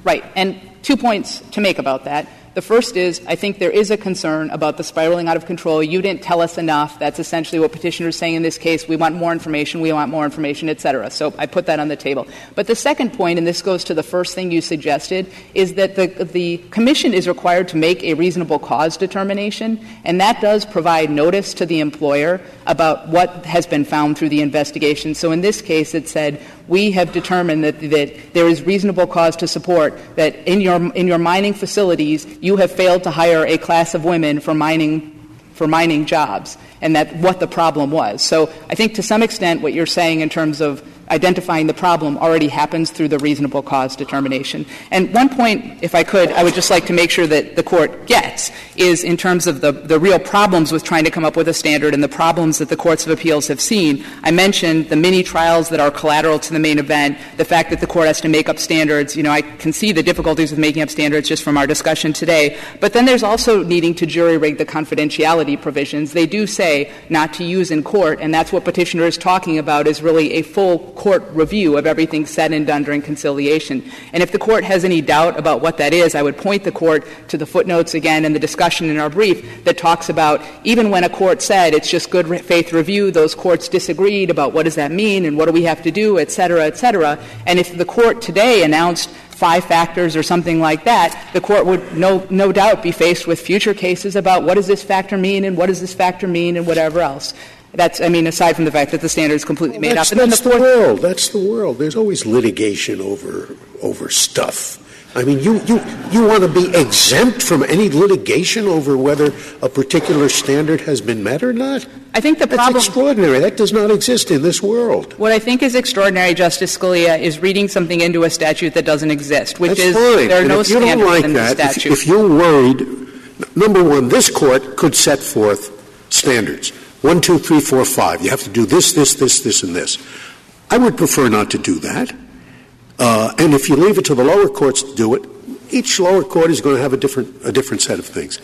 Right. 0.03 0.24
And 0.36 0.60
two 0.82 0.97
points 0.97 1.41
to 1.51 1.62
make 1.62 1.80
about 1.80 2.05
that. 2.05 2.28
The 2.58 2.64
first 2.64 2.97
is, 2.97 3.22
I 3.28 3.36
think 3.36 3.60
there 3.60 3.70
is 3.70 3.91
a 3.91 3.97
concern 3.97 4.49
about 4.49 4.78
the 4.78 4.84
spiraling 4.84 5.28
out 5.28 5.38
of 5.38 5.45
control. 5.45 5.84
You 5.84 6.01
didn't 6.01 6.24
tell 6.24 6.41
us 6.41 6.58
enough. 6.58 6.97
That's 6.97 7.20
essentially 7.20 7.60
what 7.60 7.72
petitioners 7.72 8.16
are 8.16 8.18
saying 8.18 8.34
in 8.34 8.41
this 8.41 8.58
case. 8.58 8.88
We 8.88 8.95
want 8.95 9.14
more 9.14 9.32
information. 9.32 9.80
We 9.80 9.93
want 9.93 10.10
more 10.10 10.26
information, 10.26 10.68
et 10.68 10.82
cetera. 10.82 11.12
So 11.12 11.36
I 11.38 11.45
put 11.45 11.68
that 11.68 11.80
on 11.80 11.88
the 11.88 11.95
table. 11.95 12.28
But 12.55 12.66
the 12.66 12.74
second 12.74 13.14
point, 13.14 13.38
and 13.38 13.45
this 13.45 13.62
goes 13.62 13.84
to 13.84 13.93
the 13.93 14.01
first 14.01 14.34
thing 14.34 14.49
you 14.49 14.62
suggested, 14.62 15.32
is 15.53 15.76
that 15.76 15.93
the, 15.93 16.08
the 16.08 16.58
commission 16.72 17.14
is 17.14 17.28
required 17.28 17.68
to 17.68 17.78
make 17.78 18.03
a 18.03 18.16
reasonable 18.16 18.58
cause 18.58 18.97
determination, 18.97 19.80
and 20.03 20.20
that 20.20 20.41
does 20.41 20.66
provide 20.66 21.12
notice 21.12 21.53
to 21.53 21.66
the 21.68 21.80
employer 21.80 22.41
about 22.66 23.08
what 23.10 23.45
has 23.45 23.68
been 23.68 23.86
found 23.86 24.18
through 24.18 24.30
the 24.30 24.41
investigation. 24.41 25.14
So 25.14 25.32
in 25.32 25.41
this 25.41 25.62
case, 25.62 25.93
it 25.93 26.08
said, 26.08 26.41
we 26.68 26.91
have 26.91 27.14
determined 27.14 27.64
that, 27.64 27.80
that 27.80 28.34
there 28.34 28.47
is 28.47 28.64
reasonable 28.64 29.08
cause 29.08 29.36
to 29.38 29.47
support 29.47 29.97
that 30.16 30.36
in 30.47 30.60
your, 30.60 30.91
in 30.95 31.08
your 31.08 31.20
mining 31.20 31.53
facilities, 31.53 32.26
you 32.48 32.56
have 32.56 32.72
failed 32.72 33.04
to 33.04 33.12
hire 33.12 33.45
a 33.45 33.58
class 33.58 33.93
of 33.93 34.06
women 34.06 34.39
for 34.39 34.54
mining 34.54 35.14
for 35.54 35.68
mining 35.68 36.06
jobs 36.06 36.58
and 36.82 36.95
that 36.95 37.14
what 37.18 37.39
the 37.39 37.48
problem 37.48 37.91
was. 37.91 38.22
So 38.22 38.48
I 38.70 38.76
think 38.76 38.93
to 38.95 39.04
some 39.04 39.22
extent 39.22 39.62
what 39.62 39.74
you're 39.74 39.86
saying 39.86 40.22
in 40.22 40.30
terms 40.30 40.62
of 40.62 40.82
identifying 41.10 41.68
the 41.68 41.74
problem 41.74 42.18
already 42.18 42.47
happens 42.47 42.91
through 42.91 43.08
the 43.08 43.20
reasonable 43.20 43.62
cause 43.62 43.95
determination. 43.95 44.66
And 44.91 45.14
one 45.14 45.30
point, 45.30 45.84
if 45.84 45.95
I 45.95 46.03
could, 46.03 46.32
I 46.32 46.43
would 46.43 46.53
just 46.53 46.70
like 46.70 46.86
to 46.88 46.93
make 46.93 47.12
sure 47.12 47.28
that 47.28 47.55
the 47.55 47.64
court 47.64 48.05
gets 48.08 48.51
is 48.76 49.03
in 49.03 49.18
terms 49.18 49.47
of 49.47 49.62
the, 49.62 49.72
the 49.72 49.99
real 49.99 50.20
problems 50.20 50.72
with 50.72 50.84
trying 50.84 51.03
to 51.03 51.12
come 51.12 51.26
up 51.26 51.36
with 51.36 51.47
a 51.47 51.53
standard 51.53 51.93
and 51.93 52.03
the 52.03 52.10
problems 52.10 52.58
that 52.60 52.70
the 52.70 52.78
courts 52.78 53.05
of 53.05 53.12
appeals 53.12 53.47
have 53.47 53.60
seen. 53.60 54.03
I 54.24 54.32
mentioned 54.32 54.89
the 54.89 54.95
mini 54.95 55.24
trials 55.24 55.70
that 55.70 55.80
are 55.80 55.91
collateral 55.91 56.39
to 56.39 56.53
the 56.53 56.60
main 56.60 56.80
event, 56.80 57.18
the 57.38 57.45
fact 57.45 57.70
that 57.70 57.80
the 57.80 57.88
court 57.88 58.08
has 58.08 58.22
to 58.22 58.30
make 58.30 58.49
up 58.49 58.60
standards. 58.60 59.16
You 59.16 59.24
know, 59.24 59.32
I 59.32 59.41
can 59.41 59.74
see 59.74 59.91
the 59.91 60.03
difficulties 60.03 60.51
with 60.51 60.60
making 60.60 60.82
up 60.82 60.89
standards 60.89 61.28
just 61.28 61.43
from 61.43 61.58
our 61.58 61.68
discussion 61.68 62.14
today. 62.14 62.58
But 62.80 62.93
then 62.93 63.05
there's 63.05 63.24
also 63.24 63.64
needing 63.64 63.95
to 63.95 64.05
jury 64.05 64.38
rig 64.38 64.58
the 64.58 64.66
confidentiality 64.66 65.60
provisions. 65.62 66.14
They 66.14 66.28
do 66.28 66.45
say 66.45 66.91
not 67.10 67.34
to 67.34 67.43
use 67.43 67.72
in 67.72 67.84
court, 67.84 68.20
and 68.22 68.34
that's 68.34 68.51
what 68.51 68.66
petitioner 68.66 69.03
is 69.03 69.18
talking 69.18 69.58
about 69.58 69.88
is 69.88 70.01
really 70.01 70.34
a 70.34 70.41
full 70.41 70.80
court 70.98 71.24
review 71.32 71.78
of 71.78 71.86
everything 71.86 72.26
said 72.26 72.52
and 72.52 72.68
done 72.68 72.84
during 72.84 73.02
conciliation. 73.02 73.89
And 74.12 74.22
if 74.22 74.32
the 74.32 74.39
court 74.39 74.64
has 74.64 74.84
any 74.84 75.00
doubt 75.00 75.39
about 75.39 75.62
what 75.62 75.78
that 75.78 75.93
is, 75.93 76.16
I 76.16 76.22
would 76.22 76.38
point 76.38 76.64
the 76.64 76.72
court 76.72 77.08
to 77.30 77.38
the 77.38 77.45
footnotes 77.45 77.93
again 77.93 78.26
and 78.26 78.36
the 78.36 78.39
discussion 78.39 78.89
in 78.89 78.98
our 78.98 79.10
brief 79.10 79.64
that 79.64 79.78
talks 79.78 80.10
about 80.10 80.41
even 80.64 80.89
when 80.89 81.04
a 81.04 81.10
court 81.10 81.41
said 81.41 81.74
it's 81.74 81.89
just 81.89 82.10
good 82.10 82.28
faith 82.41 82.74
review, 82.74 83.12
those 83.12 83.36
courts 83.36 83.70
disagreed 83.70 84.30
about 84.30 84.52
what 84.54 84.64
does 84.64 84.76
that 84.76 84.91
mean 84.91 85.26
and 85.26 85.38
what 85.38 85.45
do 85.45 85.52
we 85.52 85.64
have 85.64 85.82
to 85.84 85.91
do, 85.91 86.20
et 86.20 86.32
cetera, 86.32 86.66
et 86.66 86.78
cetera. 86.78 87.20
And 87.45 87.60
if 87.60 87.78
the 87.78 87.86
court 87.86 88.22
today 88.22 88.64
announced 88.64 89.10
five 89.38 89.64
factors 89.64 90.16
or 90.16 90.24
something 90.24 90.60
like 90.60 90.84
that, 90.86 91.30
the 91.32 91.41
court 91.41 91.64
would 91.64 91.95
no, 91.95 92.26
no 92.32 92.52
doubt 92.52 92.82
be 92.82 92.91
faced 92.91 93.28
with 93.28 93.39
future 93.39 93.76
cases 93.76 94.16
about 94.16 94.43
what 94.43 94.56
does 94.56 94.66
this 94.66 94.82
factor 94.82 95.16
mean 95.16 95.43
and 95.43 95.56
what 95.56 95.68
does 95.68 95.80
this 95.80 95.93
factor 95.93 96.28
mean 96.28 96.58
and 96.58 96.66
whatever 96.66 97.02
else. 97.02 97.36
That's, 97.78 98.02
I 98.02 98.10
mean, 98.10 98.26
aside 98.26 98.56
from 98.56 98.66
the 98.66 98.72
fact 98.72 98.90
that 98.92 99.02
the 99.02 99.08
standard 99.08 99.36
is 99.36 99.46
completely 99.46 99.78
made 99.78 99.96
that's, 99.96 100.12
up. 100.12 100.18
And 100.18 100.32
that's 100.32 100.42
the, 100.42 100.50
the 100.50 100.60
world. 100.60 101.00
That's 101.00 101.30
the 101.30 101.38
world. 101.38 101.78
There's 101.78 101.96
always 101.96 102.26
litigation 102.26 103.00
over 103.00 103.56
over 103.84 104.10
stuff. 104.10 104.84
I 105.16 105.24
mean, 105.24 105.40
you, 105.40 105.62
you, 105.62 105.80
you 106.12 106.28
want 106.28 106.42
to 106.42 106.48
be 106.48 106.68
exempt 106.76 107.42
from 107.42 107.64
any 107.64 107.90
litigation 107.90 108.66
over 108.68 108.98
whether 108.98 109.32
a 109.62 109.70
particular 109.70 110.28
standard 110.28 110.82
has 110.82 111.02
been 111.02 111.24
met 111.24 111.42
or 111.44 111.54
not? 111.54 111.88
I 112.14 112.20
think 112.20 112.40
the 112.40 112.46
That's 112.46 112.58
problem. 112.58 112.78
extraordinary. 112.78 113.40
That 113.40 113.58
does 113.58 113.72
not 113.72 113.90
exist 113.90 114.32
in 114.32 114.42
this 114.42 114.62
world. 114.62 115.14
What 115.18 115.32
I 115.32 115.40
think 115.40 115.64
is 115.64 115.76
extraordinary, 115.76 116.34
Justice 116.34 116.78
Scalia, 116.78 117.20
is 117.20 117.40
reading 117.40 117.68
something 117.68 118.02
into 118.02 118.24
a 118.24 118.30
statute 118.30 118.74
that 118.74 118.86
doesn't 118.86 119.10
exist, 119.12 119.60
which 119.60 119.78
That's 119.78 119.82
is 119.82 119.96
fine. 119.96 120.28
there 120.28 120.38
are 120.38 120.40
And 120.42 120.50
no 120.50 120.60
if 120.60 120.70
you 120.70 120.76
don't 120.80 120.84
standards 120.84 121.10
like 121.10 121.26
in 121.26 121.34
the 121.34 121.40
that, 121.40 121.60
if, 121.60 121.72
statute. 121.74 121.92
if 121.94 122.08
you're 122.08 122.28
worried, 122.28 123.56
number 123.56 123.84
one, 123.84 124.10
this 124.10 124.30
court 124.30 124.78
could 124.78 124.96
set 124.96 125.20
forth 125.20 125.72
standards. 126.12 126.74
One, 127.02 127.22
two, 127.22 127.38
three, 127.38 127.60
four, 127.60 127.86
five. 127.86 128.22
You 128.22 128.30
have 128.30 128.43
to 128.43 128.50
do 128.50 128.66
this, 128.66 128.93
this, 128.93 129.14
this, 129.16 129.41
this, 129.41 129.64
and 129.64 129.76
this. 129.76 129.98
I 130.70 130.78
would 130.78 130.98
prefer 130.98 131.30
not 131.30 131.52
to 131.52 131.58
do 131.58 131.80
that. 131.80 132.14
Uh, 133.00 133.34
and 133.38 133.54
if 133.54 133.70
you 133.70 133.76
leave 133.76 133.98
it 133.98 134.06
to 134.06 134.16
the 134.16 134.24
lower 134.24 134.50
courts 134.50 134.82
to 134.84 134.95
do 134.95 135.14
it, 135.14 135.26
each 135.70 136.00
lower 136.00 136.24
court 136.24 136.50
is 136.50 136.62
going 136.62 136.76
to 136.76 136.82
have 136.82 136.93
a 136.93 136.98
different, 136.98 137.45
a 137.45 137.52
different 137.52 137.82
set 137.82 138.00
of 138.00 138.06
things. 138.06 138.39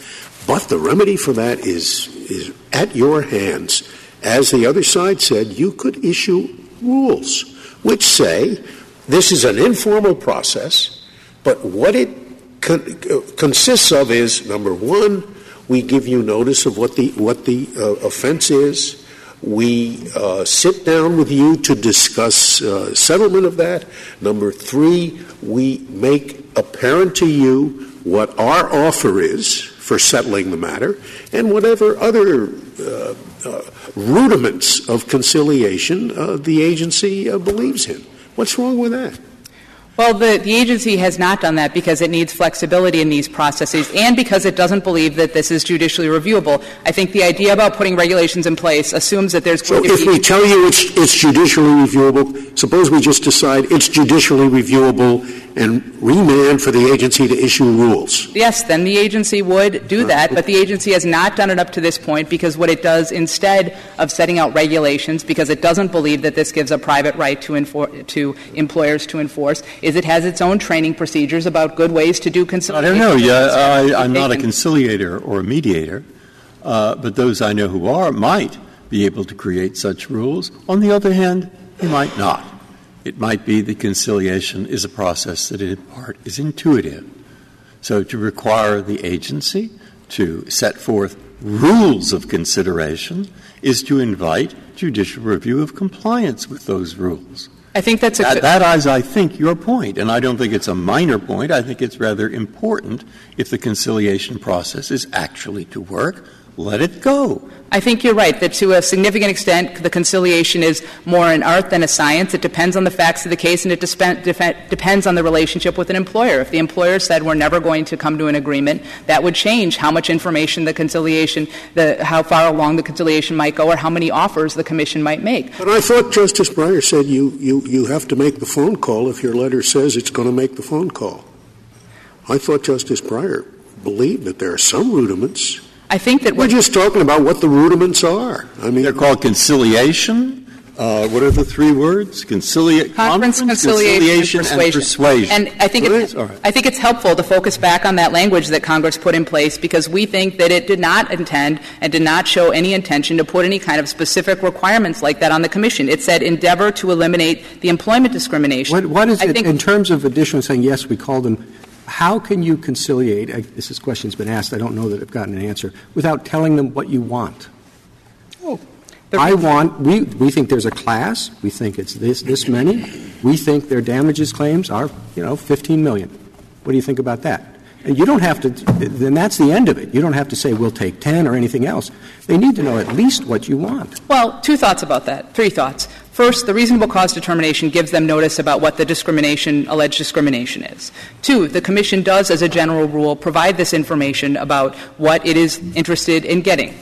But 0.46 0.64
the 0.64 0.78
remedy 0.78 1.18
for 1.18 1.34
that 1.34 1.60
is, 1.60 2.08
is 2.30 2.54
at 2.72 2.96
your 2.96 3.22
hands. 3.22 3.90
As 4.22 4.52
the 4.52 4.66
other 4.66 4.84
side 4.84 5.22
said, 5.22 5.48
you 5.48 5.72
could 5.72 6.04
issue 6.06 6.48
rules 6.82 7.54
which 7.84 8.04
say 8.04 8.64
this 9.08 9.32
is 9.32 9.46
an 9.46 9.60
informal 9.60 10.16
process, 10.16 11.06
but 11.44 11.64
what 11.64 11.96
it 11.96 12.10
con- 12.62 12.98
uh, 13.12 13.20
consists 13.36 13.92
of 13.92 14.10
is 14.10 14.48
number 14.48 14.74
one, 14.74 15.33
we 15.68 15.82
give 15.82 16.08
you 16.08 16.22
notice 16.22 16.66
of 16.66 16.78
what 16.78 16.96
the, 16.96 17.12
what 17.12 17.46
the 17.46 17.68
uh, 17.78 18.06
offense 18.08 18.52
is. 18.52 19.06
We 19.42 20.08
uh, 20.16 20.46
sit 20.46 20.86
down 20.86 21.18
with 21.18 21.32
you 21.32 21.58
to 21.58 21.76
discuss 21.76 22.62
uh, 22.62 22.96
settlement 22.96 23.46
of 23.46 23.58
that. 23.58 23.86
Number 24.22 24.52
three, 24.52 25.22
we 25.42 25.80
make 25.90 26.46
apparent 26.58 27.16
to 27.18 27.28
you 27.28 27.92
what 28.04 28.38
our 28.40 28.74
offer 28.74 29.20
is 29.22 29.62
for 29.62 30.00
settling 30.00 30.52
the 30.52 30.58
matter, 30.58 30.98
and 31.34 31.52
whatever 31.52 31.98
other 31.98 32.54
uh, 32.80 33.16
uh, 33.46 33.62
rudiments 33.96 34.88
of 34.88 35.08
conciliation 35.08 36.18
uh, 36.18 36.38
the 36.38 36.62
agency 36.62 37.30
believes 37.38 37.88
in. 37.88 38.02
What's 38.36 38.58
wrong 38.58 38.78
with 38.78 38.94
that? 38.94 39.20
Well, 39.96 40.16
the, 40.16 40.40
the 40.44 40.56
agency 40.56 40.98
has 40.98 41.20
not 41.20 41.40
done 41.42 41.54
that 41.56 41.72
because 41.74 42.02
it 42.02 42.10
needs 42.10 42.34
flexibility 42.34 43.00
in 43.00 43.10
these 43.10 43.28
processes 43.28 43.92
and 43.94 44.16
because 44.16 44.44
it 44.44 44.56
doesn't 44.56 44.84
believe 44.84 45.16
that 45.18 45.34
this 45.34 45.52
is 45.52 45.64
judicially 45.64 46.08
reviewable. 46.08 46.64
I 46.84 46.92
think 46.92 47.12
the 47.12 47.24
idea 47.24 47.54
about 47.54 47.76
putting 47.76 47.96
regulations 47.96 48.48
in 48.48 48.56
place 48.56 48.92
assumes 48.92 49.34
that 49.34 49.44
there's 49.44 49.66
So 49.66 49.86
if 49.86 50.08
we 50.08 50.18
tell 50.18 50.44
you 50.44 50.68
it's, 50.68 50.98
it's 50.98 51.14
judicially 51.14 51.68
reviewable, 51.68 52.58
suppose 52.58 52.90
we 52.90 53.02
just 53.02 53.24
decide 53.24 53.72
it's 53.72 53.88
judicially 53.88 54.48
reviewable 54.48 55.30
and 55.56 55.84
remand 56.02 56.62
for 56.62 56.72
the 56.72 56.92
agency 56.92 57.28
to 57.28 57.38
issue 57.38 57.66
rules. 57.66 58.34
Yes, 58.36 58.64
then 58.64 58.84
the 58.84 58.98
agency 58.98 59.42
would 59.42 59.88
do 59.88 60.06
that, 60.06 60.34
but 60.34 60.46
the 60.46 60.56
agency 60.56 60.92
has 60.92 61.06
not 61.06 61.36
done 61.36 61.50
it 61.50 61.60
up 61.60 61.72
to 61.72 61.82
this 61.82 61.98
point 61.98 62.30
because 62.30 62.58
what 62.58 62.70
it 62.70 62.82
does 62.82 63.12
instead 63.12 63.78
of 64.00 64.12
setting 64.12 64.40
out 64.40 64.54
regulations, 64.56 65.24
because 65.24 65.50
it 65.50 65.62
doesn't 65.62 65.92
believe 65.92 66.24
that 66.24 66.36
this 66.36 66.52
gives 66.52 66.72
a 66.72 66.78
private 66.78 67.16
right 67.16 67.42
to, 67.44 67.54
enfor- 67.54 68.06
to 68.08 68.36
employers 68.56 69.06
to 69.08 69.20
enforce, 69.20 69.62
is 69.84 69.96
it 69.96 70.06
has 70.06 70.26
its 70.26 70.42
own 70.42 70.60
training 70.60 70.96
procedures 70.96 71.46
about 71.46 71.76
good 71.76 71.92
ways 71.92 72.20
to 72.22 72.30
do 72.30 72.44
I 72.44 72.82
don't 72.82 72.98
know. 72.98 73.16
Yeah, 73.16 73.50
I, 73.52 74.04
I'm 74.04 74.14
not 74.14 74.32
a 74.32 74.38
conciliator 74.38 75.18
or 75.20 75.40
a 75.40 75.44
mediator, 75.44 76.04
uh, 76.64 76.96
but 76.96 77.16
those 77.16 77.42
I 77.42 77.54
know 77.54 77.68
who 77.68 77.88
are 77.88 78.12
might 78.12 78.58
be 78.90 79.06
able 79.06 79.26
to 79.26 79.36
create 79.36 79.76
such 79.78 80.10
rules. 80.10 80.52
On 80.70 80.80
the 80.80 80.92
other 80.92 81.14
hand, 81.14 81.50
they 81.78 81.88
might 81.88 82.18
not. 82.18 82.44
It 83.04 83.18
might 83.18 83.46
be 83.46 83.62
that 83.62 83.80
conciliation 83.80 84.66
is 84.66 84.86
a 84.86 84.90
process 84.90 85.50
that 85.50 85.62
in 85.62 85.78
part 85.78 86.18
is 86.26 86.40
intuitive. 86.40 87.10
So 87.82 88.04
to 88.04 88.18
require 88.18 88.82
the 88.82 89.04
agency 89.04 89.72
to 90.10 90.50
set 90.50 90.78
forth 90.78 91.18
rules 91.42 92.14
of 92.14 92.30
consideration 92.30 93.28
is 93.62 93.84
to 93.84 94.00
invite 94.00 94.56
judicial 94.76 95.24
review 95.24 95.62
of 95.62 95.76
compliance 95.76 96.48
with 96.48 96.66
those 96.66 96.96
rules. 96.96 97.50
I 97.76 97.82
think 97.82 98.02
that's 98.02 98.20
a 98.20 98.24
That, 98.24 98.78
is, 98.78 98.86
I 98.86 99.02
think, 99.02 99.40
your 99.40 99.56
point, 99.56 99.98
and 99.98 100.12
I 100.12 100.20
don't 100.20 100.38
think 100.38 100.54
it's 100.54 100.68
a 100.68 100.76
minor 100.76 101.18
point. 101.18 101.52
I 101.52 101.62
think 101.62 101.82
it's 101.82 102.00
rather 102.00 102.30
important 102.30 103.04
if 103.36 103.50
the 103.50 103.58
conciliation 103.58 104.38
process 104.38 104.92
is 104.92 105.08
actually 105.12 105.66
to 105.66 105.82
work. 105.82 106.26
Let 106.58 106.82
it 106.82 107.02
go. 107.02 107.50
I 107.72 107.80
think 107.80 108.04
you're 108.04 108.14
right, 108.14 108.40
that 108.40 108.54
to 108.54 108.74
a 108.74 108.84
significant 108.84 109.32
extent, 109.32 109.82
the 109.82 109.90
conciliation 109.90 110.62
is 110.62 110.86
more 111.06 111.26
an 111.26 111.42
art 111.42 111.72
than 111.72 111.82
a 111.82 111.88
science. 111.88 112.36
It 112.36 112.42
depends 112.44 112.78
on 112.78 112.84
the 112.84 112.92
facts 112.92 113.26
of 113.26 113.32
the 113.32 113.36
case, 113.36 113.66
and 113.66 113.72
it 113.72 113.82
dispen- 113.82 114.22
defe- 114.22 114.70
depends 114.70 115.08
on 115.08 115.16
the 115.16 115.24
relationship 115.24 115.76
with 115.76 115.90
an 115.90 115.96
employer. 115.96 116.40
If 116.40 116.52
the 116.52 116.60
employer 116.60 117.00
said 117.00 117.24
we're 117.24 117.34
never 117.34 117.60
going 117.60 117.86
to 117.86 117.98
come 117.98 118.20
to 118.20 118.28
an 118.28 118.36
agreement, 118.36 118.84
that 119.08 119.24
would 119.24 119.34
change 119.34 119.78
how 119.78 119.90
much 119.90 120.12
information 120.12 120.66
the 120.66 120.74
conciliation, 120.76 121.48
the, 121.74 122.06
how 122.06 122.22
far 122.22 122.54
along 122.54 122.76
the 122.76 122.84
conciliation 122.84 123.36
might 123.36 123.56
go, 123.56 123.72
or 123.72 123.76
how 123.76 123.90
many 123.90 124.12
offers 124.12 124.54
the 124.54 124.64
commission 124.64 125.02
might 125.02 125.24
make. 125.24 125.58
But 125.58 125.70
I 125.70 125.82
thought 125.82 126.12
Justice 126.12 126.52
Breyer 126.52 126.84
said 126.84 127.08
you, 127.08 127.32
you, 127.40 127.62
you 127.62 127.88
have 127.88 128.08
to 128.10 128.16
make 128.16 128.40
the 128.40 128.46
phone 128.46 128.76
call 128.76 129.10
if 129.10 129.24
your 129.24 129.34
letter 129.34 129.64
says 129.64 129.98
it's 129.98 130.12
going 130.12 130.28
to 130.28 130.36
make 130.36 130.58
the 130.58 130.62
phone 130.62 130.92
call. 130.92 131.26
I 132.30 132.38
thought 132.38 132.64
Justice 132.64 133.02
Breyer 133.02 133.48
believed 133.84 134.26
that 134.26 134.38
there 134.38 134.54
are 134.54 134.60
some 134.60 134.92
rudiments. 134.92 135.60
I 135.94 136.00
think 136.00 136.24
that 136.24 136.36
We're 136.36 136.48
just 136.48 136.74
talking 136.74 137.04
about 137.04 137.22
what 137.22 137.40
the 137.40 137.48
rudiments 137.48 138.04
are. 138.04 138.48
I 138.64 138.72
mean, 138.72 138.84
They're 138.84 138.94
called 138.94 139.22
conciliation. 139.22 140.40
Uh, 140.76 141.08
what 141.10 141.22
are 141.22 141.30
the 141.30 141.46
three 141.46 141.72
words? 141.72 142.26
Concilia- 142.26 142.92
Conference, 142.96 143.40
conciliation, 143.40 144.40
and 144.40 144.48
persuasion. 144.50 144.82
persuasion. 144.82 145.32
And 145.32 145.62
I 145.62 145.68
think, 145.68 145.88
Right? 145.88 146.02
it's, 146.02 146.16
All 146.16 146.26
right. 146.26 146.40
I 146.44 146.50
think 146.50 146.66
it's 146.66 146.80
helpful 146.80 147.16
to 147.16 147.22
focus 147.22 147.58
back 147.60 147.86
on 147.86 147.96
that 147.98 148.12
language 148.12 148.48
that 148.48 148.64
Congress 148.64 148.98
put 148.98 149.14
in 149.14 149.24
place 149.24 149.56
because 149.56 149.88
we 149.88 150.08
think 150.08 150.40
that 150.40 150.52
it 150.52 150.66
did 150.66 150.80
not 150.80 151.12
intend 151.14 151.60
and 151.80 151.92
did 151.92 152.02
not 152.02 152.28
show 152.28 152.50
any 152.50 152.74
intention 152.74 153.18
to 153.18 153.24
put 153.24 153.46
any 153.46 153.60
kind 153.60 153.80
of 153.80 153.88
specific 153.88 154.42
requirements 154.42 155.04
like 155.04 155.20
that 155.20 155.32
on 155.32 155.44
the 155.44 155.50
Commission. 155.50 155.88
It 155.90 156.02
said 156.02 156.24
endeavor 156.24 156.72
to 156.72 156.90
eliminate 156.90 157.62
the 157.62 157.70
employment 157.70 158.12
discrimination. 158.12 158.74
What, 158.76 158.88
what 158.88 159.10
is 159.10 159.22
I 159.22 159.26
it, 159.26 159.34
think- 159.34 159.46
in 159.46 159.60
terms 159.60 159.92
of 159.92 160.06
additional 160.06 160.42
saying, 160.42 160.64
yes, 160.64 160.88
we 160.88 160.98
call 160.98 161.22
them, 161.22 161.36
how 161.86 162.20
can 162.20 162.44
you 162.44 162.58
conciliate, 162.58 163.34
I, 163.34 163.42
this 163.42 163.72
is 163.72 163.80
question's 163.80 164.16
been 164.16 164.30
asked, 164.30 164.54
I 164.54 164.58
don't 164.58 164.76
know 164.76 164.90
that 164.90 165.02
I've 165.02 165.12
gotten 165.12 165.38
an 165.38 165.44
answer, 165.44 165.74
without 165.96 166.26
telling 166.26 166.56
them 166.56 166.74
what 166.74 166.90
you 166.90 167.02
want? 167.02 167.50
Oh, 168.44 168.60
the- 169.10 169.20
I 169.20 169.34
want, 169.34 169.80
we, 169.80 170.02
we 170.02 170.32
think 170.32 170.50
there's 170.50 170.66
a 170.66 170.72
class, 170.72 171.30
we 171.42 171.50
think 171.50 171.78
it's 171.78 171.96
this, 171.96 172.22
this 172.22 172.48
many, 172.48 172.84
we 173.22 173.38
think 173.38 173.70
their 173.70 173.82
damages 173.82 174.34
claims 174.34 174.70
are, 174.70 174.90
you 175.16 175.24
know, 175.24 175.36
15 175.36 175.84
million. 175.84 176.10
What 176.64 176.72
do 176.72 176.76
you 176.76 176.82
think 176.82 177.00
about 177.00 177.22
that? 177.24 177.54
And 177.86 177.98
you 177.98 178.06
don't 178.06 178.22
have 178.22 178.40
to, 178.42 178.50
then 178.50 179.14
that's 179.14 179.38
the 179.38 179.52
end 179.52 179.68
of 179.68 179.78
it. 179.78 179.94
You 179.94 180.02
don't 180.02 180.14
have 180.14 180.30
to 180.30 180.38
say 180.38 180.54
we'll 180.54 180.72
take 180.72 181.02
10 181.02 181.28
or 181.28 181.36
anything 181.36 181.66
else. 181.66 181.92
They 182.28 182.38
need 182.38 182.56
to 182.56 182.64
know 182.64 182.78
at 182.78 182.88
least 182.94 183.26
what 183.26 183.50
you 183.50 183.58
want. 183.58 184.00
Well, 184.08 184.40
two 184.40 184.56
thoughts 184.56 184.84
about 184.84 185.06
that. 185.06 185.34
Three 185.34 185.50
thoughts. 185.50 185.90
First, 186.14 186.46
the 186.46 186.54
reasonable 186.54 186.88
cause 186.88 187.12
determination 187.12 187.70
gives 187.70 187.90
them 187.90 188.06
notice 188.06 188.38
about 188.38 188.62
what 188.62 188.78
the 188.78 188.86
discrimination, 188.86 189.68
alleged 189.68 189.98
discrimination 189.98 190.62
is. 190.62 190.92
Two, 191.24 191.48
the 191.48 191.60
Commission 191.60 192.04
does, 192.04 192.30
as 192.30 192.44
a 192.44 192.48
general 192.48 192.88
rule, 192.88 193.16
provide 193.16 193.58
this 193.58 193.74
information 193.74 194.38
about 194.38 194.76
what 195.00 195.26
it 195.26 195.38
is 195.38 195.58
interested 195.76 196.24
in 196.24 196.42
getting. 196.42 196.76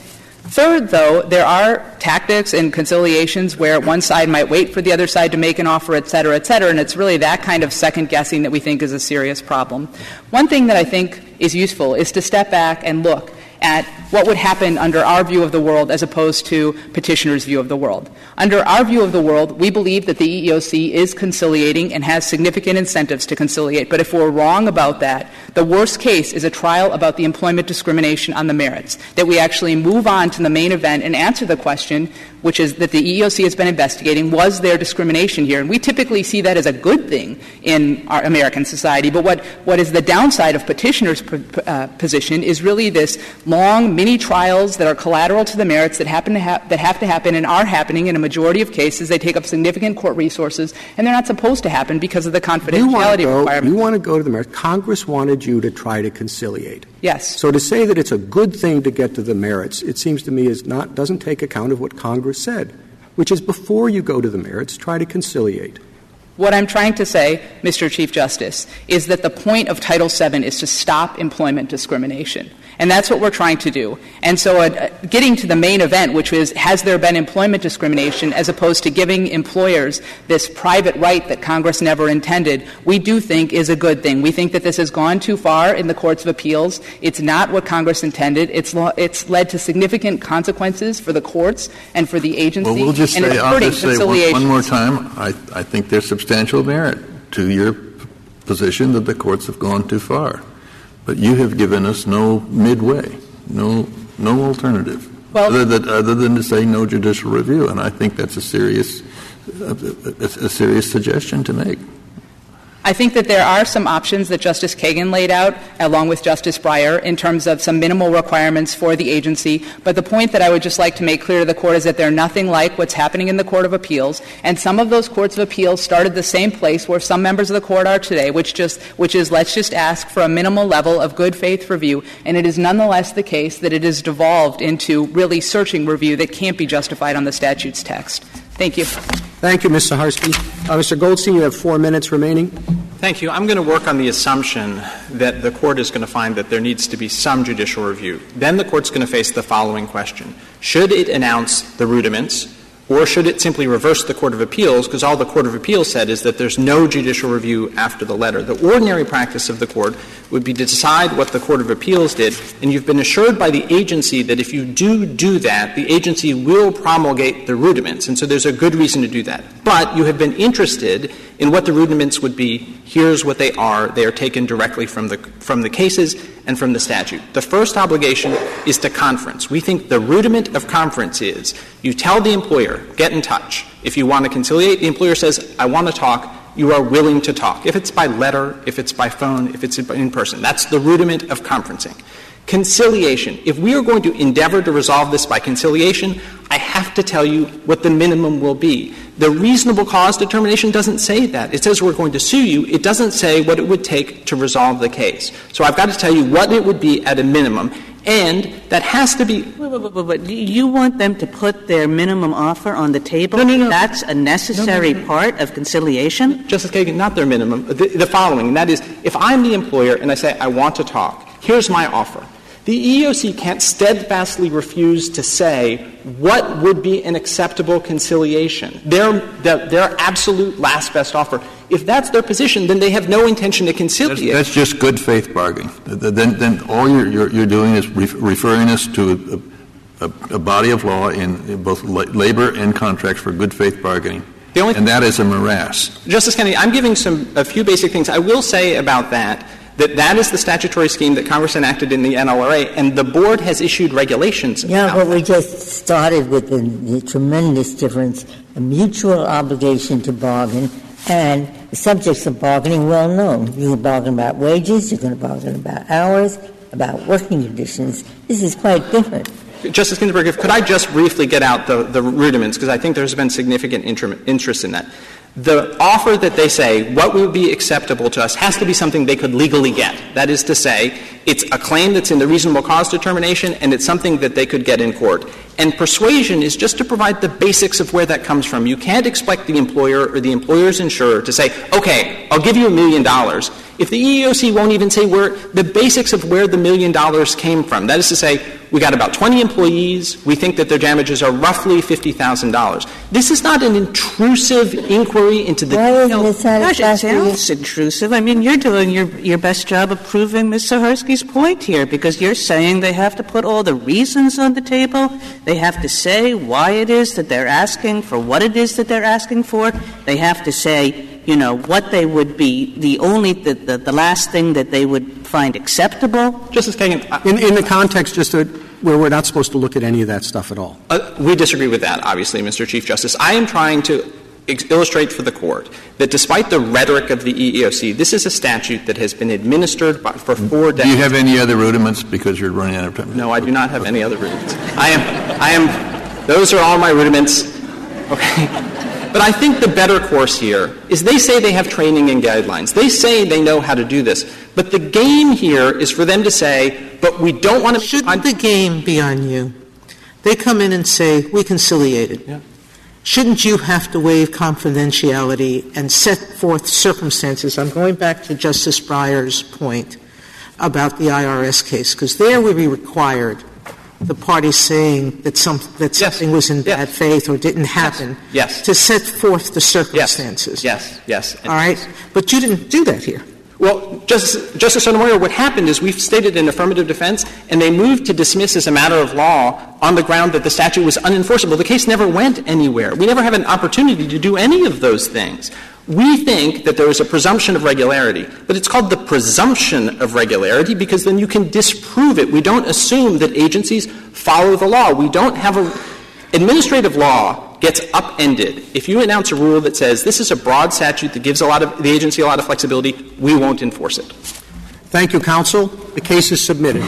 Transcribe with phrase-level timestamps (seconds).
[0.43, 5.07] Third, though, there are tactics and conciliations where one side might wait for the other
[5.07, 7.71] side to make an offer, et cetera, et cetera, and it's really that kind of
[7.71, 9.87] second guessing that we think is a serious problem.
[10.31, 13.31] One thing that I think is useful is to step back and look
[13.61, 17.59] at what would happen under our view of the world as opposed to petitioner's view
[17.59, 18.09] of the world.
[18.37, 22.27] Under our view of the world, we believe that the EEOC is conciliating and has
[22.27, 23.89] significant incentives to conciliate.
[23.89, 27.67] But if we're wrong about that, the worst case is a trial about the employment
[27.67, 31.45] discrimination on the merits, that we actually move on to the main event and answer
[31.45, 35.59] the question, which is that the EEOC has been investigating, was there discrimination here?
[35.59, 39.09] And we typically see that as a good thing in our American society.
[39.09, 43.95] But what, what is the downside of petitioner's p- uh, position is really this long
[43.95, 47.07] mini trials that are collateral to the merits that happen to ha- that have to
[47.07, 49.09] happen and are happening in a majority of cases.
[49.09, 52.41] They take up significant court resources, and they're not supposed to happen because of the
[52.41, 53.73] confidentiality you requirement.
[53.73, 54.53] You want to go to the merits.
[54.55, 56.85] Congress wanted you to try to conciliate.
[57.01, 57.35] Yes.
[57.35, 60.21] So to say that it's a good thing to get to the merits, it seems
[60.23, 62.73] to me is not doesn't take account of what Congress said,
[63.15, 65.79] which is before you go to the merits, try to conciliate.
[66.37, 67.91] What I'm trying to say, Mr.
[67.91, 72.49] Chief Justice, is that the point of Title VII is to stop employment discrimination.
[72.81, 73.99] And that's what we're trying to do.
[74.23, 78.33] And so uh, getting to the main event, which is has there been employment discrimination,
[78.33, 83.53] as opposed to giving employers this private right that Congress never intended, we do think
[83.53, 84.23] is a good thing.
[84.23, 86.81] We think that this has gone too far in the courts of appeals.
[87.01, 88.49] It's not what Congress intended.
[88.49, 92.71] It's, lo- it's led to significant consequences for the courts and for the agency.
[92.71, 95.89] Well, we'll just and say, I'll just say one, one more time, I, I think
[95.89, 96.97] there's substantial merit
[97.33, 97.75] to your
[98.47, 100.41] position that the courts have gone too far.
[101.05, 103.17] But you have given us no midway,
[103.49, 103.87] no,
[104.17, 107.67] no alternative, Well- other, than, other than to say no judicial review.
[107.69, 109.01] And I think that's a serious,
[109.61, 109.75] a,
[110.19, 111.79] a, a serious suggestion to make.
[112.83, 116.57] I think that there are some options that Justice Kagan laid out, along with Justice
[116.57, 119.63] Breyer, in terms of some minimal requirements for the agency.
[119.83, 121.83] But the point that I would just like to make clear to the Court is
[121.83, 124.23] that they're nothing like what's happening in the Court of Appeals.
[124.43, 127.53] And some of those courts of appeals started the same place where some members of
[127.53, 130.99] the Court are today, which, just, which is let's just ask for a minimal level
[130.99, 132.03] of good faith review.
[132.25, 136.31] And it is nonetheless the case that it is devolved into really searching review that
[136.31, 138.25] can't be justified on the statute's text.
[138.61, 138.85] Thank you.
[138.85, 139.89] Thank you, Ms.
[139.89, 140.35] Saharsky.
[140.69, 140.95] Uh, Mr.
[140.95, 142.51] Goldstein, you have four minutes remaining.
[142.99, 143.31] Thank you.
[143.31, 144.75] I'm going to work on the assumption
[145.13, 148.21] that the court is going to find that there needs to be some judicial review.
[148.35, 150.35] Then the court's going to face the following question.
[150.59, 152.55] Should it announce the rudiments,
[152.91, 155.89] or should it simply reverse the Court of Appeals, because all the Court of Appeals
[155.89, 158.43] said is that there's no judicial review after the letter.
[158.43, 159.95] The ordinary practice of the court
[160.29, 163.49] would be to decide what the Court of Appeals did, and you've been assured by
[163.49, 168.19] the agency that if you do do that, the agency will promulgate the rudiments, and
[168.19, 169.43] so there's a good reason to do that.
[169.63, 172.57] But you have been interested in what the rudiments would be.
[172.83, 173.87] Here's what they are.
[173.87, 176.15] They are taken directly from the, from the cases
[176.47, 177.21] and from the statute.
[177.33, 178.31] The first obligation
[178.65, 179.49] is to conference.
[179.49, 183.65] We think the rudiment of conference is you tell the employer, get in touch.
[183.83, 186.33] If you want to conciliate, the employer says, I want to talk.
[186.55, 187.65] You are willing to talk.
[187.65, 190.41] If it's by letter, if it's by phone, if it's in person.
[190.41, 191.97] That's the rudiment of conferencing.
[192.47, 193.39] Conciliation.
[193.45, 196.19] If we are going to endeavor to resolve this by conciliation,
[196.49, 198.93] I have to tell you what the minimum will be.
[199.19, 201.53] The reasonable cause determination doesn't say that.
[201.53, 202.65] It says we're going to sue you.
[202.65, 205.31] It doesn't say what it would take to resolve the case.
[205.53, 207.71] So I've got to tell you what it would be at a minimum.
[208.05, 209.43] And that has to be.
[209.43, 210.21] Wait, wait, wait, wait.
[210.27, 213.37] You want them to put their minimum offer on the table?
[213.37, 213.69] No, no, no.
[213.69, 216.47] That's a necessary part of conciliation?
[216.47, 217.67] Justice Kagan, not their minimum.
[217.67, 220.75] The, the following, and that is, if I'm the employer and I say I want
[220.77, 222.25] to talk, here's my offer.
[222.65, 225.77] The EEOC can't steadfastly refuse to say
[226.19, 228.79] what would be an acceptable conciliation.
[228.85, 231.41] Their, their, their absolute last best offer.
[231.71, 234.33] If that's their position, then they have no intention to That's, conciliate.
[234.33, 235.71] that's just good faith bargaining.
[235.85, 239.41] Then, then all you're, you're, you're doing is re- referring us to
[239.99, 243.81] a, a, a body of law in, in both labor and contracts for good faith
[243.81, 244.21] bargaining.
[244.53, 246.05] The only- and that is a morass.
[246.05, 248.07] Justice Kennedy, I'm giving some a few basic things.
[248.07, 249.47] I will say about that
[249.81, 253.41] that that is the statutory scheme that Congress enacted in the NLRA, and the board
[253.41, 254.63] has issued regulations.
[254.63, 258.25] Yeah, but we just started with the, the tremendous difference,
[258.55, 260.69] a mutual obligation to bargain,
[261.09, 263.47] and the subjects of bargaining well known.
[263.59, 266.37] You can bargain about wages, you're going to bargain about hours,
[266.71, 268.03] about working conditions.
[268.27, 269.31] This is quite different.
[269.71, 272.95] Justice Ginsburg, if could I just briefly get out the, the rudiments, because I think
[272.95, 274.85] there's been significant inter- interest in that.
[275.37, 279.05] The offer that they say, what would be acceptable to us, has to be something
[279.05, 279.95] they could legally get.
[280.13, 283.85] That is to say, it's a claim that's in the reasonable cause determination, and it's
[283.85, 285.31] something that they could get in court.
[285.57, 288.65] And persuasion is just to provide the basics of where that comes from.
[288.65, 292.67] You can't expect the employer or the employer's insurer to say, okay, I'll give you
[292.67, 293.51] a million dollars,
[293.81, 297.63] if the EEOC won't even say where the basics of where the million dollars came
[297.63, 301.21] from, that is to say, we got about 20 employees, we think that their damages
[301.21, 303.09] are roughly $50,000.
[303.11, 307.49] This is not an intrusive inquiry into the Why isn't detail- it Gosh, it sounds
[307.49, 308.13] intrusive.
[308.13, 310.69] I mean, you're doing your, your best job of proving Ms.
[310.69, 314.61] Saharsky's point here, because you're saying they have to put all the reasons on the
[314.61, 315.09] table.
[315.43, 318.87] They have to say why it is that they're asking for what it is that
[318.87, 319.71] they're asking for.
[320.05, 323.91] They have to say, you know, what they would be, the only, the, the, the
[323.91, 326.31] last thing that they would find acceptable.
[326.51, 328.45] Justice Kagan, I- In, in the context just to,
[328.81, 330.77] where we're not supposed to look at any of that stuff at all.
[330.89, 332.67] Uh, we disagree with that, obviously, Mr.
[332.67, 333.15] Chief Justice.
[333.19, 334.11] I am trying to
[334.47, 335.69] illustrate for the Court
[335.99, 340.01] that despite the rhetoric of the EEOC, this is a statute that has been administered
[340.01, 340.95] by, for four Do decades.
[340.95, 343.15] you have any other rudiments because you're running out of time?
[343.15, 344.55] No, I do not have any other rudiments.
[344.75, 347.43] I am, I am, those are all my rudiments.
[348.11, 348.47] Okay.
[349.11, 352.73] But I think the better course here is they say they have training and guidelines.
[352.73, 354.25] They say they know how to do this.
[354.55, 357.81] But the game here is for them to say, but we don't want to.
[357.81, 359.53] Shouldn't the game be on you?
[360.23, 362.23] They come in and say, we conciliated.
[362.27, 362.39] Yeah.
[363.03, 367.57] Shouldn't you have to waive confidentiality and set forth circumstances?
[367.57, 369.97] I'm going back to Justice Breyer's point
[370.59, 373.43] about the IRS case, because there we be required
[374.01, 376.15] the party saying that some, that Yes.
[376.15, 376.65] something was in Yes.
[376.65, 378.17] bad faith or didn't happen.
[378.33, 378.61] Yes.
[378.63, 379.65] To set forth the Yes.
[379.65, 380.63] circumstances.
[380.63, 381.35] Yes, yes.
[381.45, 381.77] All right?
[382.13, 383.23] But you didn't do that here.
[383.59, 388.07] Well, Justice, Justice Sotomayor, what happened is we've stated an affirmative defense, and they moved
[388.07, 391.55] to dismiss as a matter of law on the ground that the statute was unenforceable.
[391.57, 392.95] The case never went anywhere.
[392.95, 395.51] We never have an opportunity to do any of those things.
[395.87, 400.13] We think that there is a presumption of regularity, but it's called the presumption of
[400.13, 402.31] regularity because then you can disprove it.
[402.31, 404.93] We don't assume that agencies follow the law.
[404.93, 405.73] We don't have a
[406.33, 410.71] administrative law gets upended if you announce a rule that says this is a broad
[410.73, 413.97] statute that gives a lot of the agency a lot of flexibility we won't enforce
[413.97, 414.13] it
[414.91, 415.67] Thank you, counsel.
[415.67, 416.83] The case is submitted.